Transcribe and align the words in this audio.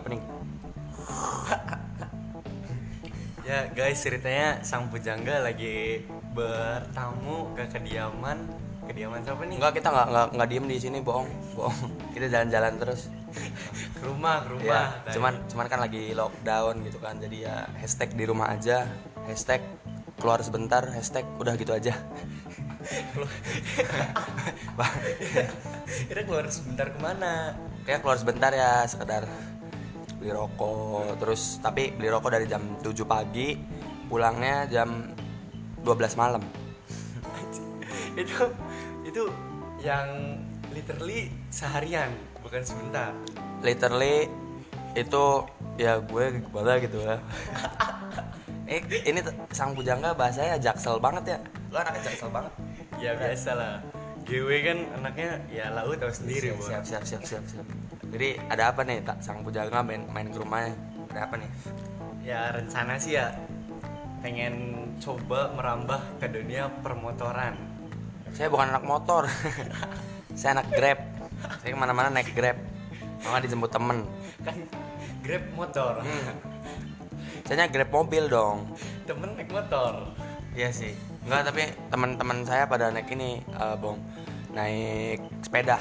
opening 0.00 0.22
Ya 3.50 3.66
guys 3.74 3.98
ceritanya 3.98 4.62
sang 4.62 4.86
pujangga 4.94 5.42
lagi 5.42 6.06
bertamu 6.30 7.50
ke 7.58 7.66
kediaman 7.66 8.46
kediaman 8.86 9.22
siapa 9.22 9.42
nih? 9.46 9.58
enggak 9.58 9.72
kita 9.78 9.88
nggak 9.90 10.06
nggak 10.10 10.26
nggak 10.34 10.48
diem 10.50 10.66
di 10.66 10.76
sini 10.82 10.98
bohong 11.02 11.26
bohong 11.54 11.90
kita 12.14 12.26
jalan-jalan 12.30 12.74
terus 12.78 13.10
Ke 13.98 14.02
rumah, 14.06 14.42
ke 14.42 14.50
rumah. 14.54 14.66
ya 14.66 15.14
cuman 15.14 15.34
cuman 15.46 15.66
kan 15.70 15.78
lagi 15.82 16.10
lockdown 16.14 16.82
gitu 16.82 16.98
kan 16.98 17.18
jadi 17.22 17.36
ya 17.46 17.56
hashtag 17.78 18.10
di 18.18 18.24
rumah 18.26 18.50
aja 18.50 18.86
hashtag 19.30 19.62
keluar 20.18 20.42
sebentar 20.42 20.82
hashtag 20.90 21.22
udah 21.38 21.54
gitu 21.54 21.70
aja 21.74 21.94
Kira 26.08 26.20
keluar 26.24 26.48
sebentar 26.48 26.88
ke 26.90 26.98
mana? 27.02 27.54
kayak 27.84 28.00
keluar 28.04 28.18
sebentar 28.20 28.50
ya 28.54 28.84
sekedar 28.86 29.24
beli 30.20 30.36
rokok 30.36 31.16
terus 31.16 31.56
tapi 31.64 31.96
beli 31.96 32.12
rokok 32.12 32.30
dari 32.36 32.44
jam 32.44 32.60
7 32.84 32.92
pagi 33.08 33.56
pulangnya 34.06 34.68
jam 34.68 35.16
12 35.80 36.20
malam 36.20 36.44
itu 38.20 38.36
itu 39.08 39.22
yang 39.80 40.36
literally 40.76 41.32
seharian 41.48 42.12
bukan 42.44 42.60
sebentar. 42.60 43.10
literally 43.64 44.28
itu 44.92 45.24
ya 45.80 45.96
gue 46.04 46.24
gimana 46.44 46.76
gitu 46.78 47.00
ya 47.00 47.16
eh 48.70 48.80
ini 49.08 49.24
sang 49.50 49.72
pujangga 49.72 50.12
bahasanya 50.12 50.60
jaksel 50.60 51.00
banget 51.00 51.34
ya 51.34 51.38
lo 51.72 51.80
anaknya 51.80 52.02
jaksel 52.12 52.28
banget 52.30 52.52
Ya 53.00 53.16
biasa 53.16 53.56
lah. 53.56 53.74
GW 54.28 54.48
kan 54.60 54.78
anaknya 55.00 55.40
ya 55.48 55.72
lau 55.72 55.96
tahu 55.96 56.12
sendiri, 56.12 56.52
Bos. 56.52 56.68
siap 56.68 56.84
siap 56.84 57.00
siap 57.08 57.24
siap 57.24 57.44
siap 57.48 57.64
jadi 58.10 58.28
ada 58.50 58.74
apa 58.74 58.82
nih 58.82 59.00
tak 59.06 59.22
sang 59.22 59.40
pujangga 59.46 59.80
main 59.80 60.02
main 60.10 60.28
ke 60.28 60.38
rumahnya 60.38 60.74
ada 61.14 61.20
apa 61.26 61.34
nih 61.38 61.50
Ya 62.20 62.52
rencana 62.52 63.00
sih 63.00 63.16
ya 63.16 63.32
pengen 64.20 64.76
coba 65.00 65.48
merambah 65.56 66.20
ke 66.20 66.28
dunia 66.28 66.68
permotoran. 66.84 67.56
saya 68.36 68.52
bukan 68.52 68.68
anak 68.76 68.84
motor 68.84 69.24
saya 70.38 70.60
anak 70.60 70.68
grab 70.70 71.00
saya 71.64 71.72
ke 71.72 71.78
mana-mana 71.80 72.12
naik 72.12 72.36
grab 72.36 72.60
mama 73.24 73.40
dijemput 73.40 73.72
temen 73.72 74.04
Kan 74.44 74.56
Grab 75.20 75.44
motor. 75.52 76.00
saya 77.48 77.68
grab 77.68 77.90
mobil 77.92 78.24
dong 78.28 78.68
Temen 79.04 79.34
naik 79.34 79.50
motor. 79.50 80.14
Iya 80.54 80.70
sih. 80.70 80.94
Enggak, 81.26 81.50
tapi 81.50 81.62
teman-teman 81.90 82.46
saya 82.46 82.66
pada 82.66 82.90
naik 82.94 83.10
ini, 83.10 83.42
eh, 83.42 83.74
Bong. 83.78 83.98
Naik 84.54 85.18
sepeda. 85.42 85.78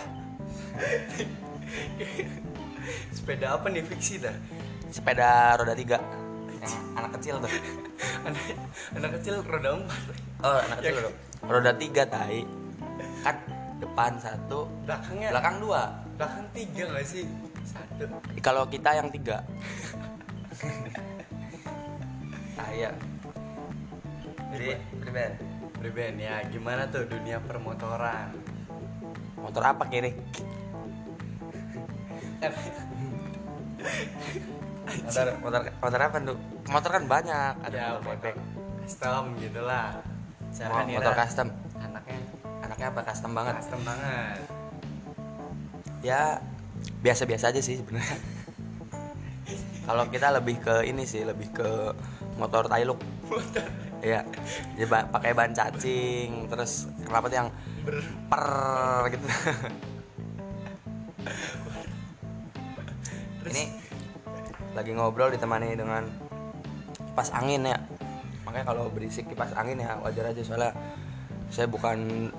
Sepeda 3.15 3.59
apa 3.59 3.67
nih 3.69 3.83
fiksi 3.85 4.21
dah? 4.21 4.35
Sepeda 4.89 5.55
roda 5.59 5.73
tiga. 5.77 5.97
Yang 6.59 6.75
anak 6.97 7.11
kecil 7.19 7.35
tuh. 7.43 7.51
anak, 8.27 8.43
anak 8.97 9.11
kecil 9.19 9.35
roda 9.45 9.69
empat. 9.77 10.01
Oh, 10.43 10.59
anak 10.59 10.77
kecil 10.81 10.95
dong. 11.09 11.15
Roda 11.45 11.71
tiga 11.77 12.03
tai. 12.09 12.41
Kan 13.23 13.35
depan 13.79 14.11
satu, 14.19 14.67
Belakangnya 14.83 15.29
belakang 15.31 15.55
dua. 15.63 15.81
belakang 16.19 16.45
tiga 16.51 16.83
nggak 16.91 17.05
sih? 17.07 17.23
Satu. 17.63 18.03
Kalau 18.43 18.63
kita 18.67 18.95
yang 18.95 19.07
tiga. 19.11 19.43
Saya. 22.59 22.91
Jadi, 24.51 24.75
pribadi. 24.99 25.59
Breben 25.79 26.19
ya 26.19 26.43
gimana 26.51 26.91
tuh 26.91 27.07
dunia 27.07 27.39
permotoran? 27.39 28.35
Motor 29.39 29.63
apa 29.63 29.87
kiri? 29.87 30.11
Motor, 34.89 35.27
motor, 35.43 35.61
motor 35.83 35.99
apa 35.99 36.17
tuh? 36.23 36.37
Motor 36.71 36.89
kan 36.95 37.03
banyak. 37.03 37.53
Ada 37.67 37.75
ya 37.75 37.87
motor 37.99 38.15
bebek. 38.15 38.35
custom 38.87 39.23
gitulah. 39.37 39.99
Cara 40.55 40.87
motor 40.87 41.13
custom. 41.19 41.47
anaknya 41.83 42.19
Anaknya 42.63 42.87
apa 42.95 43.01
custom 43.03 43.31
banget? 43.35 43.53
custom 43.59 43.81
banget. 43.83 44.39
Ya 45.99 46.39
biasa-biasa 47.03 47.51
aja 47.51 47.59
sih 47.59 47.75
sebenarnya. 47.83 48.17
Kalau 49.87 50.07
kita 50.07 50.31
lebih 50.31 50.63
ke 50.63 50.87
ini 50.87 51.03
sih, 51.03 51.27
lebih 51.27 51.51
ke 51.51 51.69
motor 52.39 52.71
Tailuk. 52.71 53.03
Iya. 53.99 54.23
Jadi 54.79 54.85
ba- 54.87 55.11
pakai 55.11 55.35
ban 55.35 55.51
cacing, 55.51 56.47
terus 56.47 56.87
kenapa 57.03 57.27
yang 57.27 57.51
per 58.31 58.47
gitu. 59.11 59.27
ini 63.49 63.63
lagi 64.77 64.91
ngobrol 64.93 65.33
ditemani 65.33 65.73
dengan 65.73 66.05
kipas 67.09 67.33
angin 67.33 67.65
ya. 67.65 67.77
Makanya 68.45 68.65
kalau 68.69 68.89
berisik 68.93 69.29
kipas 69.29 69.51
angin 69.57 69.81
ya 69.81 69.97
wajar 70.01 70.29
aja 70.29 70.41
soalnya 70.45 70.71
saya 71.49 71.65
bukan 71.65 72.29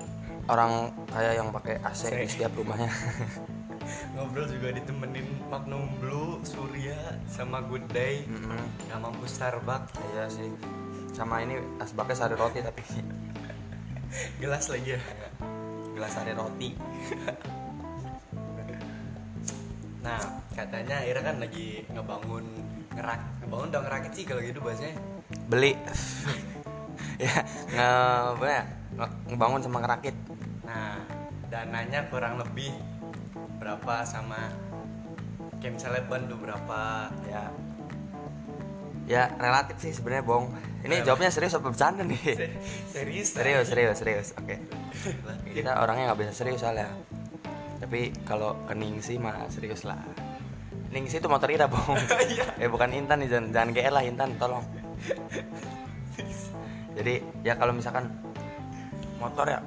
orang 0.47 0.89
kayak 1.11 1.37
yang 1.37 1.51
pakai 1.51 1.77
AC 1.83 2.09
di 2.11 2.27
setiap 2.27 2.51
rumahnya. 2.55 2.89
Ngobrol 4.15 4.47
juga 4.47 4.71
ditemenin 4.71 5.27
Magnum 5.51 5.83
Blue, 5.99 6.39
Surya, 6.47 6.95
sama 7.27 7.59
Good 7.67 7.91
Day. 7.91 8.23
Mm-mm. 8.23 8.87
Nggak 8.87 8.99
mampu 9.03 9.27
Starbucks. 9.27 9.91
Iya 10.15 10.25
sih. 10.31 10.47
Sama 11.11 11.43
ini 11.43 11.59
asbaknya 11.79 12.15
sari 12.15 12.35
roti 12.39 12.63
tapi 12.63 12.81
Gelas 14.41 14.71
lagi 14.71 14.95
ya. 14.95 15.01
gelas 15.91 16.11
sari 16.15 16.31
roti. 16.31 16.69
Nah, 20.01 20.17
katanya 20.61 21.01
Ira 21.01 21.21
kan 21.25 21.41
lagi 21.41 21.81
ngebangun 21.89 22.45
ngerak, 22.93 23.21
ngebangun 23.41 23.67
dong 23.73 23.83
ngerakit 23.89 24.11
sih 24.13 24.25
kalau 24.29 24.41
gitu 24.45 24.61
bahasanya. 24.61 24.93
Beli. 25.49 25.73
ya, 27.25 27.37
nge 27.73 27.89
apa 28.37 28.45
ya? 28.45 28.63
Nge- 28.93 29.15
ngebangun 29.33 29.61
sama 29.65 29.77
ngerakit. 29.81 30.15
Nah, 30.61 31.01
dananya 31.49 32.05
kurang 32.13 32.37
lebih 32.37 32.69
berapa 33.57 34.05
sama 34.05 34.53
kayak 35.61 35.77
misalnya 35.77 36.01
ban 36.05 36.25
tuh 36.29 36.37
berapa 36.37 37.09
Ya. 37.25 37.43
Ya, 39.09 39.23
relatif 39.41 39.81
sih 39.81 39.91
sebenarnya, 39.97 40.23
Bong. 40.23 40.53
Ini 40.85 41.03
jawabnya 41.03 41.33
serius 41.33 41.57
apa 41.57 41.73
bercanda 41.73 42.05
nih? 42.05 42.21
Se- 42.21 42.53
serius 42.95 43.27
serius, 43.37 43.65
serius, 43.67 43.97
serius. 43.97 44.27
Oke. 44.37 44.61
Kita 45.51 45.81
orangnya 45.81 46.13
nggak 46.13 46.19
bisa 46.21 46.31
serius 46.37 46.61
soalnya. 46.61 46.87
Tapi 47.81 48.13
kalau 48.23 48.53
ke 48.69 48.77
Ningsi 48.77 49.17
mah 49.17 49.49
serius 49.49 49.83
lah. 49.89 49.97
Ningsi 50.91 51.23
itu 51.23 51.27
motor 51.31 51.47
Ira, 51.47 51.71
Bong. 51.71 51.95
eh 52.61 52.67
bukan 52.67 52.91
Intan 52.91 53.23
nih, 53.23 53.31
jangan, 53.31 53.47
jangan 53.55 53.69
GR 53.71 53.93
lah 53.95 54.03
Intan, 54.03 54.29
tolong. 54.35 54.63
Jadi 56.91 57.23
ya 57.47 57.55
kalau 57.55 57.71
misalkan 57.71 58.11
motor 59.17 59.47
ya 59.47 59.59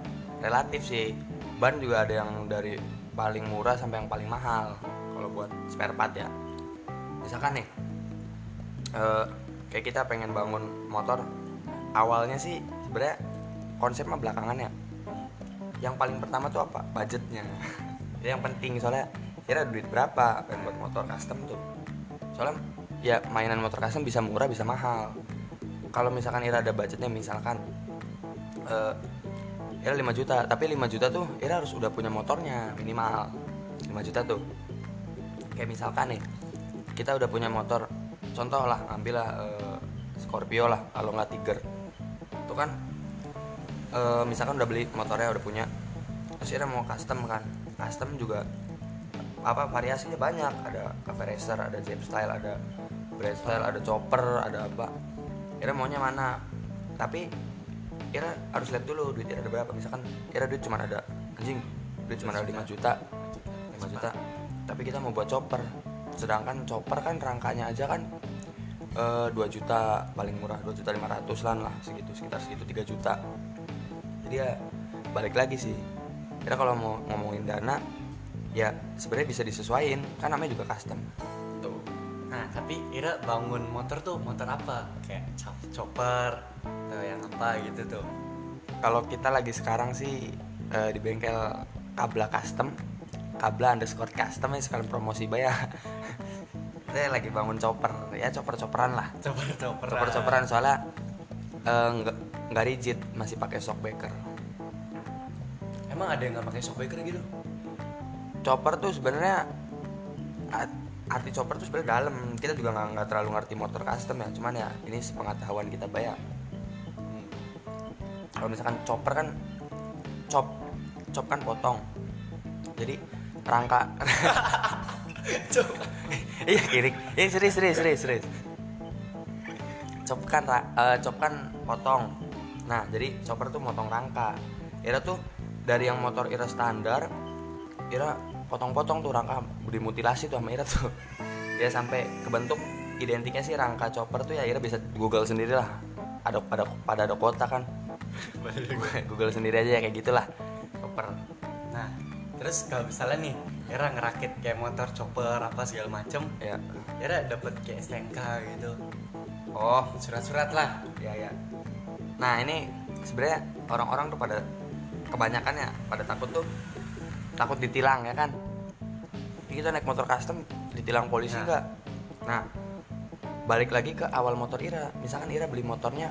relatif 0.44 0.84
sih. 0.84 1.16
Ban 1.54 1.78
juga 1.78 2.02
ada 2.02 2.26
yang 2.26 2.50
dari 2.50 2.76
paling 3.14 3.46
murah 3.46 3.78
sampai 3.78 4.02
yang 4.02 4.10
paling 4.10 4.26
mahal 4.26 4.74
kalau 5.14 5.28
buat 5.30 5.50
spare 5.70 5.94
part 5.94 6.12
ya. 6.18 6.26
Misalkan 7.22 7.62
nih 7.62 7.66
eh, 8.92 9.24
kayak 9.70 9.84
kita 9.86 10.00
pengen 10.04 10.34
bangun 10.34 10.66
motor 10.90 11.22
awalnya 11.94 12.36
sih 12.36 12.58
sebenarnya 12.84 13.16
konsep 13.78 14.04
mah 14.10 14.18
belakangan 14.18 14.66
ya. 14.66 14.70
Yang 15.78 15.94
paling 15.94 16.18
pertama 16.18 16.50
tuh 16.50 16.66
apa? 16.66 16.82
Budgetnya. 16.90 17.46
Yang 18.26 18.40
penting 18.50 18.72
soalnya 18.82 19.06
kira 19.44 19.68
duit 19.68 19.84
berapa 19.88 20.44
pengen 20.48 20.60
buat 20.64 20.76
motor 20.88 21.04
custom 21.04 21.38
tuh. 21.44 21.60
Soalnya 22.36 22.56
ya 23.04 23.20
mainan 23.28 23.60
motor 23.60 23.84
custom 23.84 24.02
bisa 24.02 24.24
murah 24.24 24.48
bisa 24.48 24.64
mahal. 24.64 25.12
Kalau 25.92 26.10
misalkan 26.10 26.42
Ira 26.42 26.64
ada 26.64 26.72
budgetnya 26.72 27.06
misalkan 27.06 27.60
eh 28.66 28.94
Ira 29.84 30.00
5 30.00 30.16
juta, 30.16 30.48
tapi 30.48 30.72
5 30.72 30.88
juta 30.88 31.12
tuh 31.12 31.28
Ira 31.44 31.60
harus 31.60 31.76
udah 31.76 31.92
punya 31.92 32.08
motornya 32.08 32.72
minimal 32.80 33.28
5 33.84 34.00
juta 34.00 34.24
tuh. 34.24 34.40
Kayak 35.52 35.68
misalkan 35.68 36.16
nih, 36.16 36.20
kita 36.96 37.12
udah 37.14 37.28
punya 37.28 37.52
motor, 37.52 37.84
contoh 38.32 38.64
lah, 38.64 38.80
ambillah 38.90 39.28
eh, 39.44 39.78
Scorpio 40.18 40.72
lah, 40.72 40.88
kalau 40.88 41.12
nggak 41.12 41.28
Tiger. 41.36 41.58
Tuh 42.48 42.56
kan, 42.56 42.72
eh, 43.92 44.24
misalkan 44.24 44.56
udah 44.56 44.66
beli 44.66 44.88
motornya 44.96 45.28
udah 45.36 45.44
punya, 45.44 45.68
terus 46.40 46.50
Ira 46.56 46.64
mau 46.64 46.82
custom 46.88 47.28
kan, 47.28 47.44
custom 47.76 48.16
juga 48.16 48.40
apa 49.44 49.68
variasinya 49.68 50.16
banyak, 50.16 50.52
ada 50.64 50.96
cafe 51.04 51.22
racer, 51.28 51.58
ada 51.60 51.78
jet 51.84 52.00
style, 52.00 52.32
ada 52.32 52.56
bread 53.14 53.36
style, 53.36 53.60
ada 53.60 53.78
chopper, 53.84 54.40
ada 54.40 54.64
apa. 54.64 54.88
Ira 55.60 55.76
maunya 55.76 56.00
mana? 56.00 56.40
Tapi 56.96 57.28
Ira 58.10 58.30
harus 58.54 58.68
lihat 58.72 58.84
dulu 58.88 59.12
duit 59.12 59.28
Ira 59.28 59.44
ada 59.44 59.50
berapa. 59.52 59.70
Misalkan 59.76 60.02
Ira 60.32 60.48
duit 60.48 60.62
cuma 60.64 60.80
ada 60.80 61.04
anjing 61.38 61.60
duit 62.08 62.18
cuma 62.20 62.36
ada 62.36 62.44
5 62.44 62.70
juta 62.70 62.92
5 63.80 63.92
juta. 63.92 64.10
Tapi 64.64 64.80
kita 64.80 64.98
mau 64.98 65.12
buat 65.12 65.28
chopper. 65.28 65.60
Sedangkan 66.16 66.64
chopper 66.64 66.98
kan 67.04 67.20
rangkanya 67.20 67.68
aja 67.68 67.84
kan 67.90 68.00
eh, 68.96 69.28
2 69.28 69.34
juta 69.50 70.08
paling 70.16 70.36
murah 70.40 70.58
2 70.64 70.72
juta 70.72 70.90
500 70.94 71.64
lah 71.64 71.74
segitu 71.84 72.10
sekitar 72.16 72.40
segitu 72.40 72.64
3 72.64 72.90
juta. 72.90 73.14
Jadi 74.24 74.34
ya 74.40 74.56
balik 75.12 75.36
lagi 75.36 75.60
sih. 75.60 75.76
Ira 76.44 76.54
kalau 76.56 76.76
mau 76.76 76.94
ngomongin 77.08 77.44
dana 77.44 77.80
ya 78.54 78.72
sebenarnya 78.96 79.28
bisa 79.28 79.42
disesuaikan. 79.42 80.00
Kan 80.22 80.32
namanya 80.32 80.54
juga 80.54 80.70
custom. 80.72 80.96
Tuh 81.60 81.76
tapi 82.54 82.78
Ira 82.94 83.18
bangun 83.22 83.66
motor 83.68 83.98
tuh 84.00 84.16
motor 84.22 84.46
apa? 84.46 84.86
Kayak 85.04 85.26
chop- 85.34 85.68
chopper 85.74 86.38
atau 86.62 87.02
yang 87.02 87.20
apa 87.26 87.58
gitu 87.66 87.98
tuh? 87.98 88.06
Kalau 88.78 89.02
kita 89.10 89.28
lagi 89.34 89.50
sekarang 89.50 89.90
sih 89.92 90.30
eh, 90.70 90.90
di 90.94 91.00
bengkel 91.02 91.34
Kabla 91.94 92.30
Custom 92.30 92.70
Kabla 93.34 93.74
underscore 93.74 94.14
custom 94.14 94.54
ya 94.54 94.62
sekalian 94.62 94.86
promosi 94.86 95.26
bayar 95.26 95.66
saya 96.94 97.10
lagi 97.18 97.28
bangun 97.34 97.58
chopper 97.58 97.90
ya 98.14 98.30
chopper 98.30 98.54
chopperan 98.54 98.94
lah. 98.94 99.10
Chopper 99.18 99.46
chopper 99.58 99.88
chopper 99.90 100.08
chopperan 100.14 100.44
soalnya 100.46 100.86
eh, 101.66 101.88
nggak 101.90 102.16
nggak 102.54 102.64
rigid 102.70 102.98
masih 103.18 103.34
pakai 103.40 103.58
shockbreaker 103.58 104.12
emang 105.90 106.08
ada 106.10 106.22
yang 106.22 106.38
nggak 106.38 106.46
pakai 106.50 106.62
shockbreaker 106.62 106.98
gitu 107.02 107.20
chopper 108.44 108.76
tuh 108.76 108.92
sebenarnya 108.92 109.48
art- 110.52 110.82
arti 111.08 111.30
chopper 111.32 111.56
tuh 111.56 111.66
sebenarnya 111.66 111.90
dalam. 111.98 112.14
Kita 112.36 112.52
juga 112.52 112.76
nggak 112.76 113.08
terlalu 113.08 113.34
ngerti 113.34 113.54
motor 113.56 113.82
custom 113.82 114.20
ya. 114.20 114.28
Cuman 114.30 114.52
ya 114.54 114.68
ini 114.84 115.00
sepengetahuan 115.00 115.72
kita 115.72 115.88
bayar 115.88 116.20
Hmm. 116.94 117.24
kalau 118.36 118.48
misalkan 118.52 118.76
chopper 118.84 119.12
kan 119.16 119.28
chop 120.28 120.46
chop 121.10 121.26
kan 121.26 121.40
potong. 121.40 121.80
Jadi 122.76 123.00
rangka 123.44 123.80
iya 126.50 126.62
kiri. 126.68 126.90
Iya 127.16 127.28
serius 127.32 127.54
serius 127.56 127.76
serius 127.80 128.00
serius. 128.04 128.24
Chop 130.04 130.20
kan 130.28 130.44
eh, 130.52 130.96
chop 131.00 131.16
kan 131.16 131.48
potong. 131.64 132.12
Nah 132.68 132.84
jadi 132.92 133.24
chopper 133.24 133.48
tuh 133.48 133.60
motong 133.60 133.88
rangka. 133.88 134.36
Ira 134.84 135.00
tuh 135.00 135.16
dari 135.64 135.88
yang 135.88 135.96
motor 135.96 136.28
Ira 136.28 136.44
standar 136.44 137.08
Ira 137.88 138.20
potong-potong 138.54 139.02
tuh 139.02 139.10
rangka 139.10 139.42
dimutilasi 139.66 140.30
tuh 140.30 140.38
sama 140.38 140.54
Ira 140.54 140.62
tuh. 140.62 140.86
Ya 141.54 141.70
sampai 141.70 142.02
kebentuk 142.26 142.58
identiknya 142.98 143.38
sih 143.38 143.54
rangka 143.54 143.86
chopper 143.86 144.26
tuh 144.26 144.34
ya 144.34 144.42
Ira 144.42 144.58
bisa 144.58 144.78
google 144.98 145.22
sendiri 145.22 145.54
lah. 145.54 145.66
Ada 146.26 146.42
pada 146.42 146.66
pada 146.82 147.06
ada 147.06 147.14
kota 147.14 147.46
kan. 147.46 147.62
Google 149.10 149.30
sendiri 149.30 149.62
aja 149.62 149.78
ya 149.78 149.80
kayak 149.82 149.94
gitulah. 149.94 150.26
Chopper. 150.82 151.14
Nah 151.70 151.94
terus 152.42 152.66
kalau 152.66 152.90
misalnya 152.90 153.30
nih 153.30 153.34
Ira 153.70 153.86
ngerakit 153.94 154.42
kayak 154.42 154.58
motor 154.58 154.90
chopper 154.98 155.38
apa 155.46 155.62
segala 155.62 156.02
macem 156.02 156.26
ya. 156.42 156.58
Ira 156.98 157.22
dapet 157.30 157.54
kayak 157.62 157.86
STNK 157.86 158.18
gitu. 158.58 158.74
Oh. 159.54 159.86
Surat-surat 160.02 160.50
lah. 160.50 160.82
Ya 160.98 161.14
ya. 161.14 161.30
Nah 162.18 162.42
ini 162.42 162.66
sebenarnya 163.06 163.46
orang-orang 163.70 164.10
tuh 164.10 164.18
pada 164.18 164.42
kebanyakan 165.06 165.54
ya 165.54 165.70
pada 165.86 166.02
takut 166.02 166.28
tuh 166.34 166.46
takut 167.38 167.58
ditilang 167.58 168.02
ya 168.06 168.14
kan 168.14 168.30
kita 169.54 169.70
naik 169.70 169.86
motor 169.86 170.04
custom 170.04 170.42
ditilang 170.74 171.06
polisi 171.08 171.38
Nah. 171.38 171.44
nggak? 171.46 171.64
Nah 172.26 172.42
balik 173.44 173.70
lagi 173.70 173.92
ke 173.92 174.08
awal 174.08 174.34
motor 174.34 174.58
Ira. 174.60 174.90
Misalkan 175.00 175.30
Ira 175.30 175.46
beli 175.46 175.62
motornya 175.62 176.10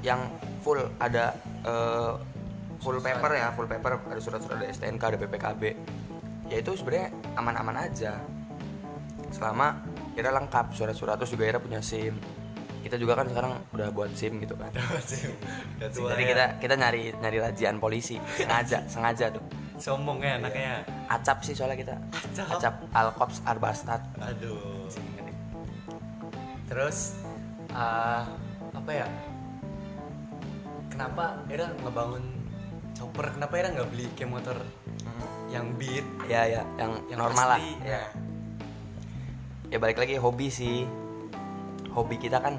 yang 0.00 0.20
full 0.62 0.80
ada 1.00 1.34
eh, 1.64 2.12
full 2.80 3.00
paper 3.00 3.30
ya 3.32 3.48
full 3.56 3.68
paper 3.68 3.96
ada 4.12 4.20
surat-surat 4.20 4.60
ada 4.60 4.68
STNK 4.68 5.00
ada 5.00 5.16
BPKB 5.16 5.62
ya 6.52 6.56
itu 6.60 6.70
sebenarnya 6.76 7.08
aman-aman 7.36 7.76
aja. 7.88 8.20
Selama 9.34 9.82
Ira 10.14 10.30
lengkap 10.30 10.72
surat-surat 10.76 11.18
terus 11.18 11.34
juga 11.34 11.44
Ira 11.48 11.58
punya 11.58 11.82
SIM. 11.82 12.14
Kita 12.84 13.00
juga 13.00 13.16
kan 13.16 13.26
sekarang 13.26 13.52
udah 13.72 13.88
buat 13.90 14.12
SIM 14.12 14.38
gitu 14.44 14.54
kan. 14.54 14.70
Tua 15.96 16.14
jadi 16.14 16.22
ya. 16.22 16.28
kita 16.30 16.44
kita 16.60 16.74
nyari 16.76 17.02
nyari 17.18 17.38
rajian 17.40 17.76
polisi. 17.80 18.20
Sengaja 18.36 18.84
sengaja 18.86 19.32
tuh 19.34 19.63
sombong 19.78 20.22
ya 20.22 20.38
anaknya. 20.38 20.86
Acap 21.10 21.42
sih 21.42 21.54
soalnya 21.54 21.78
kita. 21.78 21.94
Acap. 22.12 22.46
acap 22.58 22.74
alkops 22.94 23.38
arbastat 23.44 24.02
aduh. 24.18 24.88
Terus 26.70 27.18
ah, 27.74 28.26
apa 28.74 28.90
ya? 28.90 29.06
Kenapa 30.90 31.42
Ira 31.50 31.74
ngebangun 31.82 32.24
chopper? 32.94 33.34
Kenapa 33.34 33.54
Ira 33.58 33.68
nggak 33.74 33.88
beli 33.90 34.06
kayak 34.14 34.30
motor 34.30 34.56
yang 35.50 35.74
beat? 35.74 36.06
Ya 36.30 36.46
ya 36.46 36.62
yang, 36.78 36.92
yang 37.10 37.18
normal 37.18 37.46
lah. 37.54 37.60
ya. 37.82 37.98
Nah, 37.98 38.08
ya 39.74 39.78
balik 39.82 39.98
lagi 39.98 40.14
hobi 40.18 40.46
sih. 40.50 40.86
Hobi 41.94 42.18
kita 42.18 42.42
kan 42.42 42.58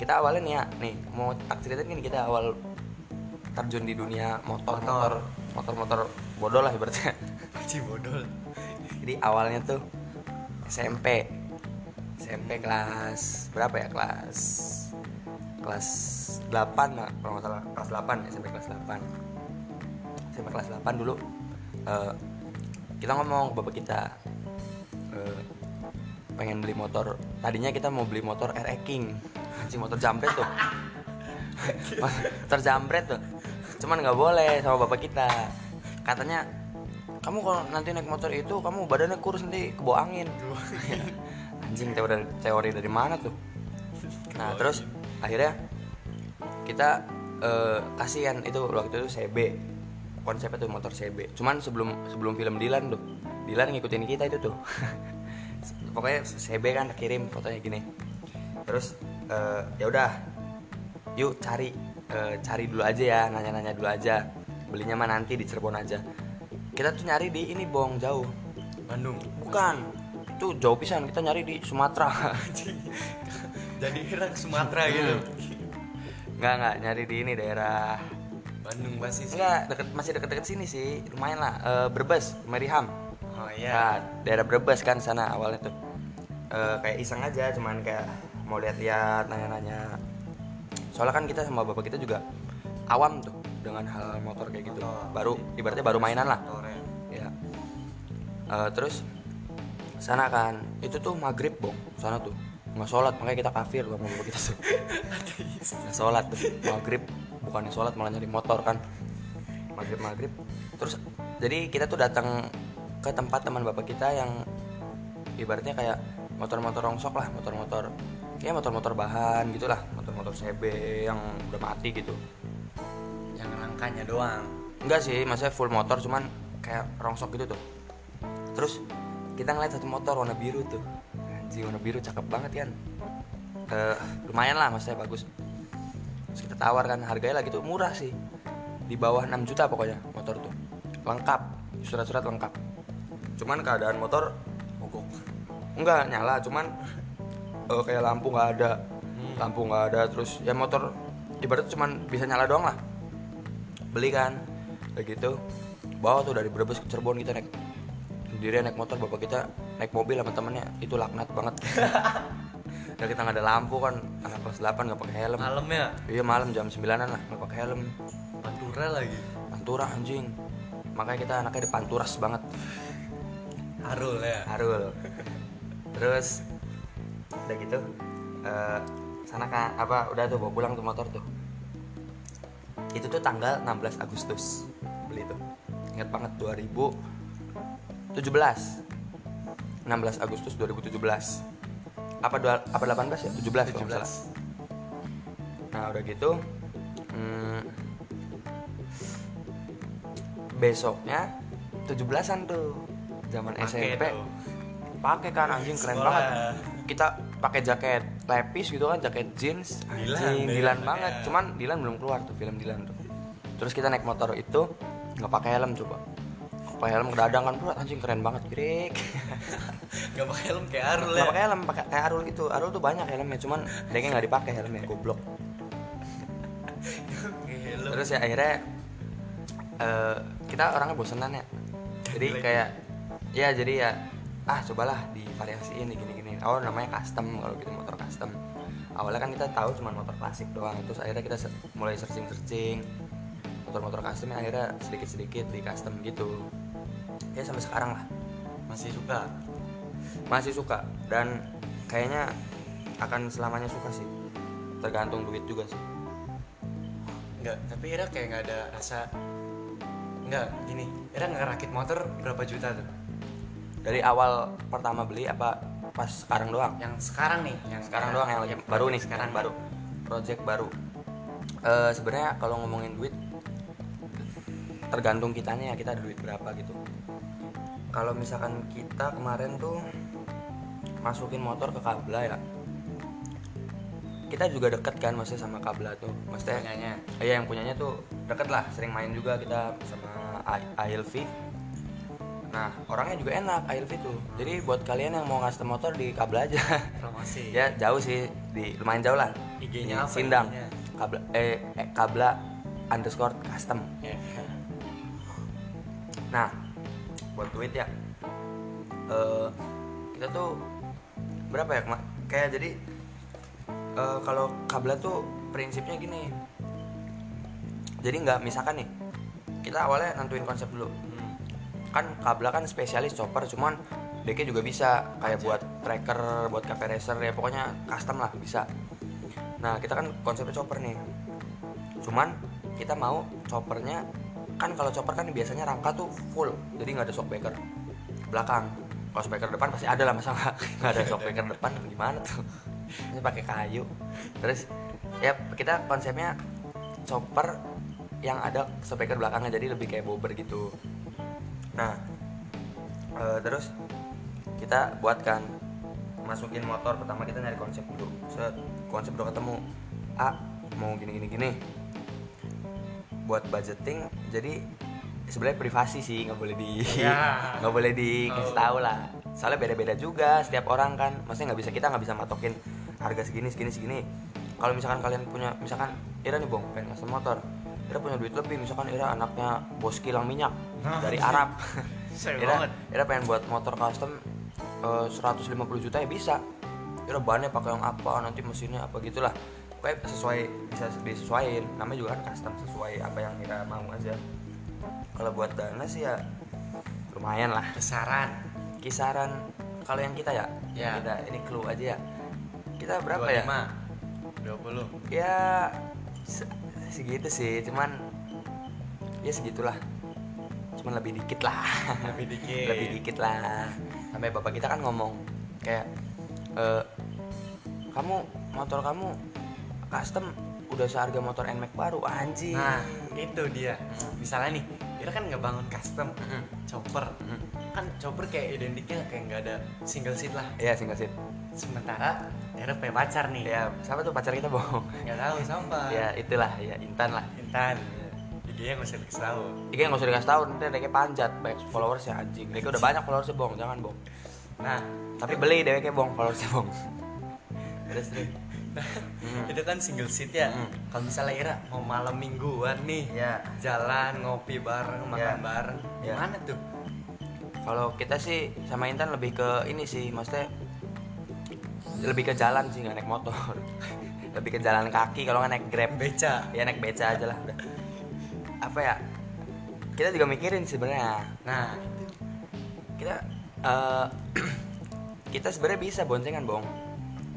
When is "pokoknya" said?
55.96-56.22, 139.68-140.00, 327.34-327.70, 389.72-389.96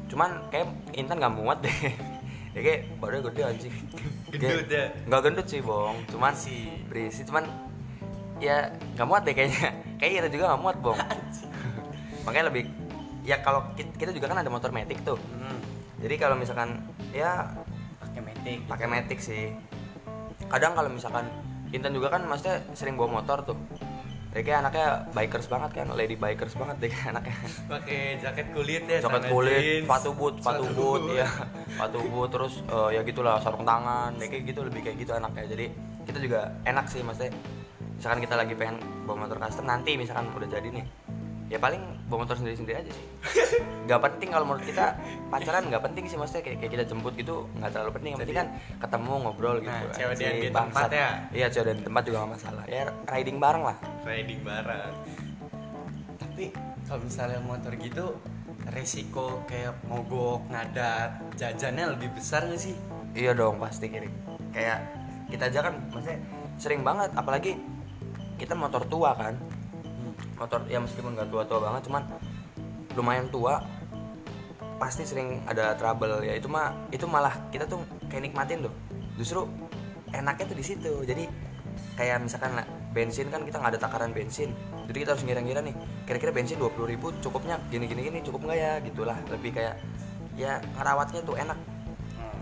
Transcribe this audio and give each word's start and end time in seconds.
Cuman 0.08 0.48
kayak 0.48 0.68
Intan 0.94 1.20
nggak 1.20 1.34
muat 1.34 1.60
deh. 1.60 1.72
Ya 2.54 2.62
kayak 2.62 3.02
badannya 3.02 3.34
gede 3.34 3.42
anjing 3.50 3.74
Gendut 4.30 4.70
ya? 4.70 4.86
nggak 5.10 5.20
gendut 5.26 5.46
sih 5.50 5.58
bong. 5.58 6.06
Cuman 6.06 6.30
Berisi. 6.30 6.86
berisi 6.86 7.20
cuman 7.26 7.42
ya 8.38 8.70
nggak 8.94 9.06
muat 9.10 9.26
deh 9.26 9.34
kayaknya. 9.34 9.74
Kayaknya 9.98 10.16
kita 10.22 10.28
juga 10.30 10.44
nggak 10.54 10.62
muat 10.62 10.76
bong. 10.78 10.98
Makanya 12.30 12.54
lebih 12.54 12.70
ya 13.26 13.42
kalau 13.42 13.74
ki- 13.74 13.90
kita 13.98 14.14
juga 14.14 14.30
kan 14.30 14.38
ada 14.38 14.54
motor 14.54 14.70
metik 14.70 15.02
tuh. 15.02 15.18
Hmm, 15.34 15.58
jadi 15.98 16.14
kalau 16.14 16.38
misalkan 16.38 16.78
ya 17.10 17.58
pakai 17.98 18.22
metik 18.22 18.58
pakai 18.70 18.86
metik 18.86 19.18
sih 19.18 19.50
kadang 20.50 20.72
kalau 20.76 20.90
misalkan 20.90 21.26
Intan 21.74 21.90
juga 21.90 22.06
kan 22.14 22.22
maksudnya 22.28 22.62
sering 22.78 22.94
bawa 22.94 23.20
motor 23.20 23.42
tuh. 23.42 23.58
Dia 24.34 24.42
kayak 24.42 24.58
anaknya 24.66 24.88
bikers 25.14 25.46
banget 25.46 25.70
kan 25.78 25.86
lady 25.94 26.18
bikers 26.18 26.58
banget 26.58 26.76
deh 26.82 26.94
anaknya. 27.06 27.36
Pakai 27.70 28.18
jaket 28.18 28.46
kulit 28.50 28.82
ya 28.90 28.98
jaket 28.98 29.30
kulit 29.30 29.62
jeans, 29.62 29.86
sepatu 29.86 30.10
boot 30.10 30.34
sepatu 30.42 30.66
boot 30.74 31.02
ya 31.14 31.26
sepatu 31.70 31.98
boot 32.10 32.30
terus 32.34 32.54
eh, 32.66 32.98
ya 32.98 33.00
gitulah 33.06 33.38
sarung 33.38 33.62
tangan 33.62 34.10
ya 34.18 34.26
kayak 34.26 34.42
gitu 34.50 34.66
lebih 34.66 34.82
kayak 34.82 35.06
gitu 35.06 35.14
anaknya. 35.14 35.46
Jadi 35.54 35.66
kita 36.10 36.18
juga 36.18 36.40
enak 36.66 36.86
sih 36.90 37.02
maksudnya. 37.06 37.30
Misalkan 37.94 38.20
kita 38.26 38.34
lagi 38.34 38.54
pengen 38.58 38.76
bawa 39.06 39.16
motor 39.22 39.38
custom 39.38 39.70
nanti 39.70 39.94
misalkan 39.94 40.26
udah 40.34 40.50
jadi 40.50 40.66
nih 40.66 40.84
ya 41.52 41.60
paling 41.60 41.80
bawa 42.08 42.24
motor 42.24 42.36
sendiri 42.40 42.56
sendiri 42.56 42.76
aja 42.80 42.90
sih. 42.92 43.06
Nggak 43.86 44.00
penting 44.00 44.28
kalau 44.32 44.44
menurut 44.48 44.64
kita 44.64 44.96
pacaran 45.28 45.68
nggak 45.68 45.82
penting 45.84 46.04
sih 46.08 46.16
maksudnya. 46.16 46.42
Kayak, 46.44 46.58
kayak 46.64 46.72
kita 46.72 46.84
jemput 46.88 47.14
gitu 47.20 47.44
nggak 47.60 47.70
terlalu 47.72 47.90
penting. 48.00 48.10
Yang 48.16 48.20
penting 48.24 48.38
kan 48.40 48.48
ketemu 48.80 49.12
ngobrol 49.20 49.56
gitu. 49.60 49.68
Nah, 49.68 49.84
aja 49.84 49.92
cewek 49.92 50.14
sih, 50.16 50.26
di 50.40 50.50
tempat 50.50 50.88
ya? 50.88 51.08
iya 51.36 51.46
cewek 51.52 51.74
di 51.76 51.82
tempat 51.84 52.02
juga 52.08 52.16
nggak 52.24 52.32
masalah. 52.40 52.64
Ya 52.64 52.82
riding 53.12 53.36
bareng 53.36 53.64
lah. 53.64 53.76
Riding 54.08 54.40
bareng. 54.40 54.92
Tapi 56.16 56.44
kalau 56.88 57.00
misalnya 57.04 57.40
motor 57.44 57.72
gitu 57.76 58.06
resiko 58.72 59.44
kayak 59.44 59.76
mogok 59.84 60.48
ngadat 60.48 61.20
jajannya 61.36 61.92
lebih 61.96 62.08
besar 62.16 62.48
gak 62.48 62.60
sih? 62.60 62.76
Iya 63.12 63.36
dong 63.36 63.60
pasti 63.60 63.92
kiri. 63.92 64.08
Kayak 64.50 64.80
kita 65.28 65.52
aja 65.52 65.60
kan 65.68 65.74
maksudnya 65.92 66.18
sering 66.56 66.80
banget. 66.80 67.12
Apalagi 67.12 67.60
kita 68.40 68.56
motor 68.56 68.82
tua 68.88 69.12
kan. 69.14 69.36
Motor 70.34 70.60
ya 70.66 70.78
meskipun 70.82 71.14
nggak 71.14 71.28
tua-tua 71.30 71.58
banget 71.62 71.82
cuman 71.90 72.02
lumayan 72.94 73.26
tua 73.30 73.62
pasti 74.78 75.06
sering 75.06 75.42
ada 75.46 75.74
trouble 75.78 76.22
ya. 76.22 76.34
Itu 76.34 76.50
mah 76.50 76.74
itu 76.90 77.06
malah 77.06 77.34
kita 77.50 77.66
tuh 77.66 77.82
kayak 78.10 78.30
nikmatin 78.30 78.66
tuh 78.66 78.74
justru 79.18 79.46
enaknya 80.10 80.44
tuh 80.50 80.58
di 80.58 80.64
situ. 80.64 80.92
Jadi 81.06 81.24
kayak 81.98 82.22
misalkan 82.22 82.62
bensin 82.94 83.26
kan 83.30 83.42
kita 83.42 83.58
nggak 83.58 83.78
ada 83.78 83.80
takaran 83.80 84.10
bensin. 84.10 84.50
Jadi 84.90 84.96
kita 85.06 85.10
harus 85.14 85.24
ngira-ngira 85.26 85.60
nih 85.62 85.74
kira-kira 86.06 86.30
bensin 86.34 86.58
20.000 86.58 86.92
ribu 86.92 87.10
cukupnya 87.22 87.58
gini 87.70 87.86
gini 87.90 88.06
gini 88.06 88.18
cukup 88.22 88.46
nggak 88.50 88.58
ya 88.58 88.72
gitulah. 88.82 89.18
Lebih 89.30 89.50
kayak 89.54 89.74
ya 90.34 90.58
ngerawatnya 90.78 91.20
tuh 91.22 91.34
enak. 91.38 91.58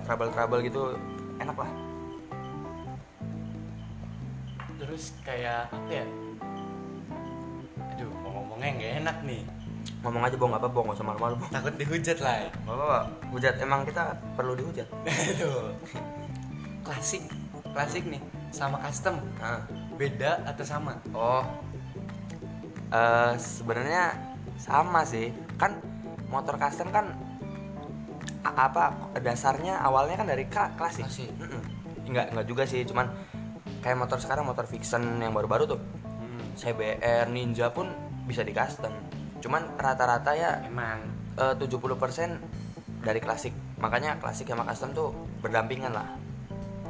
Trouble-trouble 0.03 0.67
gitu 0.67 0.99
enak 1.39 1.55
lah 1.55 1.71
terus 4.83 5.15
kayak 5.23 5.71
apa 5.71 5.89
ya 5.89 6.05
ngomongnya 8.63 8.79
nggak 8.79 8.95
enak 9.03 9.17
nih. 9.27 9.43
Ngomong 10.07 10.23
aja 10.23 10.37
bong 10.39 10.53
apa 10.55 10.69
bong. 10.71 10.85
Nggak 10.87 10.99
usah 11.03 11.07
malu-malu 11.07 11.35
bong. 11.43 11.51
Takut 11.51 11.75
dihujat 11.75 12.19
lah 12.23 12.47
Gak 12.47 12.71
apa-apa. 12.71 13.01
Hujat 13.35 13.55
emang 13.59 13.81
kita 13.83 14.03
perlu 14.39 14.55
dihujat. 14.55 14.87
Aduh. 15.35 15.75
Klasik. 16.87 17.23
Klasik 17.75 18.07
nih. 18.07 18.23
Sama 18.55 18.79
custom. 18.87 19.19
Ah. 19.43 19.67
beda 19.99 20.47
atau 20.47 20.65
sama? 20.67 20.99
Oh. 21.11 21.43
Eh 22.95 23.35
sebenarnya 23.35 24.15
sama 24.63 25.03
sih. 25.03 25.35
Kan 25.59 25.83
motor 26.31 26.55
custom 26.55 26.95
kan 26.95 27.11
apa 28.43 28.95
dasarnya 29.23 29.83
awalnya 29.83 30.23
kan 30.23 30.27
dari 30.31 30.47
klasik. 30.47 30.79
Klasik. 30.79 31.31
Mm-mm. 31.35 31.63
nggak 32.07 32.27
nggak 32.31 32.47
juga 32.47 32.63
sih. 32.63 32.87
Cuman 32.87 33.11
kayak 33.83 33.99
motor 33.99 34.23
sekarang 34.23 34.47
motor 34.47 34.71
fiction 34.71 35.03
yang 35.19 35.35
baru-baru 35.35 35.67
tuh. 35.67 35.81
Hmm, 36.03 36.43
CBR 36.59 37.27
Ninja 37.31 37.71
pun 37.71 37.91
bisa 38.29 38.43
di 38.47 38.55
custom. 38.55 38.93
Cuman 39.43 39.75
rata-rata 39.79 40.33
ya 40.37 40.63
emang. 40.67 41.21
eh, 41.33 41.57
70% 41.57 42.37
dari 43.01 43.17
klasik. 43.17 43.57
Makanya 43.81 44.21
klasik 44.21 44.53
sama 44.53 44.69
custom 44.69 44.93
tuh 44.93 45.09
berdampingan 45.41 45.97
lah. 45.97 46.13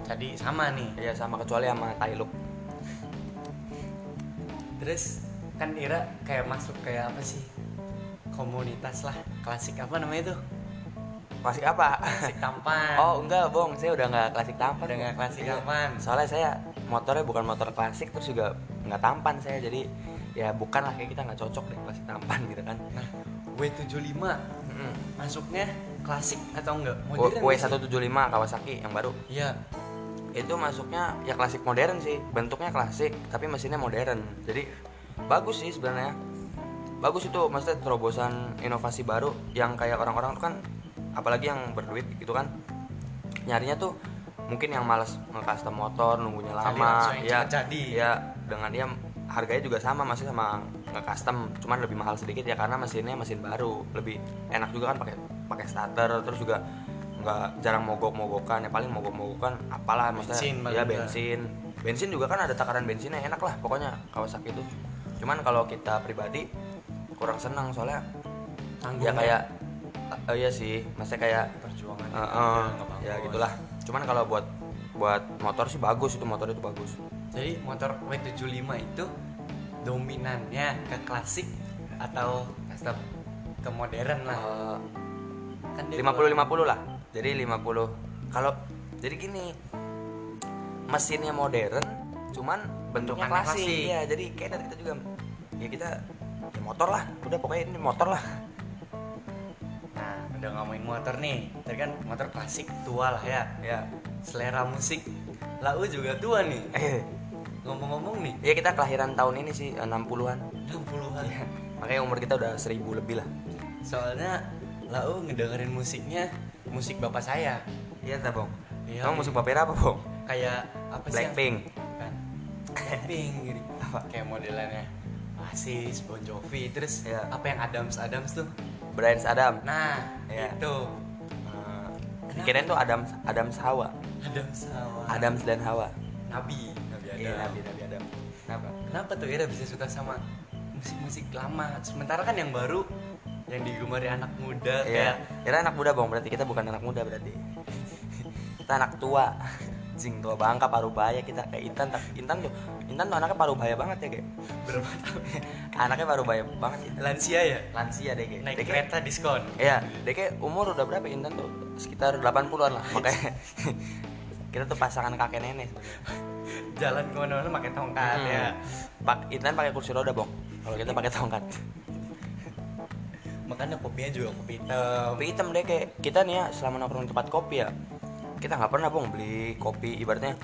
Jadi 0.03 0.35
sama 0.35 0.75
nih. 0.75 0.99
Ya 0.99 1.14
sama 1.14 1.38
kecuali 1.38 1.71
sama 1.71 1.95
Tailuk 1.95 2.27
terus 4.83 5.23
kan 5.62 5.79
Ira 5.79 6.11
kayak 6.27 6.51
masuk 6.51 6.75
kayak 6.83 7.14
apa 7.14 7.23
sih? 7.23 7.38
Komunitas 8.35 9.07
lah. 9.07 9.14
Klasik 9.47 9.79
apa 9.79 9.95
namanya 10.03 10.35
tuh? 10.35 10.38
Klasik 11.38 11.62
apa? 11.62 12.03
Klasik 12.03 12.37
tampan. 12.42 12.99
Oh 12.99 13.23
enggak 13.23 13.55
bong. 13.55 13.79
Saya 13.79 13.95
udah 13.95 14.11
nggak 14.11 14.29
klasik 14.35 14.59
tampan. 14.59 14.85
Udah 14.90 14.99
nggak 14.99 15.14
klasik 15.14 15.47
tampan. 15.47 15.88
Soalnya 16.03 16.27
saya 16.27 16.49
motornya 16.90 17.23
bukan 17.23 17.47
motor 17.47 17.71
klasik 17.71 18.11
terus 18.11 18.35
juga 18.35 18.59
nggak 18.90 18.99
tampan 18.99 19.38
saya. 19.38 19.62
Jadi 19.62 19.87
ya 20.33 20.49
bukan 20.57 20.83
lah 20.85 20.92
kayak 20.97 21.11
kita 21.12 21.23
nggak 21.29 21.38
cocok 21.38 21.64
deh 21.68 21.79
klasik 21.85 22.05
tampan 22.09 22.40
gitu 22.49 22.62
kan 22.64 22.77
nah 22.97 23.07
W75 23.61 24.16
Mm-mm. 24.16 24.92
masuknya 25.21 25.68
klasik 26.03 26.40
atau 26.57 26.81
enggak 26.81 26.97
sih? 26.99 27.38
W175 27.38 28.16
Kawasaki 28.33 28.75
yang 28.81 28.92
baru 28.92 29.12
iya 29.29 29.55
itu 30.33 30.55
masuknya 30.57 31.12
ya 31.29 31.37
klasik 31.37 31.61
modern 31.62 32.01
sih 32.01 32.16
bentuknya 32.33 32.73
klasik 32.73 33.12
tapi 33.29 33.45
mesinnya 33.47 33.77
modern 33.77 34.25
jadi 34.49 34.64
bagus 35.29 35.61
sih 35.61 35.71
sebenarnya 35.77 36.16
bagus 37.05 37.29
itu 37.29 37.40
maksudnya 37.53 37.77
terobosan 37.85 38.57
inovasi 38.64 39.05
baru 39.05 39.35
yang 39.53 39.77
kayak 39.77 40.01
orang-orang 40.01 40.33
tuh 40.38 40.42
kan 40.49 40.55
apalagi 41.12 41.53
yang 41.53 41.77
berduit 41.77 42.09
gitu 42.16 42.33
kan 42.33 42.49
nyarinya 43.45 43.77
tuh 43.77 43.92
mungkin 44.49 44.73
yang 44.73 44.85
malas 44.85 45.21
nge-custom 45.33 45.75
motor 45.77 46.16
nunggunya 46.16 46.55
lama 46.57 47.12
ya 47.21 47.45
jadi. 47.45 47.83
ya 47.92 48.11
dengan 48.49 48.71
dia 48.73 48.87
harganya 49.33 49.62
juga 49.64 49.81
sama 49.81 50.05
masih 50.05 50.29
sama 50.29 50.61
nge-custom 50.92 51.49
cuman 51.64 51.79
lebih 51.81 51.97
mahal 51.97 52.14
sedikit 52.21 52.45
ya 52.45 52.53
karena 52.53 52.77
mesinnya 52.77 53.16
mesin 53.16 53.40
baru. 53.40 53.81
Lebih 53.97 54.21
enak 54.53 54.71
juga 54.77 54.92
kan 54.92 54.97
pakai 55.01 55.14
pakai 55.49 55.66
starter 55.66 56.11
terus 56.21 56.38
juga 56.38 56.61
nggak 57.23 57.62
jarang 57.62 57.87
mogok-mogokan 57.87 58.66
ya 58.66 58.71
paling 58.71 58.90
mogok-mogokan 58.90 59.55
apalah 59.71 60.12
Bensin 60.12 60.61
maksudnya 60.61 60.77
ya 60.77 60.85
bensin. 60.85 61.40
Bensin 61.81 62.09
juga 62.12 62.29
kan 62.29 62.45
ada 62.45 62.53
takaran 62.53 62.85
bensinnya 62.85 63.25
enak 63.25 63.40
lah 63.40 63.55
pokoknya 63.59 63.97
Kawasaki 64.12 64.53
itu. 64.53 64.62
Cuman 65.25 65.40
kalau 65.40 65.64
kita 65.64 66.03
pribadi 66.05 66.51
kurang 67.16 67.40
senang 67.40 67.73
soalnya 67.73 68.03
Tanggung 68.83 69.07
ya 69.07 69.12
kayak 69.14 69.40
eh, 70.29 70.37
iya 70.37 70.51
sih 70.51 70.83
maksudnya 70.99 71.21
kayak 71.23 71.45
perjuangan 71.62 72.09
eh, 72.11 72.64
nggak 72.77 72.99
ya 73.07 73.14
gitulah. 73.25 73.53
Cuman 73.87 74.03
kalau 74.05 74.23
buat 74.27 74.45
buat 74.92 75.23
motor 75.40 75.66
sih 75.71 75.81
bagus 75.81 76.18
itu 76.21 76.27
motor 76.29 76.51
itu 76.51 76.61
bagus 76.61 76.99
jadi 77.33 77.57
motor 77.64 77.97
W75 78.12 78.61
itu 78.77 79.05
dominannya 79.88 80.77
ke 80.85 80.97
klasik 81.09 81.49
atau 81.97 82.45
custom 82.68 82.97
ke 83.64 83.71
modern 83.73 84.21
lah. 84.29 84.40
Kan 85.73 85.88
dia 85.88 86.05
50 86.05 86.29
50 86.29 86.68
lah. 86.68 86.79
Jadi 87.16 87.31
50 87.40 88.33
kalau 88.33 88.53
jadi 89.01 89.14
gini 89.16 89.57
mesinnya 90.92 91.33
modern 91.33 91.85
cuman 92.37 92.61
bentuknya 92.92 93.29
klasik. 93.29 93.64
klasik. 93.64 93.85
ya 93.88 94.01
jadi 94.05 94.25
kayak 94.37 94.51
dari 94.53 94.62
kita 94.68 94.77
juga 94.77 94.92
ya 95.57 95.68
kita 95.73 95.88
ya 96.53 96.61
motor 96.61 96.88
lah. 96.92 97.03
Udah 97.25 97.38
pokoknya 97.40 97.64
ini 97.73 97.81
motor 97.81 98.12
lah. 98.12 98.23
Nah 99.97 100.16
udah 100.37 100.51
ngomongin 100.61 100.85
motor 100.85 101.16
nih. 101.16 101.49
Tadi 101.64 101.77
kan 101.81 101.97
motor 102.05 102.29
klasik 102.29 102.68
tua 102.85 103.16
lah 103.16 103.25
ya. 103.25 103.49
Ya 103.64 103.88
selera 104.21 104.68
musik. 104.68 105.01
Lau 105.64 105.81
juga 105.88 106.12
tua 106.21 106.45
nih. 106.45 106.61
Eh 106.77 107.22
ngomong-ngomong 107.62 108.16
nih 108.27 108.35
ya 108.42 108.53
kita 108.59 108.75
kelahiran 108.75 109.14
tahun 109.14 109.46
ini 109.46 109.51
sih 109.55 109.70
eh, 109.75 109.87
60-an 109.87 110.38
60-an 110.66 111.25
ya, 111.31 111.44
makanya 111.79 112.01
umur 112.03 112.18
kita 112.18 112.35
udah 112.35 112.59
1000 112.59 112.79
lebih 112.98 113.22
lah. 113.22 113.27
Soalnya 113.83 114.46
lau 114.90 115.22
ngedengerin 115.22 115.70
musiknya 115.70 116.31
musik 116.70 116.98
bapak 116.98 117.22
saya. 117.22 117.62
Iya 118.03 118.18
tak 118.18 118.35
bong? 118.35 118.51
Iya, 118.87 119.07
Emang 119.07 119.14
iya. 119.14 119.20
musik 119.22 119.33
papera 119.35 119.62
apa 119.62 119.75
bong? 119.75 119.98
Kayak 120.27 120.66
apa 120.90 121.07
sih 121.07 121.14
Blackpink. 121.14 121.57
Kan 121.98 122.12
Blackpink 122.75 123.31
gitu. 123.46 123.61
Apa? 123.83 123.98
kayak 124.09 124.27
modelannya 124.27 124.85
Oasis, 125.38 126.01
Bon 126.07 126.18
Jovi 126.22 126.70
terus 126.72 127.05
Iya. 127.07 127.29
apa 127.31 127.44
yang 127.46 127.59
Adams 127.62 127.94
Adams 127.98 128.31
tuh? 128.35 128.46
Brian 128.98 129.22
Adam 129.22 129.62
nah 129.62 130.03
Iya. 130.27 130.51
itu. 130.57 130.75
Eh, 131.46 131.88
dikirain 132.42 132.66
tuh 132.66 132.75
Adam 132.75 133.07
Adam 133.22 133.48
Hawa. 133.55 133.88
Adams 134.22 134.59
sama 134.66 135.01
Adams 135.07 135.40
dan 135.46 135.59
Hawa. 135.62 135.92
Nabi 136.33 136.72
Adam 137.27 137.39
iya. 137.39 137.47
Nabi 137.47 137.59
Nabi 137.63 137.81
Adam. 137.87 138.03
Kenapa? 138.43 138.69
Kenapa 138.91 139.13
tuh 139.17 139.29
Ira 139.31 139.45
bisa 139.47 139.65
suka 139.65 139.87
sama 139.87 140.15
musik-musik 140.75 141.25
lama? 141.31 141.79
Sementara 141.87 142.27
kan 142.27 142.35
yang 142.35 142.51
baru 142.51 142.83
yang 143.51 143.63
digemari 143.69 144.09
anak 144.09 144.33
muda 144.41 144.87
Iya, 144.89 145.19
kayak 145.21 145.45
kita 145.45 145.57
anak 145.61 145.75
muda 145.77 145.91
bang, 145.93 146.09
berarti 146.09 146.29
kita 146.33 146.45
bukan 146.49 146.65
anak 146.73 146.83
muda 146.83 147.01
berarti. 147.05 147.33
Kita 148.63 148.79
anak 148.79 149.03
tua, 149.03 149.35
jing 149.99 150.23
tua 150.23 150.39
bangka 150.39 150.71
paruh 150.71 150.95
baya. 150.95 151.19
Kita 151.21 151.43
kayak 151.51 151.67
Intan, 151.67 151.91
tapi 151.91 152.15
Intan 152.15 152.39
tuh, 152.47 152.53
Intan 152.87 153.11
tuh 153.11 153.17
anaknya 153.19 153.35
paruh 153.35 153.59
baya 153.59 153.75
banget 153.75 154.07
ya 154.07 154.09
kayak. 154.15 154.27
berapa 154.71 154.91
tahun? 155.03 155.23
Anaknya 155.83 156.07
paruh 156.07 156.25
baya 156.25 156.43
banget 156.63 156.79
ya. 156.87 156.91
lansia 157.03 157.41
ya? 157.43 157.59
Lansia 157.75 158.11
deh 158.15 158.27
kayak. 158.31 158.43
naik 158.47 158.57
kayak- 158.63 158.71
kereta 158.71 158.97
diskon. 159.03 159.43
Iya, 159.59 159.83
kayak 160.07 160.39
umur 160.39 160.79
udah 160.79 160.87
berapa 160.87 161.11
Intan 161.11 161.35
tuh? 161.35 161.51
Sekitar 161.75 162.23
80-an 162.23 162.73
lah, 162.79 162.85
makanya 162.95 163.35
kita 164.53 164.69
tuh 164.69 164.77
pasangan 164.77 165.17
kakek 165.17 165.41
nenek. 165.41 165.71
jalan 166.81 167.05
ke 167.09 167.17
mana-mana 167.17 167.49
pakai 167.51 167.71
tongkat 167.73 168.19
Hmm. 168.19 168.29
ya 168.29 168.45
Pak 169.01 169.19
Intan 169.31 169.55
pakai 169.55 169.73
kursi 169.73 169.91
roda 169.91 170.12
bang, 170.12 170.29
kalau 170.61 170.77
kita 170.77 170.93
pakai 170.93 171.11
tongkat. 171.11 171.45
makanya 173.43 173.77
kopinya 173.77 174.11
juga 174.11 174.29
kopi 174.33 174.53
hitam 174.57 174.73
Kopi 175.12 175.25
hitam 175.29 175.47
deh 175.53 175.62
kayak 175.62 175.87
kita 176.01 176.25
nih 176.25 176.35
ya 176.35 176.45
selama 176.51 176.77
nongkrong 176.81 177.05
di 177.05 177.11
tempat 177.12 177.27
kopi 177.29 177.57
ya 177.61 177.69
kita 178.41 178.57
nggak 178.57 178.73
pernah 178.73 178.88
bang 178.88 179.07
beli 179.12 179.37
kopi 179.61 179.91
ibaratnya 180.01 180.35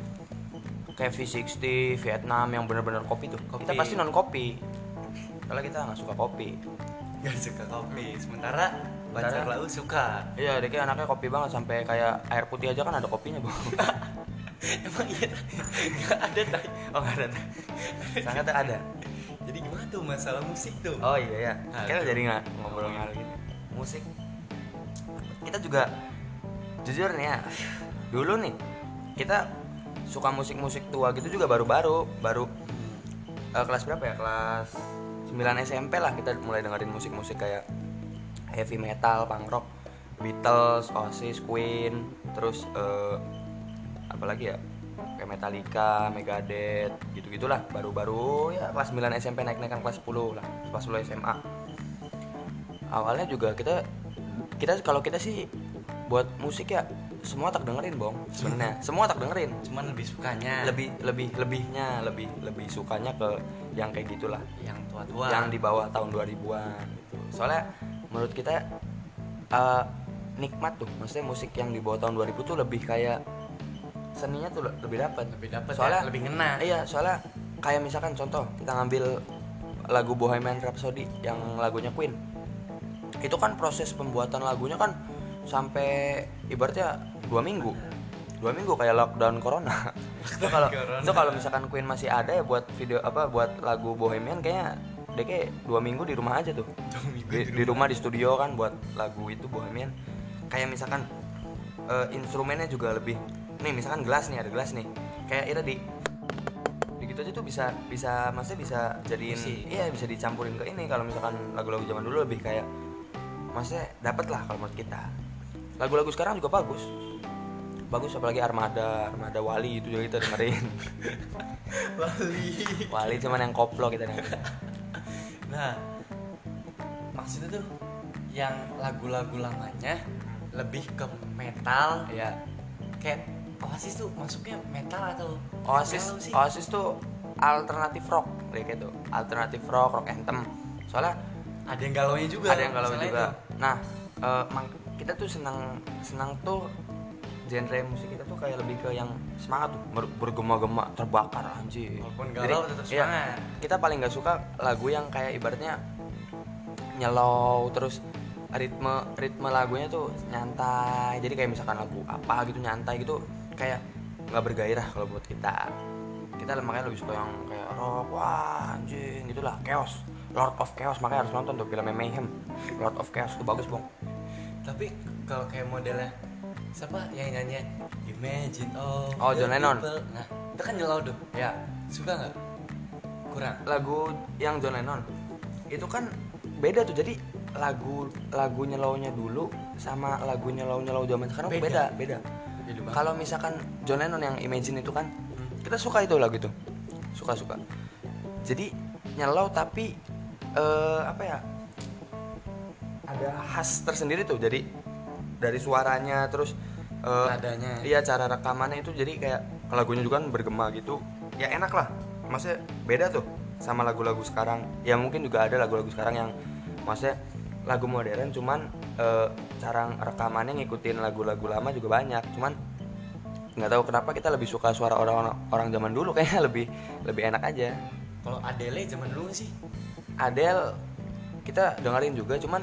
kayak 0.92 1.16
V60 1.16 1.64
Vietnam 1.96 2.46
yang 2.52 2.68
bener-bener 2.68 3.00
kopi 3.08 3.32
tuh 3.32 3.40
Kopi. 3.48 3.64
kita 3.64 3.72
pasti 3.74 3.94
non 3.96 4.12
kopi 4.12 4.60
kalau 5.48 5.60
kita 5.64 5.88
nggak 5.88 5.98
suka 5.98 6.12
kopi 6.12 6.48
gak 7.18 7.36
suka 7.40 7.64
kopi 7.64 8.06
sementara 8.20 8.76
Sementara- 9.20 9.50
Lau 9.50 9.66
suka. 9.66 10.06
Iya 10.34 10.52
dia 10.58 10.68
kayak 10.68 10.84
anaknya 10.86 11.06
kopi 11.06 11.26
banget 11.26 11.50
sampai 11.50 11.76
kayak 11.82 12.22
air 12.28 12.44
putih 12.46 12.70
aja 12.70 12.80
kan 12.80 12.94
ada 12.94 13.06
kopinya 13.06 13.38
bang 13.38 13.56
emang 14.86 15.06
iya? 15.08 15.28
Nggak 15.88 16.18
ada 16.20 16.40
tay 16.44 16.64
oh 16.90 17.00
nggak 17.00 17.16
ada. 17.16 17.26
Sangat 18.20 18.46
ada. 18.48 18.78
Jadi 19.42 19.58
gimana 19.60 19.84
tuh 19.86 20.00
masalah 20.02 20.42
musik 20.42 20.74
tuh? 20.78 20.96
Oh 20.98 21.14
iya 21.14 21.36
ya 21.40 21.54
kita 21.84 22.00
jadi 22.04 22.20
nggak 22.26 22.42
ngobrol 22.58 22.90
hal 22.90 23.10
gitu 23.10 23.34
musik. 23.72 24.02
Kita 25.40 25.58
juga 25.58 25.88
jujur 26.82 27.10
nih 27.14 27.26
ya 27.26 27.38
dulu 28.08 28.34
nih 28.38 28.54
kita 29.14 29.44
suka 30.04 30.30
musik-musik 30.30 30.88
tua 30.88 31.12
gitu 31.12 31.28
juga 31.28 31.44
baru-baru 31.44 32.08
baru 32.18 32.48
eh, 33.50 33.64
kelas 33.64 33.84
berapa 33.84 34.04
ya? 34.04 34.14
Kelas 34.16 34.68
9 35.28 35.36
SMP 35.60 35.96
lah 35.96 36.12
kita 36.12 36.32
mulai 36.40 36.60
dengerin 36.60 36.88
musik-musik 36.88 37.36
kayak 37.36 37.68
heavy 38.58 38.74
metal 38.74 39.30
punk 39.30 39.46
rock 39.46 39.66
Beatles 40.18 40.90
Oasis 40.90 41.38
Queen 41.46 42.10
terus 42.34 42.66
eh, 42.74 43.16
apa 44.10 44.24
lagi 44.26 44.50
ya? 44.50 44.58
Kayak 45.14 45.30
Metallica 45.30 46.10
Megadeth 46.10 46.94
gitu 47.14 47.30
gitulah 47.30 47.62
baru-baru 47.70 48.58
ya 48.58 48.74
kelas 48.74 48.90
9 48.90 49.18
SMP 49.22 49.46
naik-naikan 49.46 49.78
kelas 49.78 50.02
10 50.02 50.38
lah 50.38 50.46
kelas 50.74 50.84
10 50.90 51.06
SMA 51.06 51.34
awalnya 52.90 53.26
juga 53.30 53.54
kita 53.54 53.86
kita 54.58 54.82
kalau 54.82 55.02
kita 55.02 55.22
sih 55.22 55.46
buat 56.10 56.26
musik 56.42 56.74
ya 56.74 56.82
semua 57.22 57.50
tak 57.50 57.66
dengerin 57.66 57.98
bong 57.98 58.16
sebenarnya. 58.30 58.78
Semua 58.86 59.04
tak 59.10 59.18
dengerin. 59.18 59.50
Cuman 59.66 59.90
lebih 59.90 60.06
sukanya. 60.06 60.64
Lebih 60.64 60.88
lebih 61.02 61.28
lebihnya 61.34 62.00
lebih 62.06 62.30
lebih 62.40 62.66
sukanya 62.70 63.10
ke 63.18 63.42
yang 63.74 63.90
kayak 63.90 64.14
gitulah. 64.16 64.40
Yang 64.62 64.78
tua-tua. 64.88 65.26
Yang 65.28 65.44
di 65.52 65.58
bawah 65.58 65.86
tahun 65.90 66.08
2000-an 66.14 66.84
gitu. 66.86 67.18
Soalnya 67.34 67.66
menurut 68.12 68.32
kita 68.32 68.64
eh, 69.52 69.82
nikmat 70.38 70.78
tuh, 70.78 70.88
maksudnya 71.02 71.26
musik 71.26 71.50
yang 71.58 71.74
di 71.74 71.82
bawah 71.82 71.98
tahun 71.98 72.14
2000 72.14 72.48
tuh 72.48 72.56
lebih 72.56 72.80
kayak 72.86 73.20
seninya 74.14 74.48
tuh 74.50 74.66
le- 74.66 74.76
lebih 74.82 74.98
dapat. 75.02 75.26
lebih 75.34 75.50
dapat 75.54 75.72
Soalnya 75.74 76.00
ya, 76.02 76.06
lebih 76.06 76.20
ngena. 76.26 76.50
Iya, 76.62 76.78
soalnya 76.86 77.22
kayak 77.58 77.80
misalkan 77.82 78.14
contoh 78.14 78.46
kita 78.58 78.72
ngambil 78.74 79.04
lagu 79.88 80.12
Bohemian 80.14 80.58
Rhapsody 80.62 81.06
yang 81.22 81.38
lagunya 81.58 81.90
Queen. 81.94 82.14
Itu 83.18 83.34
kan 83.40 83.58
proses 83.58 83.90
pembuatan 83.94 84.42
lagunya 84.44 84.78
kan 84.78 84.94
sampai 85.48 86.22
ibaratnya 86.52 86.98
dua 87.26 87.40
minggu. 87.42 87.72
Dua 88.38 88.54
minggu 88.54 88.78
kayak 88.78 88.94
lockdown 88.94 89.42
corona. 89.42 89.90
Itu 90.38 90.46
kalau 90.46 90.68
itu 91.00 91.08
kalau 91.14 91.30
misalkan 91.32 91.64
Queen 91.72 91.88
masih 91.88 92.12
ada 92.12 92.28
ya 92.36 92.44
buat 92.44 92.68
video 92.76 93.00
apa 93.00 93.32
buat 93.32 93.64
lagu 93.64 93.96
Bohemian 93.96 94.44
kayaknya 94.44 94.76
dia 95.18 95.26
kayak 95.26 95.46
dua 95.66 95.82
minggu 95.82 96.06
di 96.06 96.14
rumah 96.14 96.38
aja 96.38 96.54
tuh. 96.54 96.66
Minggu 97.14 97.26
di, 97.26 97.40
di 97.50 97.64
rumah. 97.66 97.90
di 97.90 97.96
studio 97.98 98.38
kan 98.38 98.54
buat 98.54 98.70
lagu 98.94 99.26
itu 99.26 99.50
Bohemian 99.50 99.90
kayak 100.46 100.70
misalkan 100.70 101.02
eh, 101.90 102.06
instrumennya 102.14 102.70
juga 102.70 102.94
lebih 102.94 103.18
nih 103.58 103.74
misalkan 103.74 104.06
gelas 104.06 104.30
nih 104.30 104.38
ada 104.38 104.50
gelas 104.54 104.70
nih. 104.70 104.86
Kayak 105.26 105.44
itu 105.50 105.60
di 105.66 105.74
di 106.98 107.04
gitu 107.10 107.18
aja 107.26 107.32
tuh 107.34 107.44
bisa 107.44 107.74
bisa 107.90 108.30
maksudnya 108.30 108.58
bisa 108.62 108.80
jadiin 109.10 109.38
Musik. 109.38 109.58
iya 109.66 109.84
bisa 109.90 110.06
dicampurin 110.06 110.54
ke 110.54 110.64
ini. 110.70 110.86
Kalau 110.86 111.02
misalkan 111.02 111.34
lagu-lagu 111.58 111.82
zaman 111.90 112.06
dulu 112.06 112.22
lebih 112.22 112.38
kayak 112.38 112.64
maksudnya 113.50 113.90
dapat 113.98 114.30
lah 114.30 114.46
kalau 114.46 114.62
menurut 114.62 114.78
kita. 114.78 115.02
Lagu-lagu 115.82 116.10
sekarang 116.14 116.38
juga 116.38 116.62
bagus. 116.62 116.82
Bagus 117.88 118.12
apalagi 118.14 118.38
Armada 118.38 119.10
Armada 119.10 119.40
Wali 119.42 119.82
itu 119.82 119.90
juga 119.90 120.02
kita 120.06 120.18
dengerin. 120.22 120.64
Wali. 122.00 122.46
Wali 122.86 123.14
cuman 123.18 123.38
yang 123.42 123.52
koplo 123.56 123.90
kita 123.90 124.06
dengerin 124.06 124.67
nah 125.48 125.72
maksudnya 127.16 127.58
tuh 127.58 127.64
yang 128.32 128.54
lagu-lagu 128.78 129.34
lamanya 129.40 129.98
lebih 130.52 130.84
ke 130.94 131.04
metal. 131.34 132.04
Ya 132.12 132.36
kayak 133.02 133.24
Oasis 133.58 133.98
tuh 133.98 134.08
masuknya 134.14 134.58
metal 134.70 135.02
atau 135.02 135.28
Oasis 135.66 136.14
sih? 136.22 136.32
Oasis 136.32 136.70
tuh 136.70 137.00
alternatif 137.42 138.06
rock 138.06 138.26
kayak 138.54 138.78
gitu. 138.78 138.88
Alternatif 139.10 139.62
rock 139.66 139.98
rock 139.98 140.06
anthem. 140.06 140.46
Soalnya 140.86 141.18
ada 141.66 141.80
yang 141.82 141.94
galau 141.94 142.16
juga. 142.24 142.54
Ada 142.54 142.62
yang 142.62 142.74
masalah 142.74 142.98
juga. 143.02 143.06
itu. 143.08 143.58
nah 143.58 143.74
mang- 144.54 144.72
kita 144.98 145.14
tuh 145.14 145.30
senang 145.30 145.78
senang 146.02 146.34
tuh 146.42 146.66
genre 147.48 147.78
musik 147.88 148.08
kita 148.12 148.24
tuh 148.28 148.36
kayak 148.36 148.56
lebih 148.60 148.76
ke 148.84 148.94
yang 148.94 149.10
semangat 149.40 149.74
tuh. 149.74 149.80
Ber- 149.96 150.12
bergema-gema 150.20 150.92
terbakar 150.94 151.44
anjir. 151.58 151.98
Walaupun 151.98 152.26
Jadi, 152.30 152.52
galau 152.52 152.62
tetap 152.68 152.84
iya, 152.92 153.04
semangat. 153.04 153.38
kita 153.64 153.76
paling 153.80 153.96
nggak 154.04 154.14
suka 154.14 154.32
lagu 154.60 154.86
yang 154.92 155.06
kayak 155.08 155.32
ibaratnya 155.34 155.80
nyelow 157.00 157.70
terus 157.72 158.04
ritme 158.48 159.04
ritme 159.16 159.48
lagunya 159.48 159.88
tuh 159.88 160.12
nyantai. 160.30 161.18
Jadi 161.24 161.34
kayak 161.34 161.50
misalkan 161.56 161.76
lagu 161.80 162.00
apa 162.04 162.46
gitu 162.46 162.58
nyantai 162.60 162.94
gitu 163.00 163.16
kayak 163.56 163.80
nggak 164.28 164.44
bergairah 164.44 164.86
kalau 164.92 165.06
buat 165.08 165.24
kita. 165.24 165.72
Kita 166.38 166.60
makanya 166.62 166.86
lebih 166.86 167.00
suka 167.02 167.12
yang 167.18 167.30
kayak 167.50 167.66
rock 167.74 168.06
wah 168.14 168.76
anjing 168.78 169.26
gitulah. 169.26 169.56
Chaos 169.64 170.04
Lord 170.36 170.54
of 170.60 170.70
Chaos 170.76 171.00
makanya 171.00 171.26
harus 171.26 171.32
nonton 171.34 171.56
tuh 171.56 171.66
filmnya 171.66 171.90
Mayhem. 171.96 172.28
Lord 172.76 173.00
of 173.00 173.08
Chaos 173.10 173.34
tuh 173.34 173.42
bagus 173.48 173.66
bong 173.66 173.82
tapi 174.68 174.92
kalau 175.24 175.48
kayak 175.48 175.64
modelnya 175.72 176.12
siapa 176.72 177.08
yang 177.12 177.30
nyanyi? 177.34 177.60
Imagine 178.08 178.70
of 178.74 179.14
Oh, 179.18 179.30
John 179.32 179.50
Lennon. 179.50 179.78
people. 179.78 180.00
nah 180.10 180.24
itu 180.54 180.62
kan 180.62 180.74
nyelau 180.74 180.98
tuh. 181.02 181.16
Ya. 181.32 181.50
Suka 181.88 182.12
nggak? 182.18 182.32
Kurang. 183.30 183.54
Lagu 183.64 183.98
yang 184.38 184.58
John 184.58 184.74
Lennon 184.74 185.00
itu 185.68 185.86
kan 185.86 186.08
beda 186.58 186.82
tuh. 186.82 186.96
Jadi 186.96 187.14
lagu 187.56 188.08
lagu 188.30 188.62
nyelaunya 188.64 189.08
dulu 189.14 189.48
sama 189.80 190.20
lagu 190.22 190.50
nyelau 190.52 190.82
nyelau 190.82 191.04
zaman 191.06 191.26
sekarang 191.30 191.50
beda. 191.52 191.62
Beda. 191.64 191.84
beda. 191.94 192.16
Beda 192.68 192.92
kalau 192.92 193.16
misalkan 193.16 193.56
John 193.88 194.04
Lennon 194.04 194.20
yang 194.20 194.36
Imagine 194.38 194.84
itu 194.84 194.92
kan 194.92 195.08
Hmm. 195.08 195.48
kita 195.64 195.80
suka 195.80 196.04
itu 196.04 196.20
lagu 196.20 196.36
itu 196.36 196.50
suka 197.16 197.32
suka. 197.32 197.56
Jadi 198.44 198.68
nyelau 199.16 199.48
tapi 199.48 199.96
eh, 200.52 201.00
apa 201.04 201.22
ya? 201.24 201.38
Ada 203.08 203.32
khas 203.56 203.88
tersendiri 203.88 204.20
tuh. 204.20 204.36
Jadi 204.36 204.60
dari 205.38 205.58
suaranya 205.62 206.26
terus 206.28 206.54
eh, 207.02 207.28
Nadanya. 207.30 207.72
iya 207.86 208.02
cara 208.02 208.26
rekamannya 208.26 208.82
itu. 208.82 208.90
Jadi 208.94 209.22
kayak 209.22 209.40
lagunya 209.70 210.02
juga 210.02 210.22
kan 210.22 210.34
bergema 210.34 210.70
gitu. 210.74 210.98
Ya 211.38 211.50
enak 211.54 211.72
lah. 211.72 211.88
Maksudnya 212.28 212.60
beda 212.84 213.06
tuh 213.14 213.24
sama 213.62 213.86
lagu-lagu 213.86 214.20
sekarang. 214.26 214.66
Ya 214.82 214.98
mungkin 214.98 215.24
juga 215.24 215.46
ada 215.46 215.56
lagu-lagu 215.58 215.88
sekarang 215.90 216.14
yang 216.18 216.30
maksudnya 216.84 217.18
lagu 217.66 217.86
modern 217.86 218.34
cuman 218.34 218.70
eh, 218.98 219.28
cara 219.62 219.94
rekamannya 219.98 220.58
ngikutin 220.62 220.98
lagu-lagu 220.98 221.46
lama 221.46 221.70
juga 221.70 222.02
banyak. 222.02 222.22
Cuman 222.34 222.52
nggak 223.58 223.70
tahu 223.74 223.82
kenapa 223.90 224.10
kita 224.14 224.30
lebih 224.30 224.46
suka 224.46 224.70
suara 224.74 224.98
orang 224.98 225.34
orang 225.54 225.68
zaman 225.70 225.94
dulu. 225.94 226.10
Kayaknya 226.16 226.40
lebih 226.44 226.66
lebih 227.06 227.22
enak 227.30 227.42
aja. 227.46 227.74
Kalau 228.26 228.42
Adele 228.42 228.82
zaman 228.84 229.08
dulu 229.14 229.30
sih? 229.30 229.48
Adele 230.18 230.74
kita 231.46 231.80
dengerin 231.80 232.12
juga 232.12 232.36
cuman 232.36 232.60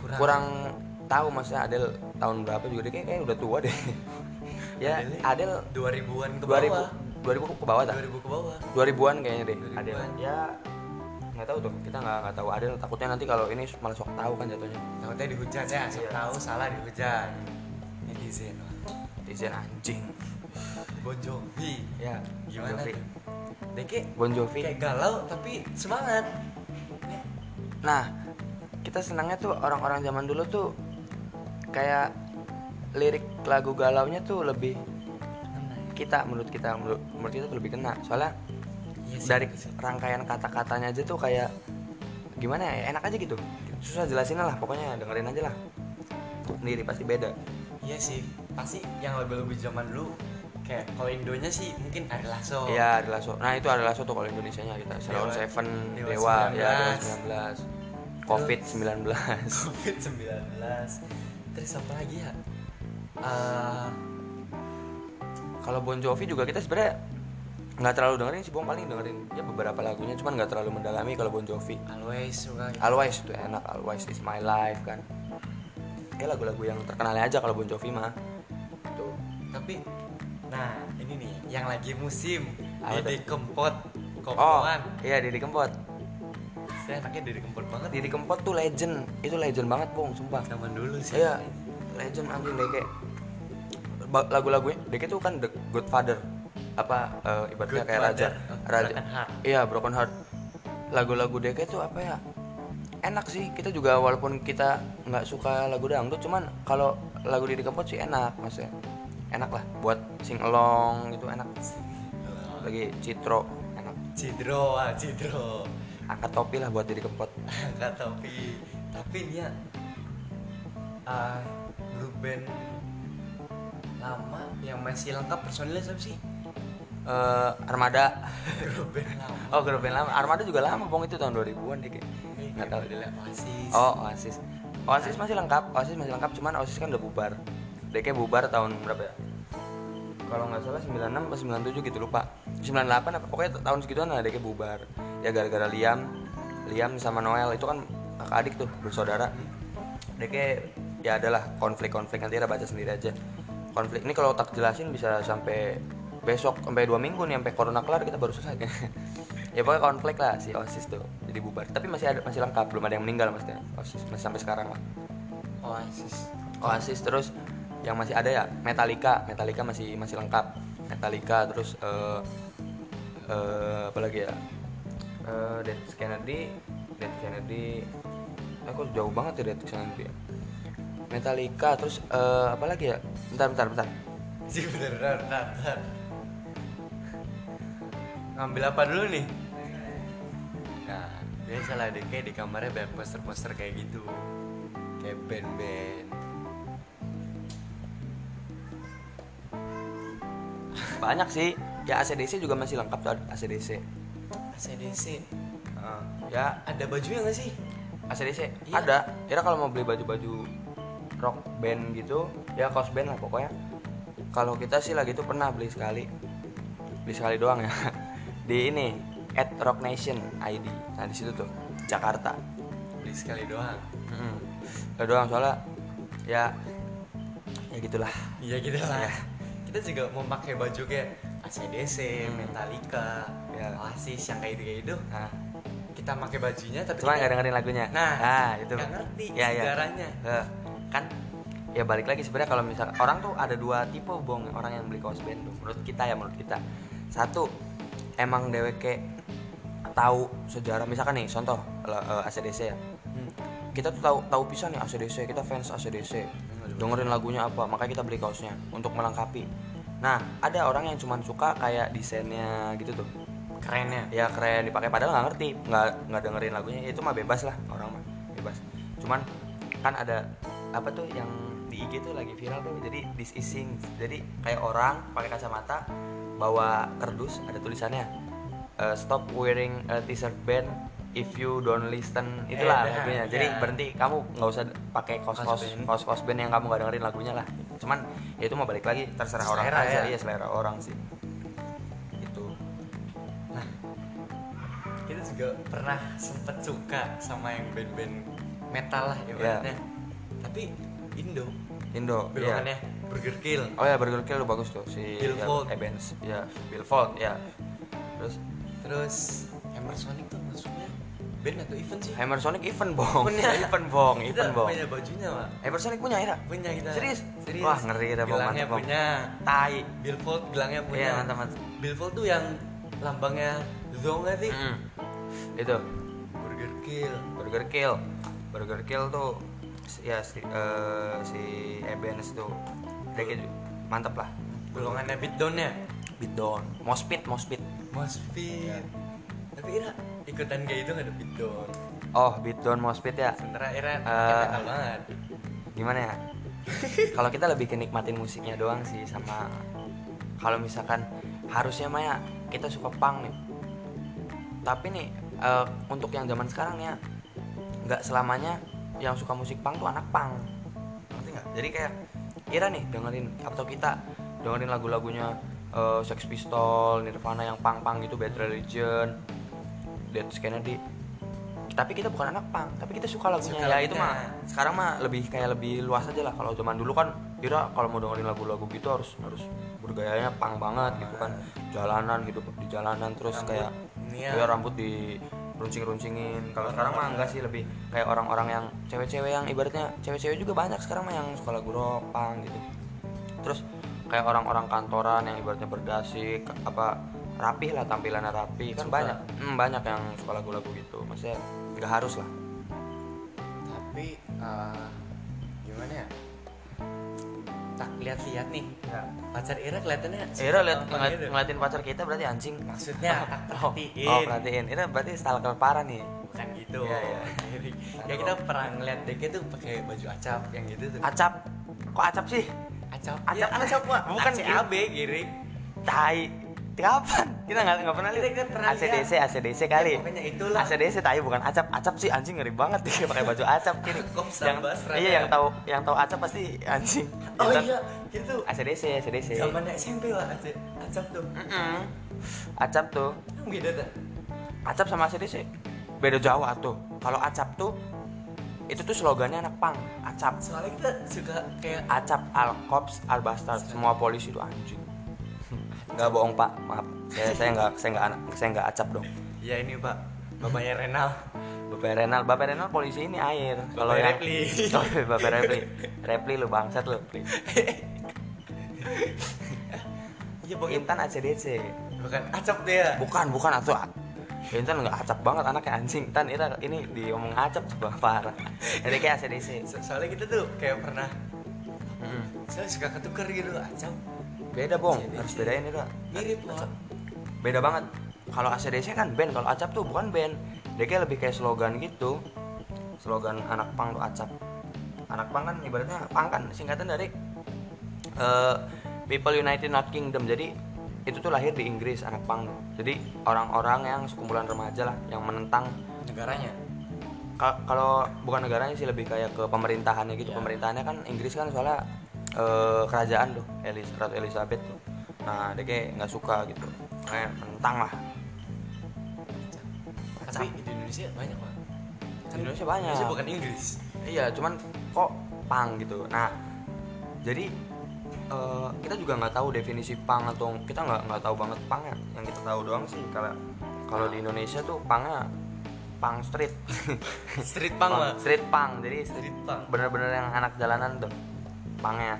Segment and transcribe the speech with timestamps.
[0.00, 0.44] kurang, kurang
[1.08, 1.88] tahu maksudnya Adele
[2.20, 3.76] tahun berapa juga dia kayak, kayak udah tua deh.
[4.78, 6.86] Ya Adele 2000-an ke bawah.
[7.18, 8.56] 2000 2000 ke bawah tak 2000 ke bawah.
[8.78, 9.78] 2000-an kayaknya deh 2000-an.
[9.82, 10.38] Adele ya
[11.34, 12.48] nggak tahu tuh kita nggak nggak tahu.
[12.54, 14.80] Adele takutnya nanti kalau ini malah sok tahu kan jatuhnya.
[15.02, 16.10] Takutnya dihujat ya sok Iya.
[16.14, 17.28] tahu salah dihujat.
[18.06, 18.54] Netizen
[19.26, 20.02] netizen anjing.
[21.02, 21.82] Bon Jovi.
[21.98, 23.02] Ya gimana Bon Jovi
[23.82, 24.60] kayak Bon Jovi.
[24.62, 26.22] kayak galau tapi semangat.
[27.82, 28.10] Nah
[28.86, 30.66] kita senangnya tuh orang-orang zaman dulu tuh
[31.70, 32.12] kayak
[32.96, 34.74] lirik lagu galaunya tuh lebih
[35.92, 38.32] kita menurut kita menurut, menurut kita tuh lebih kena soalnya
[39.08, 39.70] Iya sih, dari betul sih.
[39.80, 41.48] rangkaian kata-katanya aja tuh kayak
[42.36, 43.36] gimana ya enak aja gitu
[43.80, 45.54] susah jelasin lah pokoknya dengerin aja lah
[46.60, 47.32] sendiri pasti beda
[47.88, 48.20] Iya sih,
[48.52, 50.12] pasti yang lagu-lagu zaman dulu
[50.60, 52.68] kayak kalau Indonya sih mungkin Ari Lasso.
[52.68, 53.32] Iya, ada Lasso.
[53.40, 55.00] Nah, itu ada Lasso tuh kalau Indonesia nya kita.
[55.00, 57.24] Salon Seven, Dewa Dewa, ya, 19.
[57.24, 58.28] Dewa 19.
[58.28, 59.08] Covid 19.
[59.48, 61.27] Covid 19.
[61.58, 62.30] Terus apa lagi ya?
[63.18, 63.88] Eh,
[65.66, 67.02] kalau Bon Jovi juga kita sebenarnya
[67.78, 71.34] nggak terlalu dengerin sih, Bong paling dengerin ya beberapa lagunya, cuman nggak terlalu mendalami kalau
[71.34, 71.74] Bon Jovi.
[71.90, 72.78] Always suka gitu.
[72.78, 75.02] Always itu enak, Always is my life kan.
[76.18, 78.14] Ya lagu-lagu yang terkenalnya aja kalau Bon Jovi mah.
[78.94, 79.14] Tuh.
[79.50, 79.82] Tapi
[80.46, 82.46] nah, ini nih yang lagi musim
[82.80, 83.74] Apa Didi Kempot
[84.28, 84.60] Oh,
[85.00, 85.72] iya Didi Kempot.
[86.88, 90.40] Saya enaknya Didi Kempot banget Didi Kempot tuh legend, itu legend banget, Bong, sumpah.
[90.48, 91.20] zaman dulu sih.
[91.20, 91.36] Iya,
[92.00, 92.80] legend anjing Deke.
[94.08, 96.16] Lagu-lagunya Deke tuh kan The Godfather.
[96.80, 98.28] Apa eh, ibaratnya kayak raja.
[98.32, 98.72] Godfather.
[98.72, 98.88] Raja.
[98.88, 99.28] Broken Heart.
[99.44, 100.12] Iya, Broken Heart.
[100.88, 102.16] Lagu-lagu Deke tuh apa ya?
[103.04, 103.52] Enak sih.
[103.52, 108.32] Kita juga walaupun kita nggak suka lagu dangdut, cuman kalau lagu Didi Kempot sih enak,
[108.40, 108.72] maksudnya.
[109.28, 111.44] Enak lah buat sing along gitu enak.
[112.64, 113.44] Lagi Citro
[113.76, 113.92] enak.
[114.16, 115.68] Cidro, ah, Cidro.
[116.08, 117.28] Angkat topi lah buat Didi Kempot.
[117.76, 118.56] Angkat topi.
[118.92, 119.52] Tapi dia
[121.04, 121.40] ah
[122.00, 122.44] grup band
[123.98, 126.16] lama yang masih lengkap personilnya siapa sih?
[127.08, 128.28] Eh, Armada.
[128.72, 129.36] grup band lama.
[129.52, 130.10] Oh, grup band lama.
[130.12, 132.00] Armada juga lama, Bong itu tahun 2000-an Deke.
[132.00, 132.80] Nggak Nggak tahu.
[132.84, 133.70] modelnya Oasis.
[133.72, 134.36] Oh, Oasis.
[134.88, 137.32] Oasis masih lengkap, Oasis masih lengkap, cuman Oasis kan udah bubar.
[137.88, 139.12] DK bubar tahun berapa ya?
[140.28, 141.38] Kalau nggak salah 96 atau
[141.80, 142.28] 97 gitu lupa.
[142.62, 144.82] 98 apa pokoknya tahun segituan DK bubar.
[145.22, 146.10] Ya gara-gara Liam,
[146.70, 147.82] Liam sama Noel itu kan
[148.18, 149.30] kakak adik tuh, bersaudara.
[150.18, 150.34] DK
[151.06, 153.14] ya adalah konflik-konflik nanti kita baca sendiri aja.
[153.72, 155.78] Konflik ini kalau tak jelasin bisa sampai
[156.26, 158.58] besok sampai dua minggu nih sampai corona kelar kita baru selesai.
[159.56, 161.64] ya pokoknya konflik lah si Oasis tuh jadi bubar.
[161.70, 163.62] Tapi masih ada masih lengkap, belum ada yang meninggal maksudnya.
[163.78, 164.80] Oasis masih sampai sekarang lah.
[165.62, 166.28] Oasis.
[166.58, 167.30] Oasis terus
[167.86, 170.44] yang masih ada ya Metallica Metallica masih masih lengkap
[170.90, 172.47] Metallica terus eh
[173.28, 174.32] eh, apa lagi ya?
[175.28, 176.48] Eh Dead Kennedy
[176.98, 177.84] Dead Kennedy.
[178.68, 180.14] Aku jauh banget ya Dead Kennedy ya.
[181.08, 182.96] Metallica terus eh apa lagi ya?
[183.32, 183.86] Bentar bentar bentar.
[184.52, 185.78] Sih bener bener, bener.
[188.38, 189.24] Ngambil apa dulu nih?
[190.88, 191.10] Nah,
[191.44, 194.00] biasa lah deh kayak di kamarnya banyak poster-poster kayak gitu.
[195.02, 196.06] Kayak band-band.
[200.98, 201.54] Banyak sih
[201.88, 203.80] ya ACDC juga masih lengkap tuh ACDC
[204.54, 205.04] ACDC
[205.78, 206.58] Eh, ya.
[206.66, 207.54] Ada bajunya gak sih?
[208.04, 208.76] ACDC Iya.
[208.76, 208.98] ada.
[209.24, 210.44] Kira kalau mau beli baju-baju
[211.16, 213.48] rock band gitu ya kaos band lah pokoknya.
[214.28, 216.04] Kalau kita sih lagi tuh pernah beli sekali.
[217.02, 217.70] Beli sekali doang ya.
[218.48, 218.90] Di ini
[219.32, 221.46] at Rock Nation ID nah di situ tuh
[221.86, 222.34] Jakarta.
[222.98, 223.78] Beli sekali doang.
[224.66, 225.54] Sekali doang soalnya
[226.26, 226.50] ya
[227.70, 228.12] ya gitulah.
[228.42, 229.12] Iya gitu lah Iya.
[229.70, 231.08] Kita juga mau pakai baju kayak
[231.44, 231.96] ACDC,
[232.26, 232.34] Hmm.
[232.36, 233.74] Metallica, Iya.
[233.78, 234.94] Oasis yang kayak gitu-gitu.
[235.10, 235.30] Nah,
[235.94, 237.84] Kita pakai bajunya tapi cuma nggak dengerin lagunya?
[237.90, 238.70] Nah, itu.
[238.70, 239.62] nggak ngerti ya, ya.
[239.66, 240.08] sejarahnya.
[240.22, 240.44] Eh,
[240.88, 241.04] kan
[241.74, 244.46] ya balik lagi sebenarnya kalau misal orang tuh ada dua tipe bong.
[244.54, 246.62] Orang yang beli kaos band tuh menurut kita ya menurut kita.
[247.10, 247.50] Satu
[248.14, 248.84] emang DWK
[249.92, 252.76] tahu sejarah misalkan nih contoh eh, ACDC ya.
[253.02, 253.30] Hmm.
[253.74, 256.22] kita tuh tahu tahu pisan nih ACDC kita fans ACDC
[256.78, 259.42] dengerin lagunya apa makanya kita beli kaosnya untuk melengkapi
[259.98, 263.08] nah ada orang yang cuman suka kayak desainnya gitu tuh.
[263.58, 264.06] Kerennya.
[264.14, 264.70] Ya keren.
[264.70, 264.88] Dipakai.
[264.88, 265.48] Padahal nggak ngerti.
[265.66, 266.80] Nggak nggak dengerin lagunya.
[266.86, 267.56] Itu mah bebas lah.
[267.68, 268.02] Orang mah
[268.38, 268.56] bebas.
[269.02, 269.20] Cuman
[269.82, 270.26] kan ada
[270.70, 271.26] apa tuh yang
[271.66, 272.78] di IG tuh lagi viral tuh.
[272.80, 273.74] Jadi this is sing.
[273.98, 275.84] Jadi kayak orang pakai kacamata
[276.38, 278.06] bawa kardus ada tulisannya
[278.78, 280.70] eh, stop wearing a t-shirt band
[281.18, 283.24] if you don't listen itulah Eh, lagunya.
[283.26, 283.58] jadi iya.
[283.58, 285.82] berhenti kamu nggak usah pakai Kaos band.
[285.84, 287.46] kaos kaos band yang kamu nggak dengerin lagunya lah.
[287.76, 287.98] Cuman
[288.36, 289.98] ya itu mau balik lagi terserah orang Selera aja.
[289.98, 290.02] ya.
[290.06, 290.94] iya selera orang sih.
[292.16, 292.44] Itu
[293.48, 293.66] Nah.
[295.04, 298.14] Kita juga pernah sempet suka sama yang band-band
[298.68, 299.74] metal lah ibaratnya.
[300.40, 300.62] Tapi
[301.14, 301.46] Indo.
[301.90, 302.32] Indo iya.
[302.32, 302.76] Belokannya
[303.08, 303.62] Burger Kill.
[303.74, 305.46] Oh ya Burger Kill tuh bagus tuh si Bill ya.
[305.66, 306.14] Evans.
[306.20, 307.34] Ya Bill Fold ya
[308.18, 308.34] terus?
[308.78, 309.16] Terus
[309.72, 310.87] Hammer Sonic tuh maksudnya
[311.38, 312.12] band atau event sih?
[312.18, 313.24] Hammer Sonic event bong.
[313.30, 313.48] Punya.
[313.62, 314.68] event bong event bong.
[314.70, 315.46] punya bajunya pak.
[315.62, 316.36] Hammer Sonic punya Ira?
[316.50, 316.90] Punya kita.
[316.94, 317.20] Serius?
[317.46, 317.64] Serius.
[317.64, 318.38] Wah, ngeri kita, Bang.
[318.38, 319.02] Gelangnya Mantap, punya
[319.46, 319.76] tai.
[320.02, 321.00] Billfold gelangnya punya.
[321.00, 321.58] Iya mantap mantap.
[321.78, 322.44] Billfold tuh yang
[322.98, 323.52] lambangnya
[324.02, 324.50] Zonga sih?
[324.50, 324.76] Mm.
[325.58, 325.76] itu.
[326.34, 327.14] Burger Kill.
[327.38, 327.94] Burger Kill.
[328.50, 329.30] Burger Kill tuh
[330.04, 331.42] ya si, eh, si
[331.86, 332.50] Ebens tuh.
[333.14, 333.46] Gitu
[333.88, 334.28] mantep lah.
[334.74, 335.70] Golongannya beatdown ya?
[336.18, 336.62] Beatdown.
[336.82, 337.62] Mospit mospit
[337.94, 338.84] Mospit
[339.58, 339.90] tapi Ira
[340.28, 341.68] ikutan kayak itu ada beatdown
[342.14, 343.34] oh beatdown mospit ya?
[343.36, 344.00] Sementara Eh.
[344.00, 345.00] uh, banget.
[345.76, 346.14] gimana ya?
[347.16, 349.48] Kalau kita lebih ke nikmatin musiknya doang sih sama
[350.38, 351.02] kalau misalkan
[351.50, 352.14] harusnya mah ya
[352.52, 353.34] kita suka punk nih.
[354.62, 355.06] Tapi nih
[355.42, 356.94] eh, untuk yang zaman sekarang ya
[357.88, 358.60] nggak selamanya
[359.02, 360.30] yang suka musik punk tuh anak punk.
[361.10, 361.46] Ngerti nggak?
[361.58, 361.92] Jadi kayak
[362.54, 363.98] Ira nih dengerin atau kita
[364.46, 365.26] dengerin lagu-lagunya
[365.74, 369.18] eh, Sex Pistol, Nirvana yang punk-punk gitu, Bad Religion,
[370.10, 370.76] Dead Kennedy.
[371.72, 373.54] Tapi kita bukan anak punk tapi kita suka lagunya.
[373.54, 374.18] Suka ya itu mah
[374.50, 376.34] sekarang mah lebih kayak lebih luas aja lah.
[376.34, 379.46] Kalau zaman dulu kan kira kalau mau dengerin lagu-lagu gitu harus harus
[379.78, 381.30] bergayanya punk banget gitu kan.
[381.70, 383.70] Jalanan gitu di jalanan terus Rambut kayak
[384.10, 384.30] ya.
[384.34, 385.22] ya rambut di
[385.58, 390.54] runcing-runcingin kalau sekarang mah enggak sih lebih kayak orang-orang yang cewek-cewek yang ibaratnya cewek-cewek juga
[390.54, 392.58] banyak sekarang mah yang suka lagu rock punk gitu.
[393.42, 393.60] Terus
[394.08, 396.96] kayak orang-orang kantoran yang ibaratnya berdasi apa
[397.38, 398.74] rapih lah tampilannya rapi.
[398.74, 398.94] Kan Suka.
[398.98, 400.98] banyak Hmm, banyak yang suka lagu-lagu gitu.
[401.06, 401.38] Maksudnya
[401.78, 402.28] nggak harus lah.
[403.70, 404.86] Tapi eh,
[405.70, 406.06] gimana ya?
[407.78, 408.64] Tak lihat-lihat nih.
[409.30, 411.24] Pacar Ira kelihatannya Ira lihat ngeliat, gitu.
[411.30, 412.54] ngeliatin pacar kita berarti anjing.
[412.66, 414.08] Maksudnya tak oh, perhatiin.
[414.10, 414.64] oh perhatiin.
[414.66, 416.02] Ira berarti stalker parah nih.
[416.02, 416.82] Bukan gitu.
[416.84, 417.20] Iya, iya.
[418.04, 421.00] ya kita pernah ngeliat Deke tuh pakai baju acap yang gitu tuh.
[421.06, 421.32] Acap?
[421.94, 422.44] Kok acap sih?
[422.90, 423.16] Acap.
[423.30, 423.38] Acap.
[423.38, 424.02] Iya, acap Pak.
[424.10, 425.28] bukan ACAB giring
[425.86, 426.28] tai
[426.82, 427.26] kapan?
[427.48, 428.36] Kita nggak nggak pernah Kita lihat.
[428.36, 429.92] Kan pernah ACDC ACDC kali.
[429.94, 430.60] Ya, pokoknya itulah.
[430.64, 431.66] ACDC tai bukan acap.
[431.72, 433.76] Acap sih anjing ngeri banget dia pakai baju acap.
[433.86, 434.00] Gini
[434.44, 434.58] yang
[434.94, 435.10] iya ya?
[435.22, 437.06] yang tahu yang tahu acap pasti anjing.
[437.38, 441.24] Oh Intan- iya gitu ACDC ACDC zamannya SMP lah acap acap tuh.
[441.36, 441.76] Mm-mm.
[442.56, 443.10] acap tuh.
[443.44, 443.88] Beda tuh
[444.68, 445.44] acap sama ACDC
[445.98, 446.76] beda jauh tuh.
[447.00, 447.72] Kalau acap tuh
[448.68, 449.76] itu tuh slogannya anak pang.
[450.04, 450.36] Acap.
[450.44, 454.87] Soalnya kita suka kayak acap al cops al bastard semua polisi itu anjing
[455.94, 459.06] nggak bohong pak maaf saya saya nggak saya nggak anak saya nggak acap dong
[459.40, 459.96] ya ini pak
[460.38, 461.10] bapaknya Renal
[461.68, 463.60] Bapak Renal, Bapak Renal polisi ini air.
[463.76, 464.48] Kalau yang Repli.
[465.12, 465.60] Bapak Repli.
[466.00, 466.96] Repli lu bangsat lu.
[470.48, 471.44] Iya pokoknya Intan ACDC.
[472.00, 473.76] bukan acap ya Bukan, bukan atau
[474.48, 476.04] Intan nggak acap banget anaknya anjing.
[476.08, 478.36] Intan ini ini diomong acap coba parah.
[478.80, 479.68] Jadi kayak ACDC.
[479.68, 481.08] So- soalnya kita tuh kayak pernah
[481.98, 482.46] Mm.
[482.46, 483.90] saya suka ketuker gitu acap
[484.58, 485.14] Beda bong, ACDC.
[485.14, 485.78] harus bedain itu.
[486.10, 486.66] mirip pak
[487.38, 487.84] Beda banget.
[488.28, 490.34] Kalau ACDC kan band, kalau acap tuh bukan band.
[490.74, 492.18] Dia kayak lebih kayak slogan gitu.
[492.98, 494.26] Slogan anak pang tuh acap.
[495.06, 497.06] Anak pang kan ibaratnya pang kan singkatan dari
[498.18, 498.56] eh,
[499.06, 500.26] People United Not Kingdom.
[500.26, 500.50] Jadi
[501.06, 502.58] itu tuh lahir di Inggris anak pang tuh.
[502.76, 505.70] Jadi orang-orang yang sekumpulan remaja lah yang menentang
[506.04, 506.50] negaranya
[507.38, 510.42] Ka- kalau bukan negaranya sih lebih kayak ke pemerintahannya gitu Iya.
[510.42, 511.86] pemerintahannya kan Inggris kan soalnya
[512.38, 514.78] eh, kerajaan tuh Elis Ratu Elizabeth tuh.
[515.26, 516.66] Nah dia kayak nggak suka gitu.
[517.04, 517.92] Kayak menentang lah.
[520.28, 521.52] Tapi di Indonesia banyak pak.
[522.28, 522.92] Di Indonesia banyak.
[522.94, 523.64] Indonesia bukan Inggris.
[524.06, 524.52] Iya cuman
[524.94, 525.10] kok
[525.50, 525.98] pang gitu.
[526.08, 526.30] Nah
[527.26, 527.50] jadi
[528.30, 531.96] eh, kita juga nggak tahu definisi pang atau kita nggak nggak tahu banget pang ya.
[532.14, 533.34] Yang kita tahu doang sih kalau
[533.88, 535.26] kalau di Indonesia tuh pangnya
[535.98, 536.54] pang street.
[537.50, 538.78] Street punk lah street pang.
[538.78, 541.10] Jadi street punk bener-bener yang anak jalanan tuh
[541.78, 542.18] pangnya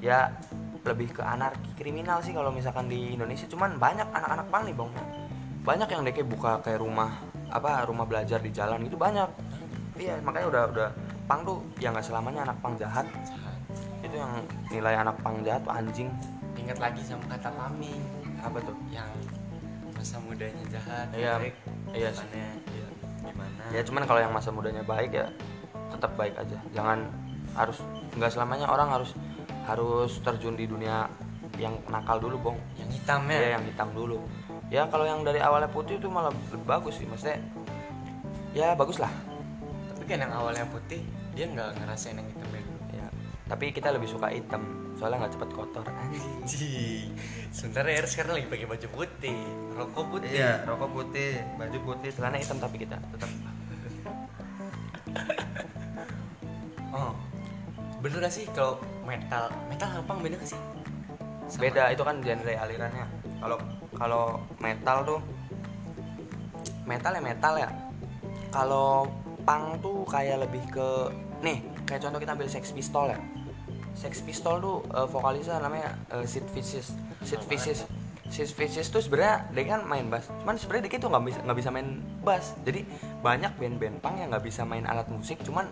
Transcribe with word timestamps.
ya 0.00 0.32
lebih 0.80 1.12
ke 1.12 1.20
anarki 1.20 1.76
kriminal 1.76 2.24
sih 2.24 2.32
kalau 2.32 2.48
misalkan 2.48 2.88
di 2.88 3.12
Indonesia. 3.12 3.44
Cuman 3.44 3.76
banyak 3.76 4.08
anak-anak 4.16 4.46
pang 4.48 4.62
nih 4.64 4.74
bang. 4.74 4.90
Banyak 5.60 5.88
yang 5.92 6.02
deke 6.08 6.24
buka 6.24 6.56
kayak 6.64 6.80
rumah 6.80 7.20
apa 7.52 7.84
rumah 7.84 8.08
belajar 8.08 8.40
di 8.40 8.48
jalan 8.48 8.80
gitu 8.88 8.96
banyak. 8.96 9.28
Iya 10.00 10.16
makanya 10.24 10.46
udah 10.48 10.62
udah 10.72 10.88
pang 11.28 11.44
tuh 11.44 11.60
ya 11.76 11.92
nggak 11.92 12.04
selamanya 12.04 12.48
anak 12.48 12.56
pang 12.64 12.74
jahat. 12.80 13.04
Itu 14.00 14.16
yang 14.16 14.32
nilai 14.72 14.94
anak 14.96 15.20
pang 15.20 15.44
jahat 15.44 15.60
tuh 15.68 15.72
anjing. 15.76 16.08
Ingat 16.56 16.80
lagi 16.80 17.04
sama 17.04 17.24
kata 17.28 17.52
paming 17.52 18.00
apa 18.40 18.58
tuh? 18.64 18.76
Yang 18.88 19.10
masa 19.92 20.16
mudanya 20.24 20.64
jahat 20.72 21.06
Iya, 21.12 21.36
baik. 21.36 21.54
iya 21.92 22.08
sih. 22.08 22.24
Iya. 22.32 22.88
gimana? 23.20 23.62
Ya 23.68 23.80
cuman 23.84 24.02
kalau 24.08 24.20
yang 24.24 24.32
masa 24.32 24.48
mudanya 24.48 24.80
baik 24.80 25.12
ya 25.12 25.28
tetap 25.92 26.16
baik 26.16 26.32
aja. 26.40 26.56
Jangan 26.72 27.04
harus 27.54 27.78
nggak 28.14 28.30
selamanya 28.30 28.66
orang 28.70 28.88
harus 28.90 29.10
harus 29.66 30.18
terjun 30.22 30.54
di 30.58 30.66
dunia 30.66 31.06
yang 31.58 31.76
nakal 31.92 32.18
dulu 32.18 32.50
bong. 32.50 32.58
Yang 32.80 33.00
hitam 33.02 33.26
ya? 33.28 33.38
Ya 33.38 33.48
yang 33.58 33.64
hitam 33.66 33.88
dulu. 33.92 34.18
Ya 34.70 34.82
kalau 34.86 35.04
yang 35.06 35.26
dari 35.26 35.42
awalnya 35.42 35.68
putih 35.70 35.98
itu 35.98 36.06
malah 36.06 36.30
lebih 36.30 36.66
bagus 36.66 36.98
sih 36.98 37.06
maksudnya 37.06 37.42
ya 38.54 38.74
bagus 38.78 39.02
lah. 39.02 39.10
Tapi 39.94 40.02
kan 40.06 40.22
yang 40.26 40.32
awalnya 40.34 40.66
putih 40.70 41.02
dia 41.34 41.46
nggak 41.46 41.78
ngerasain 41.78 42.18
yang 42.18 42.26
hitamnya 42.26 42.62
dulu 42.66 42.78
ya 42.90 43.06
tapi 43.50 43.74
kita 43.74 43.90
lebih 43.94 44.06
suka 44.06 44.30
hitam 44.30 44.62
soalnya 44.94 45.26
nggak 45.26 45.34
cepet 45.34 45.50
kotor. 45.50 45.82
Anjing. 45.82 46.46
Ji, 46.46 47.10
sementara 47.50 47.90
ya 47.90 48.06
sekarang 48.06 48.38
lagi 48.38 48.46
pakai 48.46 48.66
baju 48.68 48.88
putih, 48.94 49.40
rokok 49.74 50.04
putih. 50.12 50.30
Iya, 50.30 50.62
rokok 50.68 50.90
putih 50.92 51.40
baju 51.58 51.78
putih. 51.82 52.10
Celana 52.14 52.38
hitam 52.38 52.62
tapi 52.62 52.76
kita 52.78 53.00
tetap. 53.00 53.30
Oh, 56.90 57.14
bener 58.00 58.16
gak 58.24 58.32
sih 58.32 58.48
kalau 58.56 58.80
metal, 59.04 59.52
metal 59.68 59.88
apa 59.92 60.12
beda 60.16 60.36
gak 60.40 60.50
sih? 60.56 60.60
Sama- 61.48 61.62
beda 61.68 61.92
itu 61.92 62.02
kan 62.02 62.16
genre 62.24 62.52
alirannya. 62.56 63.06
Kalau 63.40 63.56
kalau 63.96 64.24
metal 64.60 64.96
tuh 65.04 65.20
metal 66.88 67.12
ya 67.12 67.22
metal 67.22 67.54
ya. 67.60 67.68
Kalau 68.50 69.06
punk 69.44 69.78
tuh 69.84 70.02
kayak 70.08 70.48
lebih 70.48 70.62
ke 70.72 70.88
nih 71.44 71.60
kayak 71.84 72.00
contoh 72.04 72.18
kita 72.18 72.32
ambil 72.34 72.48
Sex 72.48 72.72
Pistol 72.72 73.12
ya. 73.12 73.18
Sex 73.92 74.24
Pistol 74.24 74.62
tuh 74.62 74.76
eh, 74.94 75.06
vokalisnya 75.08 75.60
namanya 75.60 75.92
eh, 76.14 76.24
Sid 76.24 76.46
Vicious. 76.56 76.96
Sid 77.20 77.44
Vicious. 77.46 77.84
Sis 78.30 78.54
Vicious 78.54 78.94
tuh 78.94 79.02
sebenarnya 79.02 79.50
dia 79.50 79.74
kan 79.74 79.82
main 79.90 80.06
bass 80.06 80.30
cuman 80.30 80.54
sebenarnya 80.54 80.86
dia 80.86 81.02
tuh 81.02 81.10
nggak 81.10 81.24
bisa 81.26 81.38
nggak 81.42 81.58
bisa 81.58 81.70
main 81.74 81.88
bass. 82.22 82.54
Jadi 82.62 82.86
banyak 83.20 83.52
band-band 83.58 83.98
punk 83.98 84.16
yang 84.22 84.30
nggak 84.30 84.46
bisa 84.46 84.62
main 84.62 84.86
alat 84.86 85.10
musik 85.10 85.42
cuman 85.42 85.66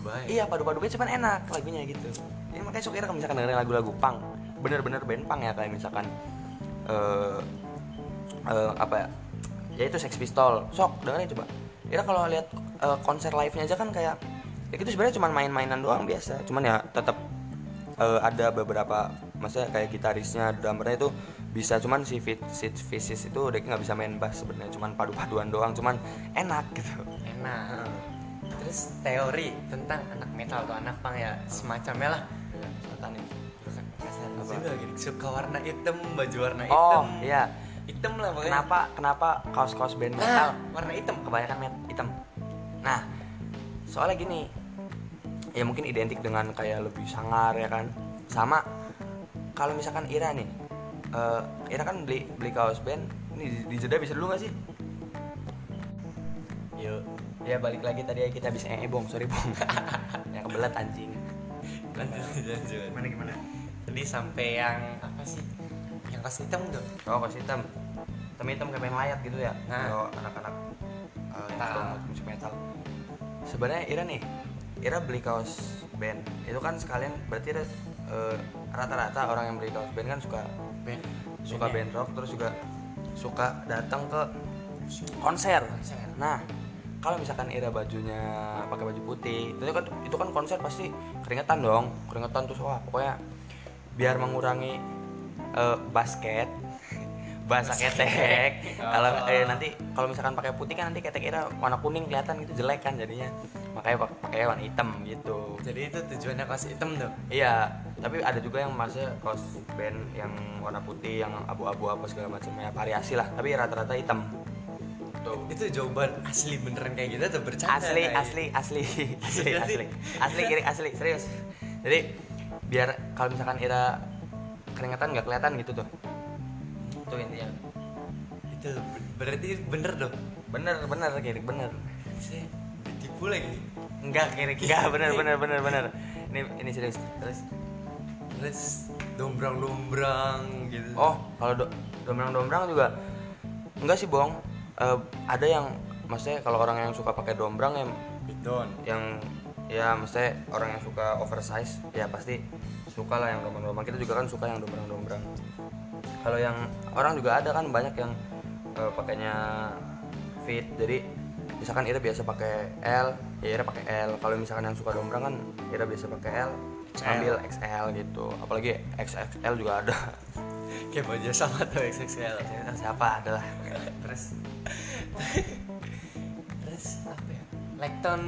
Baik. 0.00 0.26
iya 0.30 0.44
padu-padu 0.48 0.80
band 0.80 0.92
cuman 0.96 1.08
enak 1.20 1.40
lagunya 1.52 1.82
gitu. 1.84 2.08
Ini 2.52 2.62
makanya 2.64 2.84
suka 2.84 3.04
kalau 3.04 3.16
misalkan 3.16 3.36
dengerin 3.42 3.58
lagu-lagu 3.60 3.92
punk. 4.00 4.16
Bener-bener 4.62 5.02
band 5.04 5.24
punk 5.28 5.40
ya 5.44 5.52
kayak 5.52 5.70
misalkan 5.74 6.04
eh 6.88 7.38
eh, 8.48 8.72
apa 8.78 8.94
ya? 9.04 9.08
Ya 9.76 9.84
itu 9.88 9.98
Sex 10.00 10.16
Pistol. 10.16 10.64
Sok 10.72 11.04
dengerin 11.04 11.28
coba. 11.36 11.44
Ira 11.92 12.02
kalau 12.02 12.22
lihat 12.28 12.46
eh, 12.80 12.98
konser 13.04 13.32
live-nya 13.34 13.68
aja 13.68 13.76
kan 13.76 13.92
kayak 13.92 14.16
ya 14.72 14.74
gitu 14.80 14.88
sebenarnya 14.88 15.20
cuman 15.20 15.30
main-mainan 15.32 15.80
doang 15.84 16.08
biasa. 16.08 16.40
Cuman 16.48 16.62
ya 16.64 16.80
tetap 16.92 17.16
eh, 18.00 18.20
ada 18.20 18.52
beberapa 18.52 19.12
maksudnya 19.38 19.68
kayak 19.74 19.88
gitarisnya 19.92 20.56
drummernya 20.56 21.06
itu 21.06 21.08
bisa. 21.52 21.76
Cuman 21.78 22.04
si 22.04 22.18
fit 22.18 22.40
si 22.48 22.72
Visis 22.72 23.28
itu 23.28 23.40
dia 23.52 23.60
nggak 23.60 23.80
bisa 23.80 23.92
main 23.92 24.16
bass 24.16 24.42
sebenarnya. 24.42 24.72
Cuman 24.72 24.96
padu-paduan 24.96 25.48
doang 25.52 25.72
cuman 25.76 25.96
enak 26.36 26.64
gitu. 26.76 27.00
Enak. 27.38 28.11
Terus 28.62 28.78
teori 29.02 29.50
tentang 29.66 30.00
anak 30.08 30.30
metal 30.32 30.62
atau 30.62 30.74
anak 30.78 30.94
punk 31.02 31.18
ya 31.18 31.34
semacamnya 31.46 32.08
lah. 32.14 32.22
Apa? 33.02 33.10
juga. 34.42 34.70
Suka 34.94 35.26
warna 35.30 35.58
hitam, 35.62 35.96
baju 36.14 36.36
warna 36.38 36.62
oh 36.66 36.70
hitam. 36.70 37.06
iya 37.22 37.42
Hitam 37.82 38.14
lah 38.18 38.30
pokoknya. 38.30 38.50
kenapa 38.50 38.78
kenapa 38.94 39.28
kaos-kaos 39.50 39.94
band 39.94 40.14
Nah, 40.14 40.22
metal 40.22 40.48
warna 40.70 40.92
hitam. 40.94 41.16
kebanyakan 41.22 41.56
met 41.58 41.74
hitam 41.88 42.08
nah 42.82 43.00
soalnya 43.86 44.18
gini 44.18 44.40
ya 45.52 45.62
mungkin 45.62 45.86
identik 45.86 46.18
dengan 46.18 46.50
kayak 46.50 46.82
lebih 46.82 47.06
sangar 47.06 47.54
ya 47.54 47.70
kan 47.70 47.86
sama 48.26 48.62
kalau 49.54 49.74
misalkan 49.74 50.06
Ira 50.10 50.34
nih 50.34 50.46
eh, 51.10 51.40
Ira 51.70 51.82
kan 51.86 52.02
beli 52.02 52.26
beli 52.26 52.50
kaos 52.50 52.82
band 52.82 53.06
ini 53.34 53.44
di, 53.46 53.58
di 53.70 53.76
jeda 53.78 54.02
bisa 54.02 54.14
dulu 54.14 54.34
gak 54.34 54.42
sih 54.42 54.50
Yuk. 56.78 57.02
Ya 57.42 57.56
balik 57.58 57.82
lagi 57.82 58.02
tadi 58.02 58.30
kita 58.30 58.48
habis 58.48 58.64
eh 58.64 58.86
bong 58.86 59.06
sorry 59.06 59.26
bong 59.26 59.50
ya 60.34 60.40
kebelat 60.42 60.74
anjing 60.74 61.10
Lanjut, 61.92 62.24
lanjut. 62.42 62.82
gimana 62.88 63.06
gimana 63.06 63.32
Tadi 63.82 64.02
sampai 64.02 64.56
yang 64.56 64.78
apa 64.98 65.22
sih? 65.22 65.42
Yang 66.08 66.20
kaos 66.22 66.38
hitam 66.40 66.62
tuh. 66.70 66.80
oh 67.04 67.18
kaos 67.18 67.34
hitam 67.34 67.60
hitam 68.32 68.46
hitam 68.48 68.66
kayak 68.68 68.80
main 68.80 68.94
layat 68.96 69.18
gitu 69.20 69.36
ya 69.36 69.52
Nah. 69.66 69.86
kalau 69.86 70.06
anak-anak 70.14 70.54
eh, 71.12 71.48
yang 71.50 71.60
suka 71.60 71.82
musik 72.06 72.24
metal 72.24 72.52
sebenarnya 73.44 73.82
Ira 73.86 74.02
nih 74.04 74.20
Ira 74.80 74.98
beli 74.98 75.20
kaos 75.20 75.82
band 75.94 76.18
itu 76.42 76.58
kan 76.58 76.74
sekalian 76.74 77.12
berarti 77.26 77.52
Ira, 77.52 77.62
eh, 78.08 78.36
rata-rata 78.70 79.20
orang 79.28 79.44
yang 79.46 79.56
beli 79.58 79.70
kaos 79.70 79.90
band 79.92 80.08
kan 80.08 80.18
suka 80.18 80.40
Band. 80.82 81.02
suka 81.42 81.66
Bandnya. 81.66 81.74
band 81.76 81.90
rock 81.92 82.08
terus 82.16 82.30
juga 82.32 82.48
suka 83.12 83.46
datang 83.66 84.02
ke 84.08 84.22
konser. 85.20 85.62
Konser. 85.62 86.00
Nah, 86.16 86.40
kalau 87.02 87.18
misalkan 87.18 87.50
Ira 87.50 87.68
bajunya 87.74 88.22
pakai 88.70 88.84
baju 88.94 89.00
putih, 89.02 89.50
itu 89.58 89.72
kan 89.74 89.84
itu 90.06 90.14
kan 90.14 90.28
konser 90.30 90.58
pasti 90.62 90.86
keringetan 91.26 91.58
dong, 91.58 91.90
keringetan 92.06 92.46
terus 92.46 92.62
wah 92.62 92.78
pokoknya 92.86 93.18
biar 93.98 94.22
mengurangi 94.22 94.78
eh, 95.58 95.76
basket 95.90 96.46
bahasa 97.50 97.74
ketek 97.74 98.78
kalau 98.78 99.26
eh, 99.26 99.42
nanti 99.44 99.74
kalau 99.92 100.06
misalkan 100.08 100.38
pakai 100.38 100.54
putih 100.54 100.78
kan 100.78 100.94
nanti 100.94 101.02
ketek 101.02 101.26
Ira 101.26 101.50
warna 101.58 101.76
kuning 101.82 102.06
kelihatan 102.06 102.38
gitu 102.46 102.62
jelek 102.62 102.86
kan 102.86 102.94
jadinya 102.94 103.28
makanya 103.74 104.06
pak- 104.06 104.14
pakai 104.22 104.46
warna 104.46 104.62
hitam 104.62 104.88
gitu 105.02 105.58
Jadi 105.62 105.80
itu 105.88 105.98
tujuannya 106.10 106.44
kaos 106.44 106.66
hitam 106.66 106.90
tuh. 106.98 107.10
Iya, 107.30 107.70
tapi 108.02 108.18
ada 108.18 108.42
juga 108.42 108.66
yang 108.66 108.74
masih 108.74 109.06
kaos 109.22 109.40
band 109.78 109.94
yang 110.18 110.32
warna 110.58 110.82
putih, 110.82 111.22
yang 111.22 111.30
abu-abu 111.46 111.86
apa 111.86 112.04
segala 112.10 112.34
macam 112.34 112.50
ya 112.58 112.74
variasi 112.74 113.14
lah. 113.14 113.30
Tapi 113.30 113.54
rata-rata 113.54 113.94
hitam. 113.94 114.26
Tuh. 115.22 115.38
Itu 115.48 115.64
jawaban 115.70 116.10
asli 116.26 116.58
beneran 116.58 116.92
kayak 116.98 117.08
gitu 117.14 117.24
atau 117.30 117.40
bercanda? 117.46 117.78
Asli, 117.78 118.02
kayak? 118.02 118.22
asli, 118.22 118.44
asli, 118.50 118.82
asli, 119.26 119.50
asli, 119.54 119.84
asli, 120.18 120.42
kiri, 120.50 120.62
asli, 120.66 120.88
serius. 120.98 121.24
Jadi 121.86 121.98
biar 122.66 122.98
kalau 123.14 123.30
misalkan 123.30 123.58
Ira 123.62 124.02
keringetan 124.74 125.14
nggak 125.14 125.24
kelihatan 125.26 125.52
gitu 125.62 125.70
tuh. 125.78 125.86
Itu 127.06 127.14
intinya. 127.14 127.48
Itu 128.50 128.70
berarti 129.14 129.48
bener 129.70 129.92
dong. 129.94 130.14
Bener, 130.50 130.76
bener, 130.90 131.10
kiri, 131.22 131.40
bener. 131.40 131.70
Saya 132.18 132.42
ditipu 132.98 133.30
lagi. 133.30 133.56
Enggak, 134.02 134.34
kiri, 134.34 134.58
enggak, 134.58 134.84
bener, 134.90 135.10
bener, 135.14 135.36
bener, 135.38 135.58
bener. 135.62 135.84
Ini, 136.34 136.40
ini 136.58 136.70
serius. 136.74 136.98
Terus, 137.22 137.46
Terus 138.42 138.90
dombrang-dombrang 139.14 140.66
gitu. 140.66 140.90
Oh, 140.98 141.14
kalau 141.38 141.62
do 141.62 141.64
dombrang-dombrang 142.02 142.74
juga 142.74 142.86
enggak 143.78 143.96
sih, 144.02 144.10
Bong. 144.10 144.34
Eh, 144.82 144.98
ada 145.30 145.46
yang 145.46 145.66
maksudnya 146.10 146.42
kalau 146.42 146.58
orang 146.58 146.90
yang 146.90 146.92
suka 146.92 147.14
pakai 147.14 147.38
dombrang 147.38 147.74
yang 147.78 147.90
bidon. 148.26 148.68
yang 148.82 149.22
ya 149.70 149.96
maksudnya 149.96 150.36
orang 150.52 150.76
yang 150.76 150.82
suka 150.84 151.16
oversize 151.16 151.80
ya 151.96 152.04
pasti 152.10 152.42
suka 152.90 153.16
lah 153.16 153.30
yang 153.30 153.40
dombrang-dombrang. 153.46 153.86
Kita 153.86 153.98
juga 154.02 154.18
kan 154.20 154.26
suka 154.26 154.44
yang 154.50 154.58
dombrang-dombrang. 154.58 155.22
Kalau 156.22 156.38
yang 156.38 156.56
orang 156.92 157.14
juga 157.14 157.38
ada 157.38 157.50
kan 157.54 157.70
banyak 157.70 157.94
yang 157.94 158.10
eh, 158.74 158.90
pakainya 158.98 159.34
fit. 160.42 160.66
Jadi 160.74 161.06
misalkan 161.62 161.86
Ira 161.86 162.02
biasa 162.02 162.26
pakai 162.26 162.82
L, 162.82 163.14
ya 163.38 163.48
Ira 163.54 163.62
pakai 163.62 163.84
L. 163.86 164.10
Kalau 164.18 164.34
misalkan 164.34 164.66
yang 164.66 164.76
suka 164.76 164.90
dombrang 164.98 165.22
kan 165.30 165.34
Ira 165.70 165.86
biasa 165.86 166.10
pakai 166.10 166.32
L, 166.50 166.52
XL. 166.98 167.06
ambil 167.06 167.34
XL 167.46 167.84
gitu. 167.94 168.26
Apalagi 168.42 168.82
XXL 168.98 169.54
juga 169.54 169.72
ada. 169.86 169.96
Kayak 170.92 171.06
baju 171.08 171.30
sama 171.32 171.64
tuh 171.66 171.80
XXL. 171.82 172.36
Siapa 172.74 173.06
adalah 173.18 173.40
Terus 174.02 174.22
Terus 176.62 176.84
apa 177.04 177.28
ya? 177.28 177.42
Lekton 177.78 178.20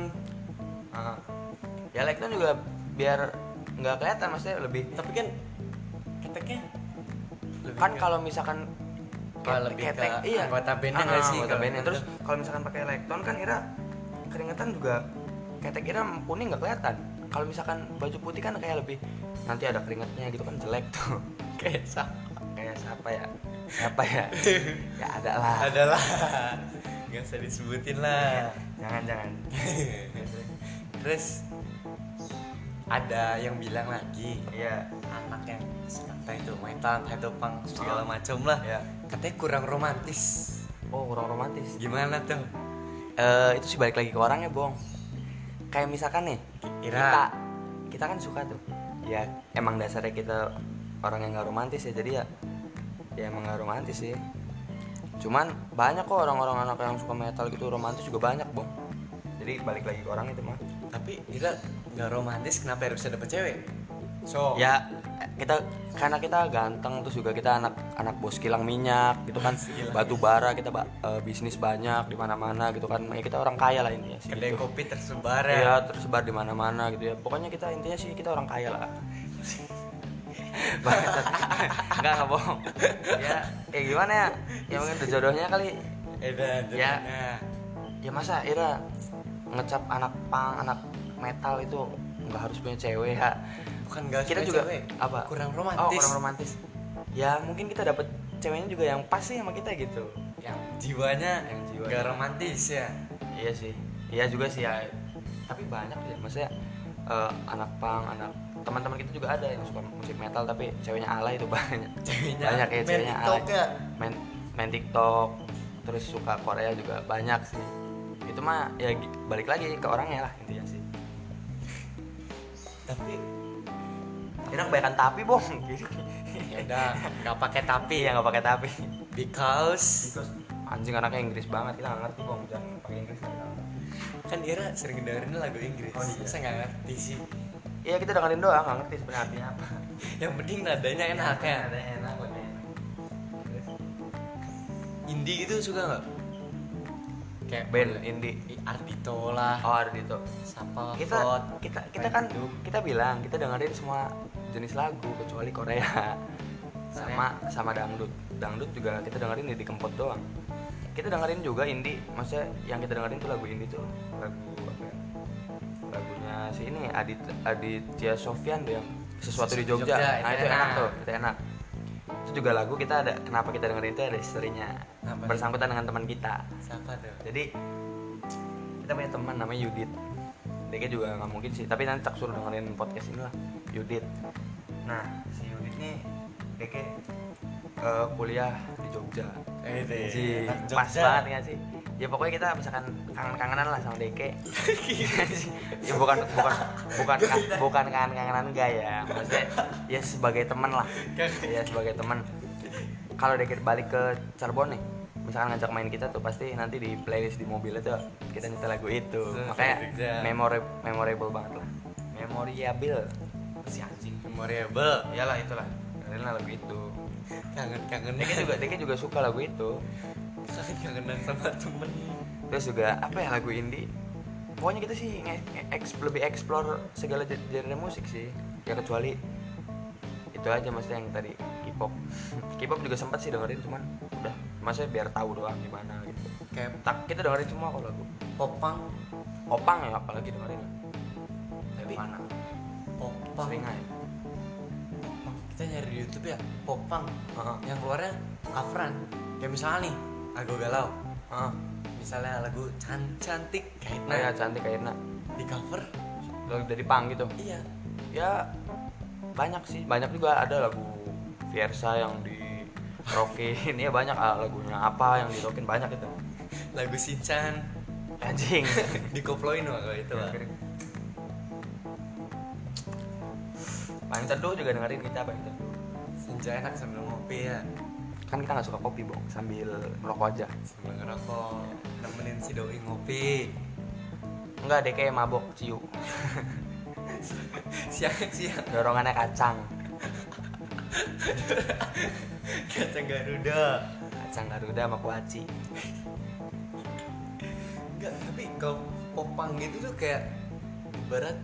Ah. 0.90 1.18
ya 1.90 2.02
Lekton 2.02 2.30
juga 2.30 2.54
biar 2.94 3.34
nggak 3.74 3.96
kelihatan 3.96 4.28
maksudnya 4.30 4.56
lebih 4.60 4.86
tapi 4.92 5.10
kan 5.12 5.26
keteknya 6.20 6.62
lebih 7.60 7.74
kan 7.76 7.92
kalau 7.94 8.18
misalkan 8.18 8.70
Kalau 9.42 9.68
ketek- 9.68 9.68
lebih 9.68 9.84
ke 9.84 9.90
ketek, 10.22 10.40
anggota 10.40 10.72
bandnya 10.72 10.96
Ah, 10.96 11.04
nggak 11.04 11.22
sih 11.24 11.36
anggota 11.36 11.54
bandnya. 11.56 11.74
gitu? 11.76 11.88
terus 11.90 12.00
kalau 12.22 12.36
misalkan 12.38 12.62
pakai 12.62 12.80
Lekton 12.86 13.20
kan 13.20 13.34
Ira 13.36 13.58
keringetan 14.26 14.68
juga 14.72 14.94
ketek 15.60 15.84
Ira 15.84 16.00
kuning 16.22 16.46
nggak 16.48 16.62
kelihatan 16.62 16.94
kalau 17.28 17.44
misalkan 17.44 17.78
baju 17.98 18.16
putih 18.20 18.40
kan 18.40 18.54
kayak 18.54 18.76
lebih 18.78 18.96
nanti 19.44 19.64
ada 19.64 19.80
keringetnya 19.80 20.26
gitu 20.30 20.42
kan 20.42 20.54
jelek 20.56 20.84
tuh 20.90 21.18
kayak 21.60 21.82
sama 21.84 22.14
siapa 22.76 23.08
ya? 23.10 23.24
Siapa 23.70 24.02
ya? 24.02 24.24
Ya 25.00 25.06
ada 25.20 25.32
lah. 25.38 25.56
Adalah 25.66 26.02
nggak 27.10 27.22
usah 27.22 27.38
disebutin 27.38 27.98
lah. 28.02 28.50
Jangan 28.82 29.02
jangan. 29.06 29.30
Terus 31.02 31.46
ada 32.84 33.40
yang 33.40 33.56
bilang 33.56 33.88
lagi 33.88 34.44
iya. 34.52 34.86
anak 35.08 35.42
yang 35.48 35.62
entah 35.88 36.36
itu 36.36 36.52
metal 36.60 36.94
entah 37.04 37.16
itu 37.16 37.30
punk 37.40 37.54
segala 37.68 38.02
macam 38.04 38.38
lah. 38.44 38.58
Ya 38.64 38.80
katanya 39.08 39.34
kurang 39.38 39.64
romantis. 39.64 40.22
Oh 40.90 41.06
kurang 41.06 41.30
romantis. 41.30 41.78
Gimana 41.78 42.20
tuh? 42.24 42.42
Eh, 43.14 43.62
itu 43.62 43.76
sih 43.76 43.78
balik 43.78 43.94
lagi 43.94 44.10
ke 44.10 44.18
orangnya 44.18 44.50
bong. 44.50 44.74
Kayak 45.70 45.88
misalkan 45.90 46.34
nih 46.34 46.38
Ira. 46.82 46.98
kita 46.98 47.24
kita 47.94 48.04
kan 48.10 48.18
suka 48.18 48.40
tuh. 48.46 48.60
Ya 49.06 49.28
emang 49.54 49.78
dasarnya 49.78 50.10
kita 50.10 50.38
orang 51.04 51.20
yang 51.28 51.30
nggak 51.36 51.46
romantis 51.46 51.84
ya 51.84 51.92
jadi 51.92 52.10
ya 52.20 52.24
ya 53.14 53.30
emang 53.30 53.42
nggak 53.46 53.58
romantis 53.62 53.96
sih. 54.02 54.14
Cuman 55.22 55.50
banyak 55.72 56.04
kok 56.04 56.20
orang-orang 56.26 56.68
anak 56.68 56.76
yang 56.82 56.98
suka 56.98 57.14
metal 57.14 57.46
gitu 57.48 57.70
romantis 57.70 58.04
juga 58.04 58.30
banyak 58.30 58.48
bong 58.52 58.84
jadi 59.44 59.60
balik 59.60 59.84
lagi 59.84 60.00
ke 60.00 60.08
orang 60.08 60.26
itu 60.32 60.40
mah 60.40 60.56
tapi 60.88 61.20
kita 61.28 61.60
nggak 61.92 62.08
romantis 62.08 62.64
kenapa 62.64 62.88
harus 62.88 63.04
dapat 63.04 63.28
cewek? 63.28 63.56
So. 64.24 64.56
Ya 64.56 64.88
kita 65.36 65.60
karena 65.94 66.16
kita 66.16 66.48
ganteng 66.48 67.04
terus 67.04 67.14
juga 67.18 67.36
kita 67.36 67.60
anak 67.60 67.76
anak 68.00 68.16
bos 68.24 68.40
kilang 68.40 68.64
minyak 68.64 69.20
gitu 69.28 69.36
kan. 69.42 69.52
Batu 69.96 70.16
bara 70.16 70.56
kita 70.56 70.72
ba- 70.72 70.88
eh, 70.88 71.20
bisnis 71.20 71.60
banyak 71.60 72.08
di 72.08 72.16
mana-mana 72.16 72.72
gitu 72.72 72.88
kan. 72.88 73.04
Ya 73.12 73.20
kita 73.20 73.36
orang 73.36 73.60
kaya 73.60 73.84
lah 73.84 73.92
ini 73.92 74.16
ya 74.16 74.18
kedai 74.24 74.56
gitu. 74.56 74.64
kopi 74.64 74.88
tersebar 74.88 75.44
ya. 75.44 75.54
Iya 75.60 75.74
tersebar 75.92 76.22
di 76.24 76.32
mana-mana 76.32 76.88
gitu 76.96 77.04
ya. 77.12 77.14
Pokoknya 77.20 77.52
kita 77.52 77.68
intinya 77.68 77.98
sih 78.00 78.16
kita 78.16 78.32
orang 78.32 78.48
kaya 78.48 78.72
lah. 78.72 78.88
Bangsat. 80.80 81.24
Enggak 81.98 82.12
enggak 82.14 82.28
bohong. 82.28 82.58
Ya, 83.18 83.36
ya 83.70 83.80
gimana 83.82 84.12
ya? 84.12 84.28
Ya 84.66 84.76
mungkin 84.78 84.94
udah 84.96 85.08
jodohnya 85.08 85.46
kali. 85.48 85.68
Edan, 86.20 86.62
Ya. 86.70 86.92
Nah, 87.00 87.36
Ya 88.00 88.10
masa 88.12 88.44
Ira 88.44 88.84
ngecap 89.48 89.80
anak 89.88 90.12
pang, 90.28 90.60
anak 90.60 90.78
metal 91.16 91.56
itu 91.58 91.80
nggak 92.22 92.40
harus 92.40 92.58
punya 92.60 92.76
cewek 92.76 93.16
ya. 93.16 93.32
bukan 93.84 94.02
nggak 94.08 94.22
Kita 94.26 94.40
juga 94.42 94.60
cewek, 94.64 94.82
apa? 94.98 95.20
kurang 95.24 95.50
Oh, 95.50 95.56
romantis 95.56 95.96
kurang 95.96 96.14
romantis. 96.14 96.50
Ya 97.12 97.40
mungkin 97.40 97.64
kita 97.66 97.80
dapet 97.82 98.04
ceweknya 98.38 98.68
juga 98.68 98.84
yang 98.86 99.00
pas 99.06 99.20
sih 99.20 99.38
sama 99.38 99.52
kita 99.52 99.72
gitu. 99.72 100.04
yang 100.36 100.58
jiwanya 100.76 101.40
Yang 101.46 101.60
jiwanya. 101.72 101.88
nggak 101.88 102.02
romantis 102.04 102.60
ya 102.68 102.86
Iya 103.34 103.52
sih. 103.54 103.72
Iya 104.12 104.24
juga 104.28 104.46
sih 104.46 104.60
ya. 104.60 104.84
Tapi 105.46 105.64
banyak 105.64 105.96
ya 105.96 106.16
maksudnya 106.20 106.50
eh, 107.04 107.32
anak 107.46 107.70
pang, 107.78 108.04
anak 108.10 108.32
teman-teman 108.64 108.96
kita 108.98 109.10
juga 109.12 109.28
ada 109.36 109.46
yang 109.46 109.62
suka 109.68 109.80
musik 109.84 110.16
metal 110.16 110.42
tapi 110.48 110.72
ceweknya 110.80 111.08
alay 111.08 111.36
itu 111.36 111.46
banyak. 111.56 111.90
Ceweknya 112.02 112.46
banyak 112.48 112.68
ya 112.68 112.82
ceweknya 112.82 113.14
TikTok 113.14 113.36
alay 113.36 113.54
ya. 113.54 113.64
main 114.00 114.12
main 114.56 114.70
TikTok 114.72 115.28
terus 115.84 116.04
suka 116.08 116.34
Korea 116.40 116.72
juga 116.72 117.04
banyak 117.04 117.40
sih. 117.44 117.64
Itu 118.24 118.40
mah 118.40 118.72
ya 118.80 118.96
balik 119.28 119.46
lagi 119.46 119.76
ke 119.76 119.88
orangnya 119.88 120.26
lah 120.26 120.32
intinya 120.42 120.64
sih. 120.64 120.80
Tapi 122.88 123.12
enak 124.50 124.64
kebanyakan 124.72 124.94
tapi 124.96 125.20
bong. 125.22 125.44
Gitu 125.68 125.86
ya 126.50 126.58
udah 126.64 126.86
nggak 127.22 127.36
pakai 127.38 127.62
tapi. 127.68 127.96
Iya 128.08 128.10
nggak 128.16 128.26
pakai 128.26 128.42
tapi. 128.42 128.68
Because. 129.14 130.18
Anjing 130.64 130.96
anaknya 130.96 131.20
Inggris 131.20 131.46
banget. 131.46 131.78
Kita 131.78 131.92
nggak 131.92 132.02
ngerti 132.08 132.20
bong. 132.24 132.40
Jangan 132.48 132.68
pakai 132.80 132.98
Inggris 133.04 133.20
kan 134.24 134.40
Ira 134.40 134.72
sering 134.72 135.04
dengerin 135.04 135.36
lagu 135.36 135.58
Inggris. 135.60 135.92
Oh, 135.94 136.02
iya. 136.02 136.26
Saya 136.26 136.40
nggak 136.42 136.56
ngerti 136.64 136.94
sih. 136.96 137.16
Iya 137.84 137.96
kita 137.96 138.12
dengerin 138.12 138.40
doang 138.40 138.64
nggak 138.64 138.76
ngerti 138.80 138.94
sebenarnya 138.98 139.22
artinya 139.22 139.46
apa. 139.50 139.64
Yang 140.22 140.32
penting 140.40 140.58
nadanya 140.62 141.04
enak 141.12 141.38
ya. 141.38 141.56
ada 141.68 141.78
enak 141.94 142.12
buat 142.16 142.30
enak. 142.32 142.64
Indie 145.04 145.36
gitu 145.44 145.54
suka 145.62 145.80
nggak? 145.84 146.02
Kayak 147.44 147.66
band? 147.68 147.92
Indie 148.02 148.34
Ardito 148.64 149.30
lah. 149.30 149.60
oh 149.60 149.76
ada 149.76 149.92
itu 149.92 150.18
Siapa? 150.42 150.96
kita 150.96 151.16
Ford, 151.20 151.44
kita 151.60 151.80
kita 151.92 152.08
kan 152.08 152.24
Gitu. 152.26 152.40
kita 152.64 152.78
bilang 152.80 153.20
kita 153.20 153.36
dengerin 153.36 153.68
semua 153.70 154.08
jenis 154.50 154.72
lagu 154.72 155.10
kecuali 155.20 155.52
Korea. 155.52 156.16
Sama 156.88 157.36
sama 157.50 157.70
dangdut. 157.70 158.08
Dangdut 158.38 158.70
juga 158.72 159.02
kita 159.04 159.18
dengerin 159.18 159.52
di 159.52 159.60
kempot 159.60 159.92
doang. 159.94 160.22
Kita 160.94 161.10
dengerin 161.10 161.42
juga 161.42 161.66
indie 161.66 161.98
maksudnya 162.14 162.48
yang 162.64 162.80
kita 162.80 162.96
dengerin 162.96 163.18
tuh 163.18 163.28
lagu 163.28 163.44
indie 163.44 163.68
tuh 163.68 163.82
lagu 164.16 164.40
si 166.54 166.62
ini 166.64 166.86
Adit 166.88 167.18
Aditya 167.42 168.14
Sofyan 168.14 168.62
tuh 168.62 168.78
yang 168.78 168.86
sesuatu 169.18 169.52
di 169.52 169.64
Jogja, 169.64 169.94
Jogja, 169.94 170.10
nah 170.22 170.30
itu 170.30 170.44
enak 170.44 170.54
enak. 170.54 170.70
tuh 170.72 170.90
itu 170.96 171.10
enak 171.12 171.34
itu 172.24 172.30
juga 172.32 172.50
lagu 172.52 172.74
kita 172.74 172.94
ada 173.00 173.12
kenapa 173.20 173.48
kita 173.50 173.64
dengerin 173.66 173.92
itu 173.92 174.02
ada 174.04 174.16
historinya 174.16 174.68
Apa? 175.02 175.24
bersangkutan 175.26 175.66
dengan 175.66 175.84
teman 175.84 176.04
kita 176.04 176.34
Siapa 176.60 176.92
tuh? 176.94 177.14
jadi 177.24 177.42
kita 178.80 178.92
punya 178.92 179.10
teman 179.10 179.34
namanya 179.34 179.60
Yudit 179.60 179.90
Deke 180.68 180.86
juga 180.86 181.14
nggak 181.14 181.30
mungkin 181.30 181.50
sih 181.50 181.64
tapi 181.64 181.82
nanti 181.82 182.02
tak 182.02 182.14
suruh 182.14 182.32
dengerin 182.32 182.74
podcast 182.74 183.08
ini 183.08 183.20
lah 183.20 183.32
Yudit 183.70 184.04
nah 184.84 185.02
si 185.30 185.46
Yudit 185.46 185.74
nih 185.76 185.96
Deke 186.56 186.82
eh, 187.76 188.06
kuliah 188.14 188.54
di 188.76 188.88
Jogja 188.88 189.26
Eh, 189.64 189.80
ya, 189.80 189.96
Sih, 190.06 190.44
anak 190.44 190.68
pas 190.68 190.84
Jogja. 190.86 191.02
banget 191.02 191.24
nggak 191.26 191.44
sih 191.46 191.56
ya 191.94 192.06
pokoknya 192.10 192.32
kita 192.42 192.48
misalkan 192.58 192.84
kangen-kangenan 193.14 193.66
lah 193.70 193.80
sama 193.82 193.96
Deke. 193.98 194.34
Ya 195.84 195.94
bukan 196.00 196.16
bukan 196.32 196.54
bukan 196.96 197.18
bukan 197.60 197.84
kangen-kangenan 197.92 198.44
enggak 198.50 198.70
ya. 198.72 199.04
Maksudnya 199.04 199.44
ya 199.86 200.00
sebagai 200.00 200.42
teman 200.48 200.70
lah. 200.72 200.86
Ya 201.44 201.62
sebagai 201.62 201.94
teman 201.94 202.24
kalau 203.14 203.38
Deke 203.38 203.60
balik 203.62 203.92
ke 203.92 204.18
Cirebon 204.40 204.74
nih 204.74 204.82
misalkan 205.24 205.56
ngajak 205.56 205.70
main 205.72 205.88
kita 205.88 206.12
tuh 206.12 206.20
pasti 206.20 206.52
nanti 206.52 206.76
di 206.76 207.00
playlist 207.00 207.40
di 207.40 207.48
mobil 207.48 207.80
itu 207.80 207.88
kita 208.36 208.50
nyetel 208.50 208.68
lagu 208.68 208.88
itu. 208.90 209.22
Makanya 209.48 209.76
memorable 210.20 210.68
memorable 210.84 211.30
banget 211.32 211.52
lah. 211.62 211.68
Memorable 212.20 213.00
si 213.70 213.80
anjing? 213.80 214.14
Memorable. 214.24 215.08
iyalah 215.16 215.36
itulah. 215.40 215.64
Lah 216.12 216.32
lagu 216.36 216.50
itu. 216.50 216.80
Kangen-kangen. 217.56 218.14
Deke 218.20 218.34
juga 218.44 218.54
Deke 218.60 218.76
juga 218.76 218.94
suka 219.00 219.18
lagu 219.24 219.40
itu 219.40 219.80
kangen-kangenan 220.54 221.18
sama 221.26 221.48
temen. 221.58 221.90
terus 222.50 222.64
juga 222.70 222.98
apa 223.02 223.18
ya 223.18 223.28
lagu 223.34 223.50
indie 223.50 223.90
pokoknya 224.54 224.80
kita 224.86 224.94
sih 224.94 225.10
nge, 225.20 225.36
lebih 226.00 226.22
explore 226.22 226.78
segala 226.94 227.26
genre 227.26 227.76
musik 227.76 228.06
sih 228.06 228.30
ya 228.64 228.78
kecuali 228.78 229.18
itu 230.34 230.48
aja 230.52 230.68
maksudnya 230.68 230.98
yang 231.00 231.08
tadi 231.10 231.32
K-pop 231.64 231.92
K-pop 232.60 232.80
juga 232.84 232.96
sempat 233.00 233.18
sih 233.24 233.32
dengerin 233.32 233.58
cuman 233.64 233.80
udah 234.20 234.34
maksudnya 234.60 234.90
biar 234.92 235.08
tahu 235.10 235.40
doang 235.40 235.56
gimana 235.64 236.04
gitu 236.06 236.22
Kayak 236.54 236.70
tak 236.86 237.10
kita 237.10 237.26
dengerin 237.26 237.48
semua 237.50 237.68
kalau 237.74 237.90
lagu 237.90 238.04
popang. 238.38 238.78
opang 239.50 239.78
ya 239.90 239.98
apalagi 239.98 240.30
dengerin 240.30 240.62
Tapi 241.82 241.94
mana 241.98 242.18
popang. 242.96 243.48
sering 243.50 243.64
aja 243.66 243.84
Popang. 245.04 245.36
Kita 245.52 245.62
nyari 245.68 245.88
di 245.90 245.96
YouTube 246.00 246.26
ya. 246.32 246.38
Popang. 246.64 247.04
Heeh. 247.36 247.56
Yang 247.68 247.78
keluarnya 247.84 248.12
coveran. 248.48 248.92
Kayak 249.36 249.52
misalnya 249.52 249.78
nih, 249.90 249.94
lagu 250.34 250.54
galau. 250.58 250.86
Heeh. 251.30 251.50
Misalnya 251.96 252.44
lagu 252.44 252.68
can 252.76 253.00
cantik 253.16 253.64
kayak 253.80 254.04
nah 254.04 254.16
ya 254.18 254.30
cantik 254.30 254.60
kayaknya 254.60 254.92
di 255.34 255.44
cover. 255.48 255.80
lagu 256.44 256.68
dari 256.68 256.84
pang 256.84 257.08
gitu 257.08 257.24
Iya. 257.40 257.60
ya 258.12 258.30
banyak 259.32 259.64
sih 259.64 259.80
banyak 259.88 260.12
juga 260.12 260.44
ada 260.44 260.68
lagu 260.68 260.84
Fiersa 261.48 261.96
yang 261.96 262.12
di 262.20 262.36
rockin 263.08 263.56
ya 263.80 263.88
banyak 263.88 264.12
ah, 264.12 264.36
lagunya 264.36 264.76
apa 264.76 265.24
yang 265.24 265.32
di 265.32 265.40
rockin 265.40 265.64
banyak 265.64 265.88
itu 265.88 266.04
Lagu 266.76 266.92
Shinchan 266.94 267.64
anjing 268.20 268.68
dikoploin 269.16 269.64
loh 269.64 269.80
kalau 269.80 269.96
itu. 269.96 270.12
Wak. 270.12 270.32
paling 274.04 274.26
teduh 274.28 274.52
juga 274.52 274.70
dengerin 274.70 275.00
kita 275.00 275.20
paling 275.24 275.42
teduh 275.42 275.70
Senja 276.14 276.50
enak 276.60 276.76
sambil 276.76 277.00
ngopi 277.02 277.48
ya. 277.48 277.58
Kan 278.34 278.42
kita 278.42 278.52
nggak 278.58 278.66
suka 278.66 278.82
kopi 278.82 279.06
bong. 279.06 279.22
Sambil 279.30 279.70
merokok 280.02 280.34
aja. 280.34 280.46
Sambil 280.66 280.98
ngerokok, 280.98 281.54
nemenin 282.02 282.38
si 282.42 282.50
doi 282.50 282.82
ngopi. 282.82 283.54
enggak 284.66 284.90
deh 284.90 284.94
kayak 284.96 285.14
mabok 285.14 285.44
ciu. 285.54 285.78
Siang-siang 287.94 288.66
dorongannya 288.74 289.14
kacang. 289.14 289.54
Kacang 292.74 293.06
Garuda. 293.06 293.86
kacang 294.02 294.46
garuda 294.50 294.82
sama 294.90 294.98
kuaci. 294.98 295.42
Enggak, 297.94 298.12
tapi 298.18 298.50
kalau 298.58 298.82
popang 299.14 299.54
gitu 299.62 299.78
tuh 299.78 299.94
kayak 299.94 300.26
ibarat 301.06 301.38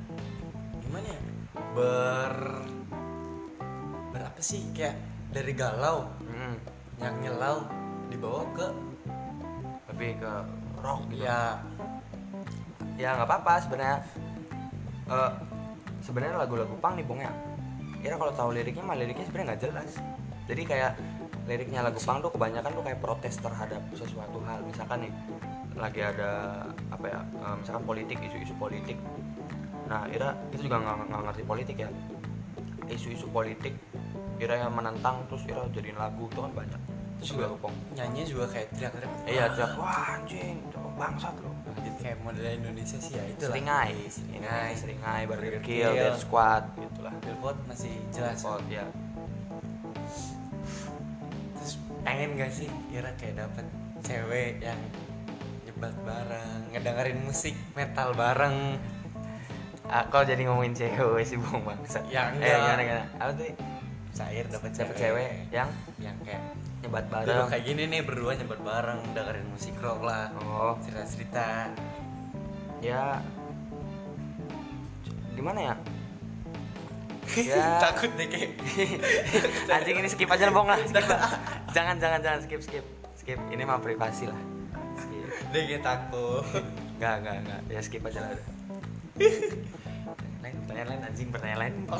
gimana 0.83 1.07
ya? 1.07 1.21
Ber 1.77 2.35
ber 4.11 4.23
apa 4.27 4.41
sih? 4.43 4.65
Kayak 4.75 4.99
dari 5.31 5.53
galau. 5.55 6.11
Hmm, 6.27 6.40
yang 7.01 7.15
nyelau 7.25 7.65
dibawa 8.13 8.45
ke 8.53 8.67
lebih 9.91 10.21
ke 10.21 10.33
rock 10.81 11.01
gitu. 11.13 11.25
Ya. 11.25 11.61
Ya 13.01 13.17
nggak 13.17 13.29
apa-apa 13.29 13.55
sebenarnya. 13.65 13.99
Eh, 15.11 15.33
sebenarnya 16.05 16.37
lagu-lagu 16.37 16.75
pang 16.79 16.95
nih 16.97 17.05
bong 17.05 17.21
ya. 17.21 17.33
Kira 18.01 18.17
kalau 18.17 18.33
tahu 18.33 18.51
liriknya 18.57 18.85
mah 18.85 18.97
liriknya 18.97 19.25
sebenarnya 19.29 19.49
nggak 19.53 19.63
jelas. 19.65 19.91
Jadi 20.49 20.63
kayak 20.65 20.93
liriknya 21.49 21.81
lagu 21.85 22.01
pang 22.05 22.21
tuh 22.21 22.31
kebanyakan 22.33 22.71
tuh 22.73 22.85
kayak 22.85 23.01
protes 23.01 23.35
terhadap 23.41 23.83
sesuatu 23.97 24.39
hal. 24.45 24.61
Misalkan 24.65 25.09
nih 25.09 25.13
lagi 25.81 26.01
ada 26.05 26.31
apa 26.93 27.07
ya 27.09 27.21
eh, 27.25 27.55
misalkan 27.61 27.85
politik 27.89 28.19
isu-isu 28.21 28.53
politik. 28.61 29.01
Nah 29.89 30.07
Ira 30.13 30.37
itu 30.53 30.69
juga 30.69 30.77
nggak 30.85 30.97
nggak 31.09 31.23
ngerti 31.33 31.43
politik 31.49 31.77
ya. 31.81 31.91
Isu-isu 32.91 33.27
politik 33.33 33.73
Ira 34.41 34.57
yang 34.57 34.73
menentang 34.73 35.25
terus 35.29 35.45
Ira 35.49 35.69
jadiin 35.69 36.01
lagu 36.01 36.29
itu 36.29 36.41
kan 36.41 36.53
banyak 36.53 36.81
terus 37.21 37.37
juga. 37.37 37.47
pong 37.61 37.77
nyanyi 37.93 38.23
juga 38.25 38.45
kayak 38.49 38.67
teriak-teriak. 38.73 39.13
Iya 39.29 39.45
teriak 39.53 39.73
wah 39.77 40.17
anjing 40.17 40.57
itu 40.65 40.81
bangsat 40.97 41.35
lo 41.45 41.53
gitu. 41.85 41.99
Kayak 42.01 42.19
model 42.25 42.47
Indonesia 42.49 42.99
sih 42.99 43.13
ya 43.13 43.25
itu 43.29 43.45
lah 43.45 43.53
seringai. 43.53 43.93
Seringai. 44.09 44.71
seringai 44.73 45.23
Barrel 45.29 45.61
kill 45.61 45.93
kill. 45.93 45.93
dead 45.95 46.17
squad 46.17 46.65
gitulah. 46.81 47.13
Billboard 47.21 47.59
masih 47.69 47.93
jelas. 48.11 48.41
Pot, 48.41 48.65
ya. 48.73 48.85
Terus 51.61 51.75
pengen 52.01 52.41
gak 52.41 52.53
sih 52.57 52.69
kira 52.89 53.13
kayak 53.21 53.45
dapet 53.45 53.67
cewek 54.01 54.65
yang 54.65 54.81
nyebat 55.69 55.95
bareng 56.09 56.61
ngedengerin 56.73 57.19
musik 57.21 57.53
metal 57.77 58.17
bareng? 58.17 58.81
Ah, 59.91 60.07
kau 60.09 60.23
jadi 60.23 60.41
ngomongin 60.47 60.73
cewek 60.73 61.27
sih 61.27 61.35
bung 61.35 61.67
bangsa 61.67 61.99
Ya, 62.07 62.31
eh 62.31 62.39
enggak. 62.39 62.57
gimana 62.63 62.83
gimana? 62.87 63.07
Apa 63.19 63.31
tuh 63.35 63.47
cair 64.15 64.45
dapet 64.47 64.71
cewek, 64.71 64.87
dapet 64.87 64.97
cewek 65.03 65.31
yang? 65.51 65.69
Yang 65.99 66.17
kayak 66.25 66.43
nyebat 66.81 67.07
bareng. 67.13 67.47
kayak 67.53 67.65
gini 67.69 67.83
nih 67.93 68.01
berdua 68.03 68.33
nyebat 68.41 68.61
bareng 68.65 69.01
dengerin 69.13 69.47
musik 69.53 69.77
rock 69.85 70.01
lah 70.01 70.33
oh. 70.41 70.81
cerita 70.81 71.05
cerita 71.05 71.47
ya. 72.81 73.21
Gimana 75.37 75.61
ya? 75.73 75.75
Ya. 77.31 77.79
Takut 77.79 78.11
deh 78.19 78.27
kayak. 78.27 78.59
Anjing 79.79 80.03
ini 80.03 80.11
skip 80.11 80.27
aja 80.27 80.51
bong 80.51 80.67
lah. 80.67 80.83
Skip. 80.83 81.07
Lah. 81.07 81.31
jangan 81.71 81.95
jangan 82.03 82.19
jangan 82.19 82.43
skip 82.43 82.59
skip. 82.59 82.83
Skip. 83.15 83.39
Ini 83.55 83.63
mah 83.63 83.79
privasi 83.79 84.27
lah. 84.27 84.41
Skip. 84.99 85.31
Deh 85.55 85.63
kayak 85.63 85.87
takut. 85.87 86.43
Enggak, 86.99 87.23
enggak, 87.23 87.37
enggak. 87.47 87.61
Ya 87.71 87.81
skip 87.87 88.03
aja 88.03 88.19
lah. 88.19 88.35
Lain, 90.43 90.55
pertanyaan 90.67 90.89
lain 90.91 91.03
anjing, 91.07 91.31
pertanyaan 91.31 91.61
lain. 91.63 91.75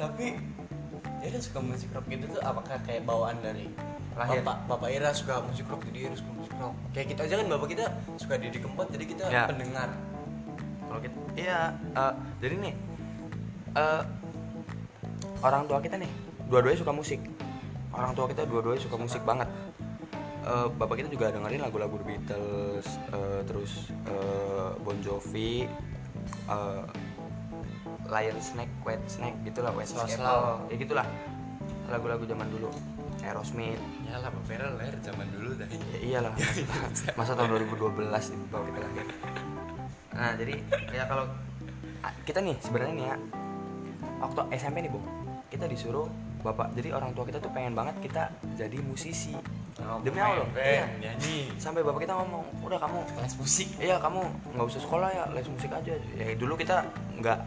Tapi 0.00 0.26
Ira 1.22 1.38
suka 1.38 1.58
musik 1.58 1.88
rock 1.90 2.06
gitu 2.06 2.24
tuh 2.28 2.42
apakah 2.42 2.76
kayak 2.82 3.02
bawaan 3.02 3.38
dari 3.38 3.70
Lahir. 4.12 4.42
bapak 4.42 4.56
bapak 4.68 4.88
Ira 4.90 5.10
suka 5.10 5.40
musik 5.40 5.64
rock 5.66 5.86
jadi 5.86 6.10
Ira 6.10 6.14
suka 6.14 6.32
musik 6.32 6.52
rock 6.54 6.74
kayak 6.90 7.06
kita 7.08 7.20
aja 7.24 7.34
kan 7.38 7.46
bapak 7.48 7.68
kita 7.70 7.84
suka 8.16 8.34
Didi 8.36 8.58
Kempot 8.58 8.86
jadi 8.86 9.04
kita 9.04 9.24
Ya. 9.26 9.46
pendengar 9.46 9.88
kalau 10.84 11.00
kita 11.00 11.16
iya 11.34 11.60
eh, 11.94 12.12
jadi 12.38 12.54
nih 12.60 12.74
eh, 13.72 14.02
orang 15.40 15.64
tua 15.64 15.78
kita 15.78 15.96
nih 15.96 16.10
dua-duanya 16.46 16.78
suka 16.78 16.92
musik 16.92 17.20
orang 17.90 18.12
tua 18.12 18.26
kita 18.26 18.42
dua-duanya 18.44 18.82
suka 18.82 18.96
musik 18.96 19.22
banget 19.22 19.48
Eh, 20.42 20.66
bapak 20.74 20.98
kita 20.98 21.06
juga 21.06 21.30
dengerin 21.30 21.62
lagu-lagu 21.62 21.94
The 21.94 22.04
Beatles 22.04 22.88
eh, 23.14 23.40
terus 23.46 23.94
eh, 24.02 24.74
Bon 24.82 24.98
Jovi 24.98 25.70
eh, 26.50 26.82
Lion 28.12 28.38
Snake, 28.44 28.72
White 28.84 29.08
Snake 29.08 29.36
gitulah, 29.48 29.72
White 29.72 29.88
Slow 29.88 30.04
Snake, 30.04 30.68
ya 30.68 30.76
gitulah. 30.76 31.06
Lagu-lagu 31.88 32.28
zaman 32.28 32.46
dulu. 32.52 32.68
Aerosmith. 33.22 33.78
Ya 34.04 34.18
lah 34.18 34.34
Bapera 34.34 34.66
lahir 34.76 34.98
zaman 35.00 35.30
dulu 35.30 35.54
dah. 35.54 35.68
Ya 35.70 35.98
iyalah. 36.02 36.34
Masa 37.18 37.32
tahun 37.38 37.54
2012 37.70 38.12
nih 38.12 38.38
baru 38.50 38.64
kita 38.68 38.80
lahir 38.82 39.06
nah 40.12 40.36
jadi 40.36 40.54
ya 40.92 41.08
kalau 41.08 41.24
kita 42.28 42.44
nih 42.44 42.56
sebenarnya 42.60 42.94
nih 42.94 43.06
ya 43.08 43.16
waktu 44.20 44.40
SMP 44.60 44.84
nih 44.84 44.92
bung 44.92 45.06
kita 45.48 45.64
disuruh 45.64 46.06
bapak 46.44 46.76
jadi 46.76 46.92
orang 46.92 47.16
tua 47.16 47.24
kita 47.24 47.38
tuh 47.38 47.52
pengen 47.54 47.72
banget 47.76 47.94
kita 48.02 48.26
jadi 48.58 48.82
musisi. 48.82 49.30
Demi 50.02 50.18
Allah. 50.18 50.46
iya. 50.58 50.84
nyanyi. 50.98 51.54
Sampai 51.54 51.86
bapak 51.86 52.02
kita 52.02 52.18
ngomong 52.18 52.42
udah 52.66 52.78
kamu 52.82 52.98
kelas 53.14 53.34
musik. 53.38 53.68
Iya 53.78 54.02
kamu 54.02 54.20
nggak 54.58 54.66
usah 54.66 54.80
sekolah 54.82 55.08
ya 55.14 55.24
les 55.30 55.46
musik 55.46 55.70
aja. 55.70 55.94
Ya 56.18 56.34
dulu 56.34 56.58
kita 56.58 56.82
nggak 57.22 57.38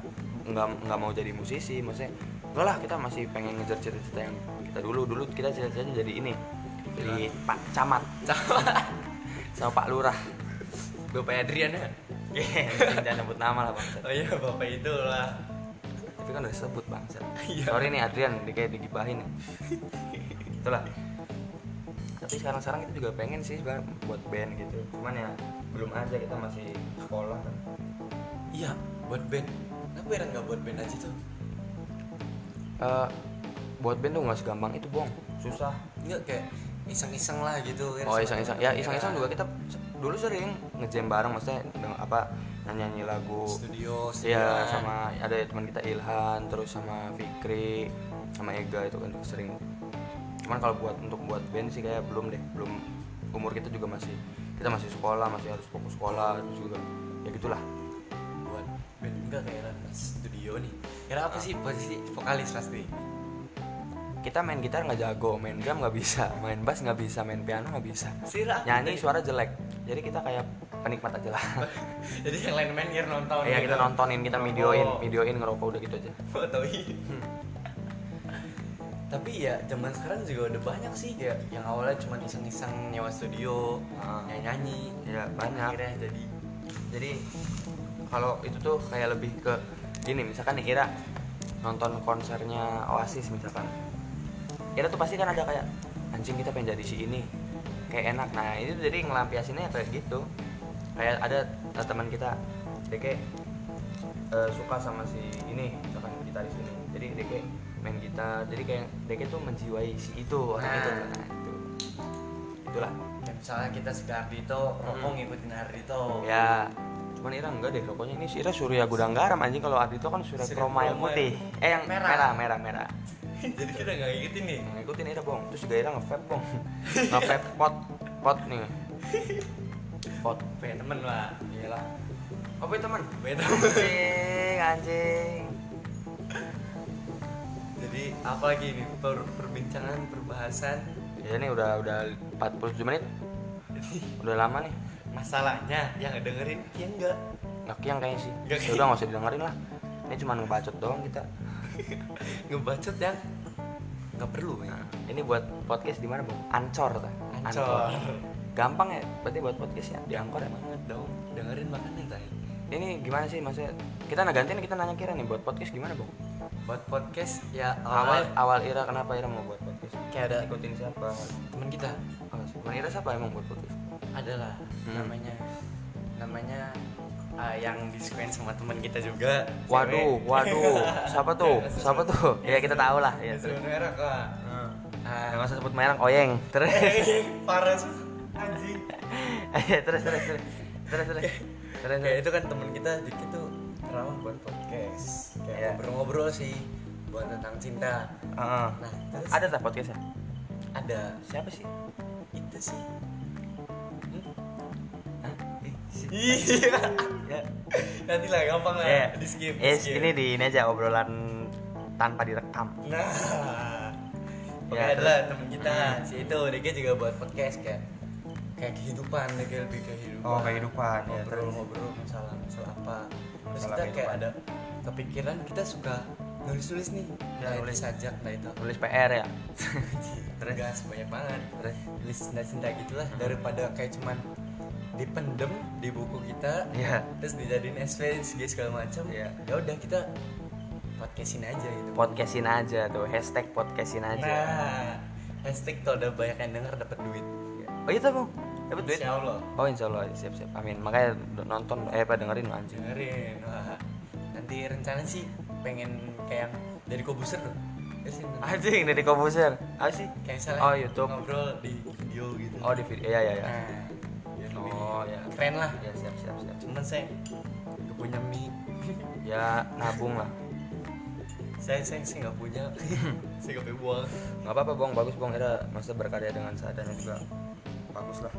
nggak 0.46 0.68
nggak 0.86 0.98
mau 1.02 1.10
jadi 1.10 1.32
musisi 1.34 1.82
maksudnya 1.82 2.14
enggak 2.54 2.66
lah 2.66 2.76
kita 2.78 2.96
masih 3.02 3.24
pengen 3.34 3.58
ngejar 3.60 3.78
cita-cita 3.82 4.20
yang 4.30 4.36
kita 4.72 4.80
dulu. 4.86 5.02
Dulu 5.10 5.24
kita 5.34 5.50
cita-citanya 5.52 5.94
jadi 6.06 6.12
ini 6.22 6.34
jadi 6.96 7.28
pak 7.44 7.60
camat. 7.76 8.04
Sama 9.58 9.72
pak 9.72 9.88
lurah. 9.90 10.18
Bapak 11.16 11.48
Adrian 11.48 11.72
ya? 11.72 11.88
Jangan 13.06 13.24
sebut 13.24 13.38
nama 13.40 13.72
lah 13.72 13.74
bang 13.74 13.88
oh 14.04 14.12
iya 14.12 14.28
bapak 14.36 14.68
itu 14.68 14.92
lah 14.92 15.32
tapi 16.26 16.34
kan 16.34 16.42
udah 16.42 16.58
sebut 16.58 16.86
bang. 16.90 17.06
Iya. 17.54 17.64
sorry 17.70 17.88
nih 17.94 18.02
Adrian 18.02 18.34
dia 18.50 18.54
kayak 18.58 18.72
digibahin 18.74 19.22
nih. 19.22 19.30
Itulah. 20.58 20.82
Tapi 22.18 22.36
sekarang 22.42 22.60
sekarang 22.66 22.80
kita 22.90 22.94
juga 22.98 23.10
pengen 23.14 23.46
sih 23.46 23.62
buat 24.10 24.22
band 24.34 24.58
gitu. 24.58 24.78
Cuman 24.90 25.14
ya 25.14 25.30
belum 25.70 25.94
aja 25.94 26.18
kita 26.18 26.34
masih 26.34 26.66
sekolah 26.98 27.38
kan. 27.38 27.56
Iya 28.58 28.74
buat 29.06 29.22
band 29.30 29.46
kenapa 29.96 30.12
ya 30.12 30.26
nggak 30.28 30.44
buat 30.44 30.60
band 30.60 30.80
aja 30.84 30.98
tuh 31.00 31.16
Eh, 32.76 33.08
buat 33.80 33.98
band 34.04 34.14
tuh 34.20 34.22
nggak 34.28 34.40
segampang 34.44 34.72
itu 34.76 34.88
bong. 34.92 35.08
Susah. 35.40 35.72
Enggak 36.04 36.28
kayak 36.28 36.44
iseng-iseng 36.86 37.42
lah 37.42 37.58
gitu 37.64 37.96
kan 37.98 38.06
oh 38.06 38.20
iseng-iseng. 38.20 38.58
Ya 38.60 38.76
iseng-iseng 38.76 39.16
juga. 39.16 39.32
Kita 39.32 39.44
dulu 40.04 40.16
sering 40.20 40.52
ngejam 40.76 41.08
bareng 41.08 41.32
maksudnya 41.32 41.64
dengan 41.72 41.96
apa 41.96 42.28
nyanyi 42.68 43.08
lagu. 43.08 43.48
Studio 43.48 44.12
Iya 44.26 44.68
sama 44.68 45.14
ada 45.16 45.36
teman 45.38 45.70
kita 45.72 45.82
Ilhan 45.86 46.50
terus 46.52 46.76
sama 46.76 47.14
Fikri 47.16 47.88
sama 48.36 48.52
Ega 48.52 48.90
itu 48.90 48.98
kan 49.00 49.12
sering. 49.24 49.56
Cuman 50.44 50.58
kalau 50.60 50.76
buat 50.76 51.00
untuk 51.00 51.22
buat 51.24 51.42
band 51.56 51.72
sih 51.72 51.80
kayak 51.80 52.04
belum 52.12 52.34
deh 52.34 52.42
belum. 52.52 52.70
Umur 53.32 53.56
kita 53.56 53.72
juga 53.72 53.88
masih 53.96 54.12
kita 54.60 54.68
masih 54.68 54.92
sekolah 54.92 55.28
masih 55.32 55.56
harus 55.56 55.68
fokus 55.72 55.96
sekolah 55.96 56.44
terus 56.44 56.60
juga. 56.60 56.78
Ya 57.24 57.30
gitulah 57.32 57.62
band 59.06 59.16
enggak 59.30 59.42
kayak 59.46 59.70
studio 59.94 60.58
nih. 60.58 60.74
Kira 61.06 61.22
apa 61.30 61.38
sih 61.38 61.54
posisi 61.54 61.96
vokalis 62.12 62.50
pasti 62.50 62.82
kita 64.26 64.42
main 64.42 64.58
gitar 64.58 64.82
nggak 64.82 64.98
jago 64.98 65.38
main 65.38 65.62
drum 65.62 65.86
nggak 65.86 65.94
bisa 65.94 66.34
main 66.42 66.58
bass 66.66 66.82
nggak 66.82 66.98
bisa 66.98 67.22
main 67.22 67.46
piano 67.46 67.70
nggak 67.70 67.86
bisa. 67.86 68.10
Sirah 68.26 68.66
nyanyi 68.66 68.98
suara 68.98 69.22
jelek. 69.22 69.54
Jadi 69.86 70.02
kita 70.02 70.18
kayak 70.26 70.42
penikmat 70.82 71.22
aja 71.22 71.30
lah. 71.38 71.44
Jadi 72.26 72.38
yang 72.42 72.58
lain 72.58 72.70
main 72.74 72.90
biar 72.90 73.06
nonton 73.06 73.46
ya 73.46 73.62
gitu. 73.62 73.70
kita 73.70 73.76
nontonin 73.78 74.22
kita 74.26 74.38
videoin 74.42 74.88
videoin 74.98 75.36
ngerokok 75.38 75.66
udah 75.70 75.80
gitu 75.86 75.96
aja. 76.02 76.12
Fotoin 76.34 76.98
tapi 79.06 79.48
ya 79.48 79.62
zaman 79.70 79.94
sekarang 79.94 80.26
juga 80.26 80.58
udah 80.58 80.62
banyak 80.66 80.94
sih 80.98 81.14
kayak 81.16 81.38
yang 81.54 81.62
awalnya 81.64 81.94
cuma 82.02 82.18
iseng-iseng 82.20 82.74
nyewa 82.90 83.08
studio 83.14 83.78
Ah. 84.02 84.26
nyanyi 84.26 84.42
nyanyi 84.98 85.14
ya 85.14 85.24
banyak. 85.38 85.70
Akhirnya 85.72 85.94
jadi 86.02 86.22
jadi 86.90 87.10
kalau 88.08 88.40
itu 88.42 88.58
tuh 88.60 88.78
kayak 88.88 89.14
lebih 89.14 89.32
ke 89.42 89.54
gini 90.02 90.22
misalkan 90.22 90.58
nih 90.58 90.76
Ira 90.76 90.86
nonton 91.62 91.98
konsernya 92.06 92.86
Oasis 92.94 93.30
misalkan. 93.30 93.66
Ira 94.76 94.86
tuh 94.86 95.00
pasti 95.00 95.16
kan 95.16 95.32
ada 95.32 95.42
kayak 95.42 95.66
anjing 96.12 96.38
kita 96.38 96.52
pengen 96.52 96.76
jadi 96.76 96.84
si 96.86 97.04
ini. 97.04 97.26
Kayak 97.90 98.18
enak. 98.18 98.30
Nah 98.36 98.60
itu 98.60 98.76
jadi 98.78 99.02
ngelampiasinnya 99.02 99.72
kayak 99.72 99.88
gitu. 99.90 100.22
Kayak 100.94 101.20
ada 101.20 101.48
teman 101.84 102.08
kita 102.08 102.38
dia 102.86 103.00
kayak 103.02 103.20
eh, 104.30 104.50
suka 104.54 104.78
sama 104.78 105.02
si 105.04 105.20
ini 105.50 105.74
misalkan 105.82 106.12
gitaris 106.24 106.54
ini. 106.54 106.74
Jadi 106.94 107.06
kayak 107.26 107.46
main 107.82 107.98
gitar. 107.98 108.46
Jadi 108.46 108.64
kayak 108.64 108.86
kayak 109.10 109.28
tuh 109.28 109.42
menjiwai 109.42 109.90
si 109.98 110.12
itu 110.18 110.40
orang 110.54 110.70
Nah. 110.70 110.78
itu. 110.78 110.92
Nah 110.92 111.26
itu. 111.26 111.54
Itulah. 112.70 112.92
Kayak 113.26 113.36
misalnya 113.42 113.70
kita 113.74 113.92
suka 113.92 114.14
Ardito 114.22 114.62
rokok 114.78 115.12
ngikutin 115.18 115.50
Ardito 115.50 116.02
Ya, 116.28 116.70
cuman 117.26 117.42
Ira 117.42 117.50
enggak 117.50 117.74
deh 117.74 117.82
rokoknya 117.90 118.22
ini 118.22 118.30
si 118.30 118.38
Ira 118.38 118.54
Surya 118.54 118.86
Gudang 118.86 119.18
Garam 119.18 119.42
anjing 119.42 119.58
kalau 119.58 119.82
Ardito 119.82 120.14
kan 120.14 120.22
Surya 120.22 120.46
Chroma 120.46 120.86
yang 120.86 121.02
putih. 121.02 121.34
Eh 121.58 121.74
yang 121.74 121.90
merah. 121.90 122.06
merah, 122.14 122.32
merah, 122.38 122.60
merah. 122.62 122.88
jadi 123.58 123.72
kita 123.74 123.92
nggak 123.98 124.10
ngikutin 124.14 124.44
nih 124.46 124.60
Ngikutin 124.62 125.06
Ira, 125.10 125.22
Bong. 125.26 125.42
Terus 125.50 125.62
juga 125.66 125.74
Ira 125.82 125.90
nge-vape, 125.98 126.26
Bong. 126.30 126.44
nge-vape 126.86 127.48
pot 127.58 127.74
pot 128.22 128.38
nih. 128.46 128.62
Pot. 130.22 130.38
temen 130.62 131.00
lah 131.02 131.34
Iyalah. 131.50 131.84
Apa 132.62 132.72
itu, 132.78 132.84
teman? 132.86 133.02
Anjing, 133.26 134.58
anjing. 134.62 135.42
jadi 137.82 138.04
apa 138.22 138.46
lagi 138.54 138.68
nih 138.70 138.86
per- 139.02 139.30
perbincangan 139.34 139.98
perbahasan 140.14 140.78
Ya 141.26 141.42
ini 141.42 141.50
udah 141.50 141.82
udah 141.82 141.98
47 142.38 142.86
menit. 142.86 143.02
Udah 144.22 144.46
lama 144.46 144.70
nih. 144.70 144.74
Masalahnya 145.16 145.82
yang 145.98 146.14
dengerin 146.20 146.60
ya 146.76 146.86
enggak 146.86 147.16
Nggak 147.66 147.78
kiang 147.82 147.98
kayaknya 147.98 148.20
sih. 148.22 148.34
Nggak 148.46 148.60
Ya 148.62 148.72
udah 148.78 148.86
nggak 148.86 148.98
usah 149.02 149.08
didengerin 149.10 149.42
lah. 149.42 149.54
Ini 150.06 150.16
cuma 150.22 150.34
ngebacot 150.38 150.76
doang 150.78 151.02
kita. 151.02 151.24
ngebacot 152.50 152.96
yang 153.02 153.16
nggak 154.16 154.30
perlu 154.32 154.54
ya 154.62 154.72
Nah, 154.72 154.86
ini 155.10 155.20
buat 155.20 155.44
podcast 155.66 155.98
di 155.98 156.08
mana, 156.08 156.22
Bang? 156.24 156.40
Ancor 156.54 156.92
ta? 157.02 157.10
Ancor. 157.42 157.90
Gampang 158.54 158.88
ya 158.88 159.02
berarti 159.20 159.40
buat 159.42 159.58
podcast 159.58 159.88
ya 159.92 160.00
di 160.06 160.16
Angkor 160.16 160.40
ya, 160.40 160.48
Bang? 160.48 160.62
banget 160.62 160.82
dong 160.88 161.10
dengerin 161.34 161.68
makanya 161.68 162.16
tadi 162.16 162.28
Ini 162.66 162.88
gimana 163.04 163.26
sih 163.28 163.44
maksudnya? 163.44 163.76
Kita 164.06 164.22
nagantiin 164.24 164.58
kita 164.58 164.74
nanya 164.74 164.96
Kira 164.96 165.12
nih 165.12 165.26
buat 165.26 165.42
podcast 165.42 165.74
gimana, 165.74 165.92
Bang? 165.94 166.08
buat 166.66 166.82
podcast 166.88 167.46
ya 167.52 167.76
Awal 167.82 167.94
awal 167.94 168.22
awal 168.38 168.60
Ira 168.62 168.82
kenapa 168.86 169.12
Ira 169.14 169.28
mau 169.28 169.42
buat 169.44 169.60
podcast? 169.60 169.94
kayak 170.10 170.26
ada 170.32 170.38
Ikutin 170.46 170.72
siapa? 170.74 171.10
teman 171.52 171.68
kita 171.68 171.90
Oh, 172.30 172.38
teman 172.62 172.74
Ira 172.74 172.90
siapa 172.90 173.10
emang 173.12 173.30
buat 173.30 173.46
podcast? 173.46 173.76
adalah 174.16 174.54
Hmm. 174.86 174.96
namanya 175.02 175.34
namanya 176.16 176.62
ah, 177.36 177.54
yang 177.54 177.90
disukain 177.92 178.30
sama 178.30 178.56
teman 178.56 178.78
kita 178.80 179.02
juga 179.02 179.44
Waduh, 179.68 180.22
cewek. 180.22 180.30
waduh, 180.30 180.80
siapa 181.12 181.32
tuh? 181.36 181.58
Siapa 181.68 182.02
tuh? 182.06 182.40
Ya 182.42 182.58
kita 182.58 182.74
tahu 182.74 182.98
lah. 183.04 183.12
Ya, 183.20 183.36
sebut 183.36 183.60
merek 183.60 183.98
lah 183.98 184.32
Ah. 185.06 185.30
Jangan 185.36 185.46
usah 185.46 185.58
sebut 185.60 185.74
merek 185.76 185.98
Oyeng. 186.00 186.32
Terus, 186.50 186.72
parah 187.44 187.78
anjing 188.36 188.80
terus, 189.88 190.02
terus, 190.04 190.24
terus, 190.28 190.42
terus, 190.86 191.06
terus, 191.08 191.24
terus, 191.80 191.98
kayak 192.04 192.18
itu 192.20 192.30
kan 192.30 192.42
teman 192.46 192.70
kita 192.72 192.92
dikit 193.04 193.28
tuh 193.32 193.48
terawang 193.80 194.18
buat 194.20 194.38
podcast 194.44 195.40
kayak 195.40 195.56
Iya. 195.56 195.70
ngobrol-ngobrol 195.72 196.28
sih 196.28 196.52
buat 197.08 197.32
tentang 197.32 197.56
cinta 197.64 198.12
Heeh. 198.36 198.68
nah 198.76 198.92
terus 199.16 199.30
Ada 199.32 199.46
tak 199.48 199.62
podcastnya? 199.64 199.96
ada 200.76 201.00
Siapa 201.24 201.48
sih? 201.48 201.64
itu 202.36 202.58
sih? 202.60 202.82
Iya 206.08 206.80
Ya. 207.26 207.40
nanti 208.06 208.28
lah 208.28 208.42
gampang 208.46 208.76
lah 208.76 208.86
Ya. 208.86 209.06
di 209.14 209.26
skip 209.26 209.54
di 209.54 209.64
Yes, 209.64 209.82
skip. 209.82 209.98
ini 209.98 210.10
di 210.12 210.26
ini 210.36 210.44
aja 210.46 210.68
obrolan 210.68 211.10
tanpa 211.96 212.22
direkam. 212.22 212.70
nah 212.86 213.10
Oke 214.66 214.76
Ya, 214.76 214.94
adalah 214.94 215.16
temen 215.26 215.46
kita 215.48 215.70
Hmm. 215.72 216.02
si 216.04 216.14
itu 216.20 216.38
dia 216.52 216.74
juga 216.74 216.92
buat 216.96 217.14
podcast 217.16 217.62
kayak 217.62 217.82
kayak 218.56 218.74
kehidupan 218.74 219.28
kayak 219.40 219.62
lebih 219.64 219.82
kehidupan 219.84 220.26
Oh, 220.26 220.40
kehidupan, 220.40 221.00
ya, 221.04 221.22
ngobrol-ngobrol 221.22 221.90
masalah 221.96 222.34
masalah 222.36 222.72
apa 222.74 222.98
terus 223.06 223.46
Masalah 223.62 223.68
kita 223.68 223.84
kayak 223.84 223.94
kehidupan. 223.94 224.18
ada 224.18 224.30
kepikiran 224.82 225.36
kita 225.46 225.64
suka 225.64 225.96
nulis-nulis 226.42 226.88
nih 226.92 227.06
Ya, 227.36 227.46
nah, 227.46 227.54
nulis. 227.58 227.78
sajak 227.78 228.14
nah 228.22 228.32
itu 228.32 228.50
Tulis 228.54 228.78
PR 228.80 229.12
ya. 229.14 229.26
Gas 230.56 230.78
banyak 230.84 231.10
banget 231.10 231.42
Terus? 231.60 231.78
nulis 232.00 232.18
cinta-cinta 232.20 232.68
gitulah 232.76 233.08
daripada 233.16 233.64
kayak 233.72 233.92
cuman 233.94 234.18
dipendem 234.96 235.52
di 235.78 235.90
buku 235.90 236.18
kita 236.26 236.68
Iya. 236.72 237.04
terus 237.20 237.36
dijadiin 237.36 237.78
SV 237.78 238.02
segala 238.22 238.48
segala 238.48 238.70
macam. 238.82 239.04
Iya. 239.08 239.28
ya 239.44 239.54
udah 239.56 239.76
kita 239.76 240.00
podcastin 240.96 241.44
aja 241.44 241.68
gitu. 241.68 241.90
Podcastin 241.92 242.48
aja 242.48 242.82
tuh, 242.88 243.06
hashtag 243.06 243.46
podcastin 243.52 244.02
aja. 244.02 244.24
nah 244.24 244.96
hashtag 245.44 245.84
tuh 245.84 245.94
udah 245.94 246.10
banyak 246.10 246.38
yang 246.40 246.52
denger 246.56 246.74
dapat 246.80 246.98
duit. 247.02 247.26
Oh 247.86 247.92
iya 247.92 248.00
tuh, 248.02 248.26
dapat 248.66 248.84
duit? 248.88 248.98
Insya 248.98 249.12
Allah. 249.14 249.38
Oh 249.54 249.66
insya 249.68 249.86
Allah. 249.86 250.02
Siap 250.12 250.34
siap. 250.34 250.50
Amin. 250.56 250.80
Makanya 250.80 251.14
nonton 251.44 251.86
eh 251.92 252.02
apa 252.02 252.16
dengerin 252.16 252.48
anjing 252.50 252.80
dengerin. 252.82 253.36
Wah. 253.44 253.78
Nanti 254.34 254.56
rencana 254.66 255.02
sih 255.04 255.24
pengen 255.62 256.00
kayak 256.26 256.50
yang 256.50 256.54
dari 256.88 257.04
kobuser 257.04 257.38
tuh. 257.40 257.54
Ya 258.02 258.10
sih 258.10 258.24
nanti. 258.24 258.42
anjing 258.42 258.82
dari 258.86 259.02
komposer 259.02 259.52
apa 259.78 259.92
sih. 259.92 260.08
Kayak 260.24 260.38
misalnya 260.42 260.62
Oh, 260.62 260.74
YouTube. 260.74 261.10
ngobrol 261.12 261.48
di 261.60 261.72
video 261.84 262.26
gitu. 262.40 262.56
Oh 262.62 262.74
di 262.74 262.84
video. 262.86 263.06
Ya 263.06 263.20
ya 263.20 263.34
ya 263.36 263.44
nah 263.44 263.66
oh 264.56 265.02
ya 265.06 265.20
keren 265.36 265.56
lah. 265.60 265.72
Ya 265.84 265.92
siap 265.96 266.16
siap 266.20 266.36
siap. 266.40 266.58
Cuman 266.64 266.84
saya 266.84 267.04
gak 267.76 267.98
punya 267.98 268.20
mie. 268.32 268.52
Ya 269.26 269.66
nabung 269.82 270.14
lah. 270.14 270.30
Saya 271.58 271.82
saya 271.82 272.06
saya 272.06 272.30
nggak 272.30 272.38
punya. 272.38 272.62
Saya 273.42 273.58
nggak 273.58 273.66
punya 273.66 273.78
buang 273.82 274.06
nggak 274.46 274.54
apa 274.54 274.62
apa 274.62 274.74
bong. 274.78 274.92
Bagus 274.94 275.16
bong. 275.18 275.34
Era 275.34 275.66
masa 275.74 275.98
berkarya 275.98 276.30
dengan 276.30 276.54
seadanya 276.54 276.94
juga 276.94 277.18
bagus 277.90 278.22
lah. 278.22 278.34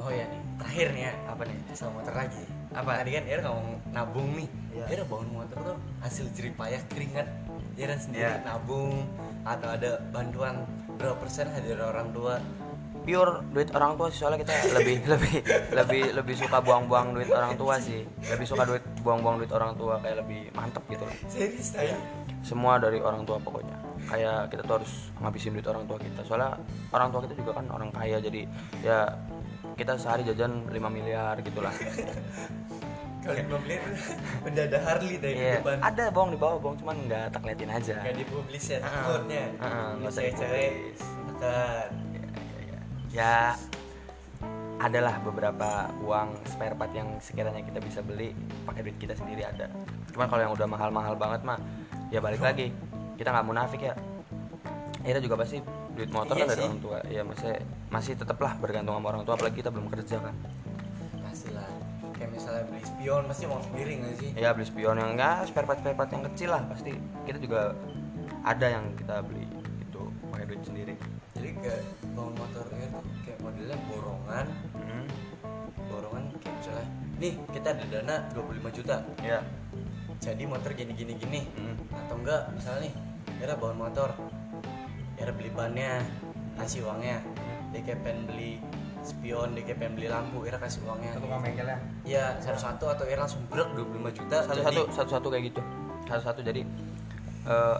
Oh 0.00 0.08
ya 0.08 0.24
nih. 0.24 0.40
Terakhir 0.56 0.88
nih 0.96 1.02
ya. 1.04 1.12
Apa 1.28 1.42
nih? 1.44 1.56
Sama 1.76 2.00
motor 2.00 2.14
lagi. 2.16 2.44
Apa? 2.72 2.90
tadi 3.04 3.10
kan 3.12 3.24
Era 3.28 3.40
ngomong 3.44 3.76
nabung 3.92 4.28
nih. 4.40 4.48
Iya. 4.72 4.84
Era 4.88 5.04
bangun 5.04 5.28
motor 5.36 5.56
tuh 5.60 5.76
hasil 6.00 6.24
jerih 6.32 6.54
payah 6.56 6.80
keringat. 6.88 7.28
Era 7.76 7.94
sendiri 8.00 8.24
Iya. 8.24 8.40
nabung 8.48 9.04
atau 9.44 9.68
ada 9.68 10.00
bantuan 10.08 10.64
berapa 10.96 11.16
persen 11.20 11.52
dari 11.52 11.76
orang 11.76 12.08
tua 12.16 12.40
pure 13.02 13.42
duit 13.50 13.68
orang 13.70 13.94
tua 13.94 14.06
sih 14.08 14.18
soalnya 14.18 14.40
kita 14.40 14.52
lebih 14.72 14.96
lebih 15.12 15.34
lebih 15.70 16.02
lebih 16.14 16.34
suka 16.34 16.58
buang-buang 16.58 17.12
duit 17.12 17.28
orang 17.28 17.54
tua 17.54 17.76
sih. 17.76 18.02
Lebih 18.24 18.46
suka 18.46 18.62
duit 18.62 18.82
buang-buang 19.00 19.36
duit 19.38 19.50
orang 19.50 19.74
tua 19.74 19.98
kayak 19.98 20.22
lebih 20.22 20.50
mantep 20.52 20.82
gitu 20.86 21.02
loh. 21.02 21.16
Serius 21.26 21.68
saya 21.70 21.96
semua 22.42 22.78
dari 22.78 22.98
orang 22.98 23.22
tua 23.22 23.36
pokoknya. 23.36 23.74
Kayak 24.02 24.50
kita 24.50 24.62
tuh 24.62 24.74
harus 24.78 24.92
ngabisin 25.18 25.52
duit 25.52 25.66
orang 25.66 25.84
tua 25.84 25.98
kita. 25.98 26.20
Soalnya 26.22 26.58
orang 26.90 27.08
tua 27.10 27.20
kita 27.22 27.34
juga 27.34 27.50
kan 27.54 27.66
orang 27.68 27.90
kaya 27.90 28.18
jadi 28.18 28.42
ya 28.80 28.98
kita 29.72 29.96
sehari 29.96 30.22
jajan 30.22 30.66
5 30.66 30.74
miliar 30.88 31.38
gitulah. 31.40 31.72
Kalau 33.22 33.38
lima 33.38 33.54
miliar 33.62 33.86
udah 34.50 34.62
ada 34.66 34.78
Harley 34.82 35.14
dari 35.14 35.38
Iya, 35.38 35.62
depan 35.62 35.78
ada 35.78 36.04
bong 36.10 36.34
di 36.34 36.38
bawah 36.42 36.58
bong 36.58 36.74
cuman 36.74 37.06
nggak 37.06 37.30
tak 37.30 37.42
liatin 37.46 37.70
aja. 37.70 37.94
Nggak 38.02 38.18
dipublis 38.18 38.64
ya 38.66 38.78
Ah, 38.82 38.90
takutnya. 38.90 39.44
ah, 39.62 39.90
nggak 39.94 40.10
usah 40.10 40.22
dipublis. 40.26 41.00
akan 41.38 41.86
ya 43.12 43.52
adalah 44.82 45.14
beberapa 45.22 45.86
uang 46.02 46.42
spare 46.48 46.74
part 46.74 46.90
yang 46.90 47.06
sekiranya 47.22 47.62
kita 47.62 47.78
bisa 47.78 48.02
beli 48.02 48.34
pakai 48.66 48.82
duit 48.82 48.98
kita 48.98 49.14
sendiri 49.14 49.46
ada. 49.46 49.70
Cuman 50.10 50.26
kalau 50.26 50.42
yang 50.42 50.52
udah 50.58 50.66
mahal-mahal 50.66 51.14
banget 51.14 51.46
mah 51.46 51.58
ya 52.10 52.18
balik 52.18 52.42
lagi 52.42 52.74
kita 53.14 53.30
nggak 53.30 53.46
munafik 53.46 53.78
ya. 53.78 53.94
Akhirnya 55.06 55.22
juga 55.22 55.36
pasti 55.46 55.62
duit 55.94 56.10
motor 56.10 56.34
Iya 56.34 56.42
kan 56.42 56.50
dari 56.50 56.62
orang 56.66 56.82
tua. 56.82 56.98
Ya 57.06 57.22
masih 57.22 57.54
masih 57.94 58.12
tetaplah 58.18 58.58
bergantung 58.58 58.98
sama 58.98 59.06
orang 59.14 59.22
tua 59.22 59.38
apalagi 59.38 59.62
kita 59.62 59.70
belum 59.70 59.86
kerja 59.86 60.16
kan. 60.18 60.34
Pasti 61.22 61.48
lah 61.54 61.68
kayak 62.18 62.30
misalnya 62.34 62.64
beli 62.66 62.82
spion 62.82 63.22
pasti 63.30 63.44
mau 63.46 63.62
sendiri 63.62 63.92
nggak 64.02 64.14
sih? 64.18 64.30
Ya 64.34 64.50
beli 64.50 64.66
spion 64.66 64.98
yang 64.98 65.14
enggak 65.14 65.46
spare 65.46 65.66
part 65.70 65.78
spare 65.78 65.94
part 65.94 66.10
yang 66.10 66.26
kecil 66.26 66.50
lah 66.50 66.62
pasti 66.66 66.90
kita 67.22 67.38
juga 67.38 67.70
ada 68.42 68.66
yang 68.66 68.98
kita 68.98 69.22
beli 69.22 69.46
itu 69.78 70.02
pakai 70.34 70.46
duit 70.50 70.62
sendiri 70.66 70.94
jadi 71.42 71.58
kayak 71.58 71.82
bangun 72.14 72.34
motor 72.38 72.64
Air 72.70 72.88
tuh 72.94 73.02
kayak 73.26 73.38
modelnya 73.42 73.78
borongan. 73.90 74.46
Mhm. 74.78 75.04
borongan 75.90 76.24
kayak 76.38 76.54
misalnya 76.56 76.86
nih 77.18 77.32
kita 77.50 77.68
ada 77.74 77.84
dana 77.90 78.14
25 78.30 78.70
juta. 78.70 78.96
Ya 79.20 79.38
jadi 80.22 80.42
motor 80.46 80.70
gini 80.72 80.94
gini 80.94 81.18
gini. 81.18 81.40
Mhm. 81.50 81.74
atau 82.06 82.14
enggak 82.14 82.42
misalnya 82.54 82.80
nih 82.86 82.94
Era 83.42 83.58
bawa 83.58 83.74
motor. 83.74 84.14
Era 85.18 85.34
beli 85.34 85.50
bannya 85.50 86.06
kasih 86.54 86.86
uangnya. 86.86 87.18
Dia 87.74 87.80
kayak 87.82 88.06
pengen 88.06 88.30
beli 88.30 88.62
spion 89.02 89.58
dia 89.58 89.66
kayak 89.66 89.82
pengen 89.82 89.94
beli 89.98 90.06
lampu 90.06 90.46
Era 90.46 90.62
kasih 90.62 90.86
uangnya. 90.86 91.18
Bengkelnya 91.18 91.78
ya? 92.06 92.38
Satu-satu 92.38 92.86
atau 92.86 93.04
Era 93.10 93.26
langsung 93.26 93.42
brek 93.50 93.66
25 93.74 94.14
juta 94.14 94.46
satu-satu 94.46 94.70
jadi- 94.78 94.94
satu-satu 94.94 95.26
kayak 95.26 95.44
gitu. 95.50 95.60
Satu-satu 96.06 96.40
jadi 96.46 96.62
eh 97.42 97.78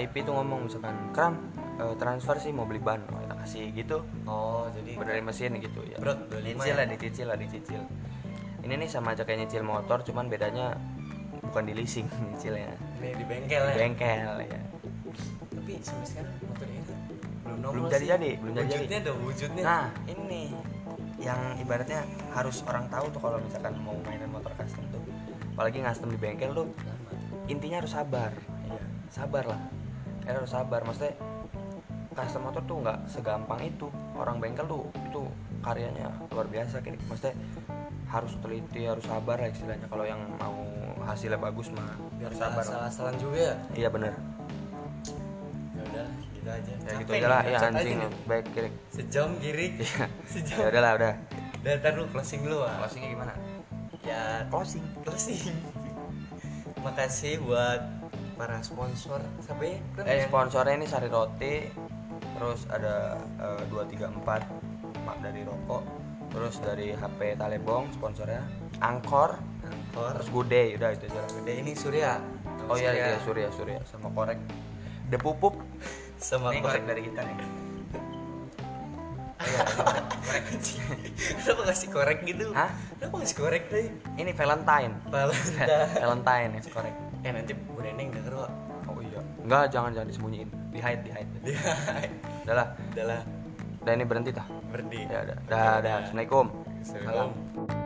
IP 0.00 0.24
tuh 0.24 0.32
ngomong 0.32 0.64
misalkan 0.64 0.96
kram 1.12 1.36
eh, 1.80 1.94
transfer 1.98 2.36
sih 2.38 2.50
mau 2.54 2.66
beli 2.68 2.80
ban 2.80 3.02
oh, 3.10 3.18
kita 3.18 3.34
kasih 3.42 3.64
gitu. 3.74 3.98
Oh 4.26 4.66
jadi 4.70 4.90
dari 5.00 5.22
mesin 5.22 5.58
gitu 5.58 5.80
ya. 5.86 5.98
25 5.98 6.40
dicicil 6.42 6.74
ya? 6.74 6.74
lah 6.78 6.86
dicicil 6.86 7.26
lah 7.26 7.36
dicicil. 7.38 7.82
Ini 8.64 8.74
nih 8.80 8.88
sama 8.88 9.12
aja 9.12 9.28
kayak 9.28 9.44
nyicil 9.44 9.62
motor 9.66 10.00
cuman 10.06 10.32
bedanya 10.32 10.72
bukan 11.50 11.62
di 11.68 11.72
leasing 11.76 12.06
nyicilnya. 12.32 12.72
Ini 13.00 13.08
di 13.18 13.24
bengkel 13.26 13.62
di 13.62 13.70
ya 13.70 13.76
bengkel 13.76 14.36
ya. 14.48 14.60
Tapi 15.54 15.72
sampai 15.84 16.06
sekarang 16.08 16.34
motor 16.48 16.68
Era 16.68 16.96
belum 17.44 17.58
nongol 17.60 17.74
belum 17.76 17.84
sih. 17.84 17.92
jadi-jadi 17.92 18.30
belum 18.40 18.52
jadi 18.56 18.64
wujudnya 18.64 18.98
ada 19.04 19.12
wujudnya. 19.20 19.62
Nah 19.64 19.84
ini 20.08 20.42
yang 21.20 21.40
ibaratnya 21.60 22.00
harus 22.32 22.64
orang 22.66 22.88
tahu 22.88 23.06
tuh 23.12 23.20
kalau 23.20 23.38
misalkan 23.40 23.74
mau 23.80 23.96
mainan 24.04 24.28
motor 24.28 24.52
custom 24.58 24.84
tuh 24.92 25.00
apalagi 25.54 25.78
custom 25.80 26.08
di 26.10 26.18
bengkel 26.18 26.50
tuh 26.56 26.66
intinya 27.46 27.84
harus 27.84 27.92
sabar. 27.92 28.32
Iya. 28.64 28.80
Sabar 29.12 29.44
lah. 29.44 29.60
Kalian 30.24 30.36
harus 30.40 30.52
sabar 30.56 30.80
maksudnya 30.88 31.14
custom 32.14 32.46
motor 32.46 32.62
tuh 32.64 32.76
nggak 32.80 32.98
segampang 33.10 33.60
itu. 33.66 33.86
Orang 34.14 34.38
bengkel 34.38 34.64
tuh 34.70 34.86
itu 35.04 35.22
karyanya 35.60 36.08
luar 36.30 36.46
biasa 36.46 36.80
kayak 36.84 37.00
maksudnya 37.10 37.34
harus 38.08 38.32
teliti 38.38 38.86
harus 38.86 39.04
sabar 39.04 39.36
lah 39.42 39.50
istilahnya. 39.50 39.86
Kalau 39.90 40.04
yang 40.06 40.20
mau 40.38 40.56
hasilnya 41.02 41.38
bagus 41.40 41.68
mah 41.74 41.98
biar 42.16 42.30
harus 42.30 42.38
sabar. 42.38 42.62
sabar 42.62 42.64
lah. 42.64 42.72
salah-salah 42.88 43.14
juga 43.18 43.38
ya? 43.38 43.54
Iya 43.74 43.88
bener. 43.90 44.12
Ya 45.74 45.82
udah 45.82 46.06
gitu 46.34 46.48
aja. 46.48 46.72
Ya 46.72 46.90
Capek 46.94 47.00
gitu 47.02 47.12
aja 47.12 47.26
lah. 47.28 47.42
ya 47.42 47.58
anjing 47.58 47.98
baik 48.30 48.46
kiri. 48.54 48.70
Sejam 48.94 49.28
kiri. 49.42 49.66
Iya. 49.82 50.04
sejam. 50.32 50.56
Ya 50.62 50.66
udahlah 50.70 50.92
udah. 50.96 51.12
Udah 51.64 51.72
ntar 51.80 51.92
lu 51.96 52.04
closing 52.12 52.40
dulu 52.44 52.58
ah 52.62 52.74
closingnya 52.84 53.08
gimana? 53.10 53.34
Ya 54.04 54.22
closing. 54.52 54.84
closing. 55.02 55.56
Makasih 56.84 57.40
buat 57.42 57.80
para 58.36 58.60
sponsor. 58.60 59.20
Sampai 59.40 59.80
eh 60.04 60.28
sponsornya 60.28 60.74
ini 60.76 60.86
sari 60.86 61.08
roti 61.08 61.54
terus 62.34 62.66
ada 62.68 63.18
dua 63.70 63.86
tiga 63.86 64.10
empat 64.10 64.42
mak 65.04 65.20
dari 65.20 65.44
rokok. 65.44 65.82
Terus 66.34 66.58
dari 66.58 66.90
HP 66.90 67.38
Talebong 67.38 67.94
sponsornya. 67.94 68.42
Angkor. 68.82 69.38
Terus 69.94 70.28
Gude 70.34 70.74
udah 70.74 70.90
itu 70.90 71.06
aja 71.06 71.22
udah 71.38 71.54
ini 71.54 71.72
Surya. 71.78 72.18
Oh 72.66 72.74
iya 72.74 72.90
iya 72.90 73.18
Surya 73.22 73.48
Surya. 73.54 73.78
Sama 73.86 74.10
korek. 74.10 74.40
The 75.12 75.18
Pupup 75.20 75.54
sama 76.18 76.50
ini 76.50 76.64
korek. 76.64 76.82
dari 76.88 77.02
kita 77.06 77.22
nih. 77.22 77.36
Iya, 79.44 79.60
kenapa 81.44 81.62
ngasih 81.68 81.88
korek 81.92 82.18
gitu? 82.24 82.48
Hah? 82.56 82.72
kenapa 82.96 83.14
ngasih 83.20 83.36
korek 83.36 83.62
tadi? 83.68 83.92
Ini 84.16 84.32
Valentine. 84.32 84.92
Valentine. 85.12 85.68
Valentine 86.00 86.50
ya 86.56 86.60
korek. 86.72 86.94
Eh 87.20 87.30
nanti 87.30 87.52
Bu 87.52 87.84
Neneng 87.84 88.08
denger 88.08 88.32
kok 88.32 88.50
oh 88.88 89.00
iya. 89.04 89.20
Enggak 89.44 89.64
jangan 89.68 89.92
jangan 89.92 90.08
disembunyiin 90.08 90.63
di 90.74 90.80
hide 90.82 91.02
di 91.06 91.10
hide. 91.14 91.30
Dia 91.46 91.54
udah 92.42 92.54
lah. 92.58 92.68
Adalah 92.90 93.20
udah 93.86 93.92
ini 93.94 94.04
berhenti 94.04 94.30
dah. 94.34 94.46
Berdi 94.74 95.00
ya 95.06 95.22
udah. 95.22 95.38
Dah 95.46 95.74
dah 95.78 95.94
assalamualaikum. 96.02 96.46
Assalamualaikum. 96.82 97.30
Salam. 97.62 97.83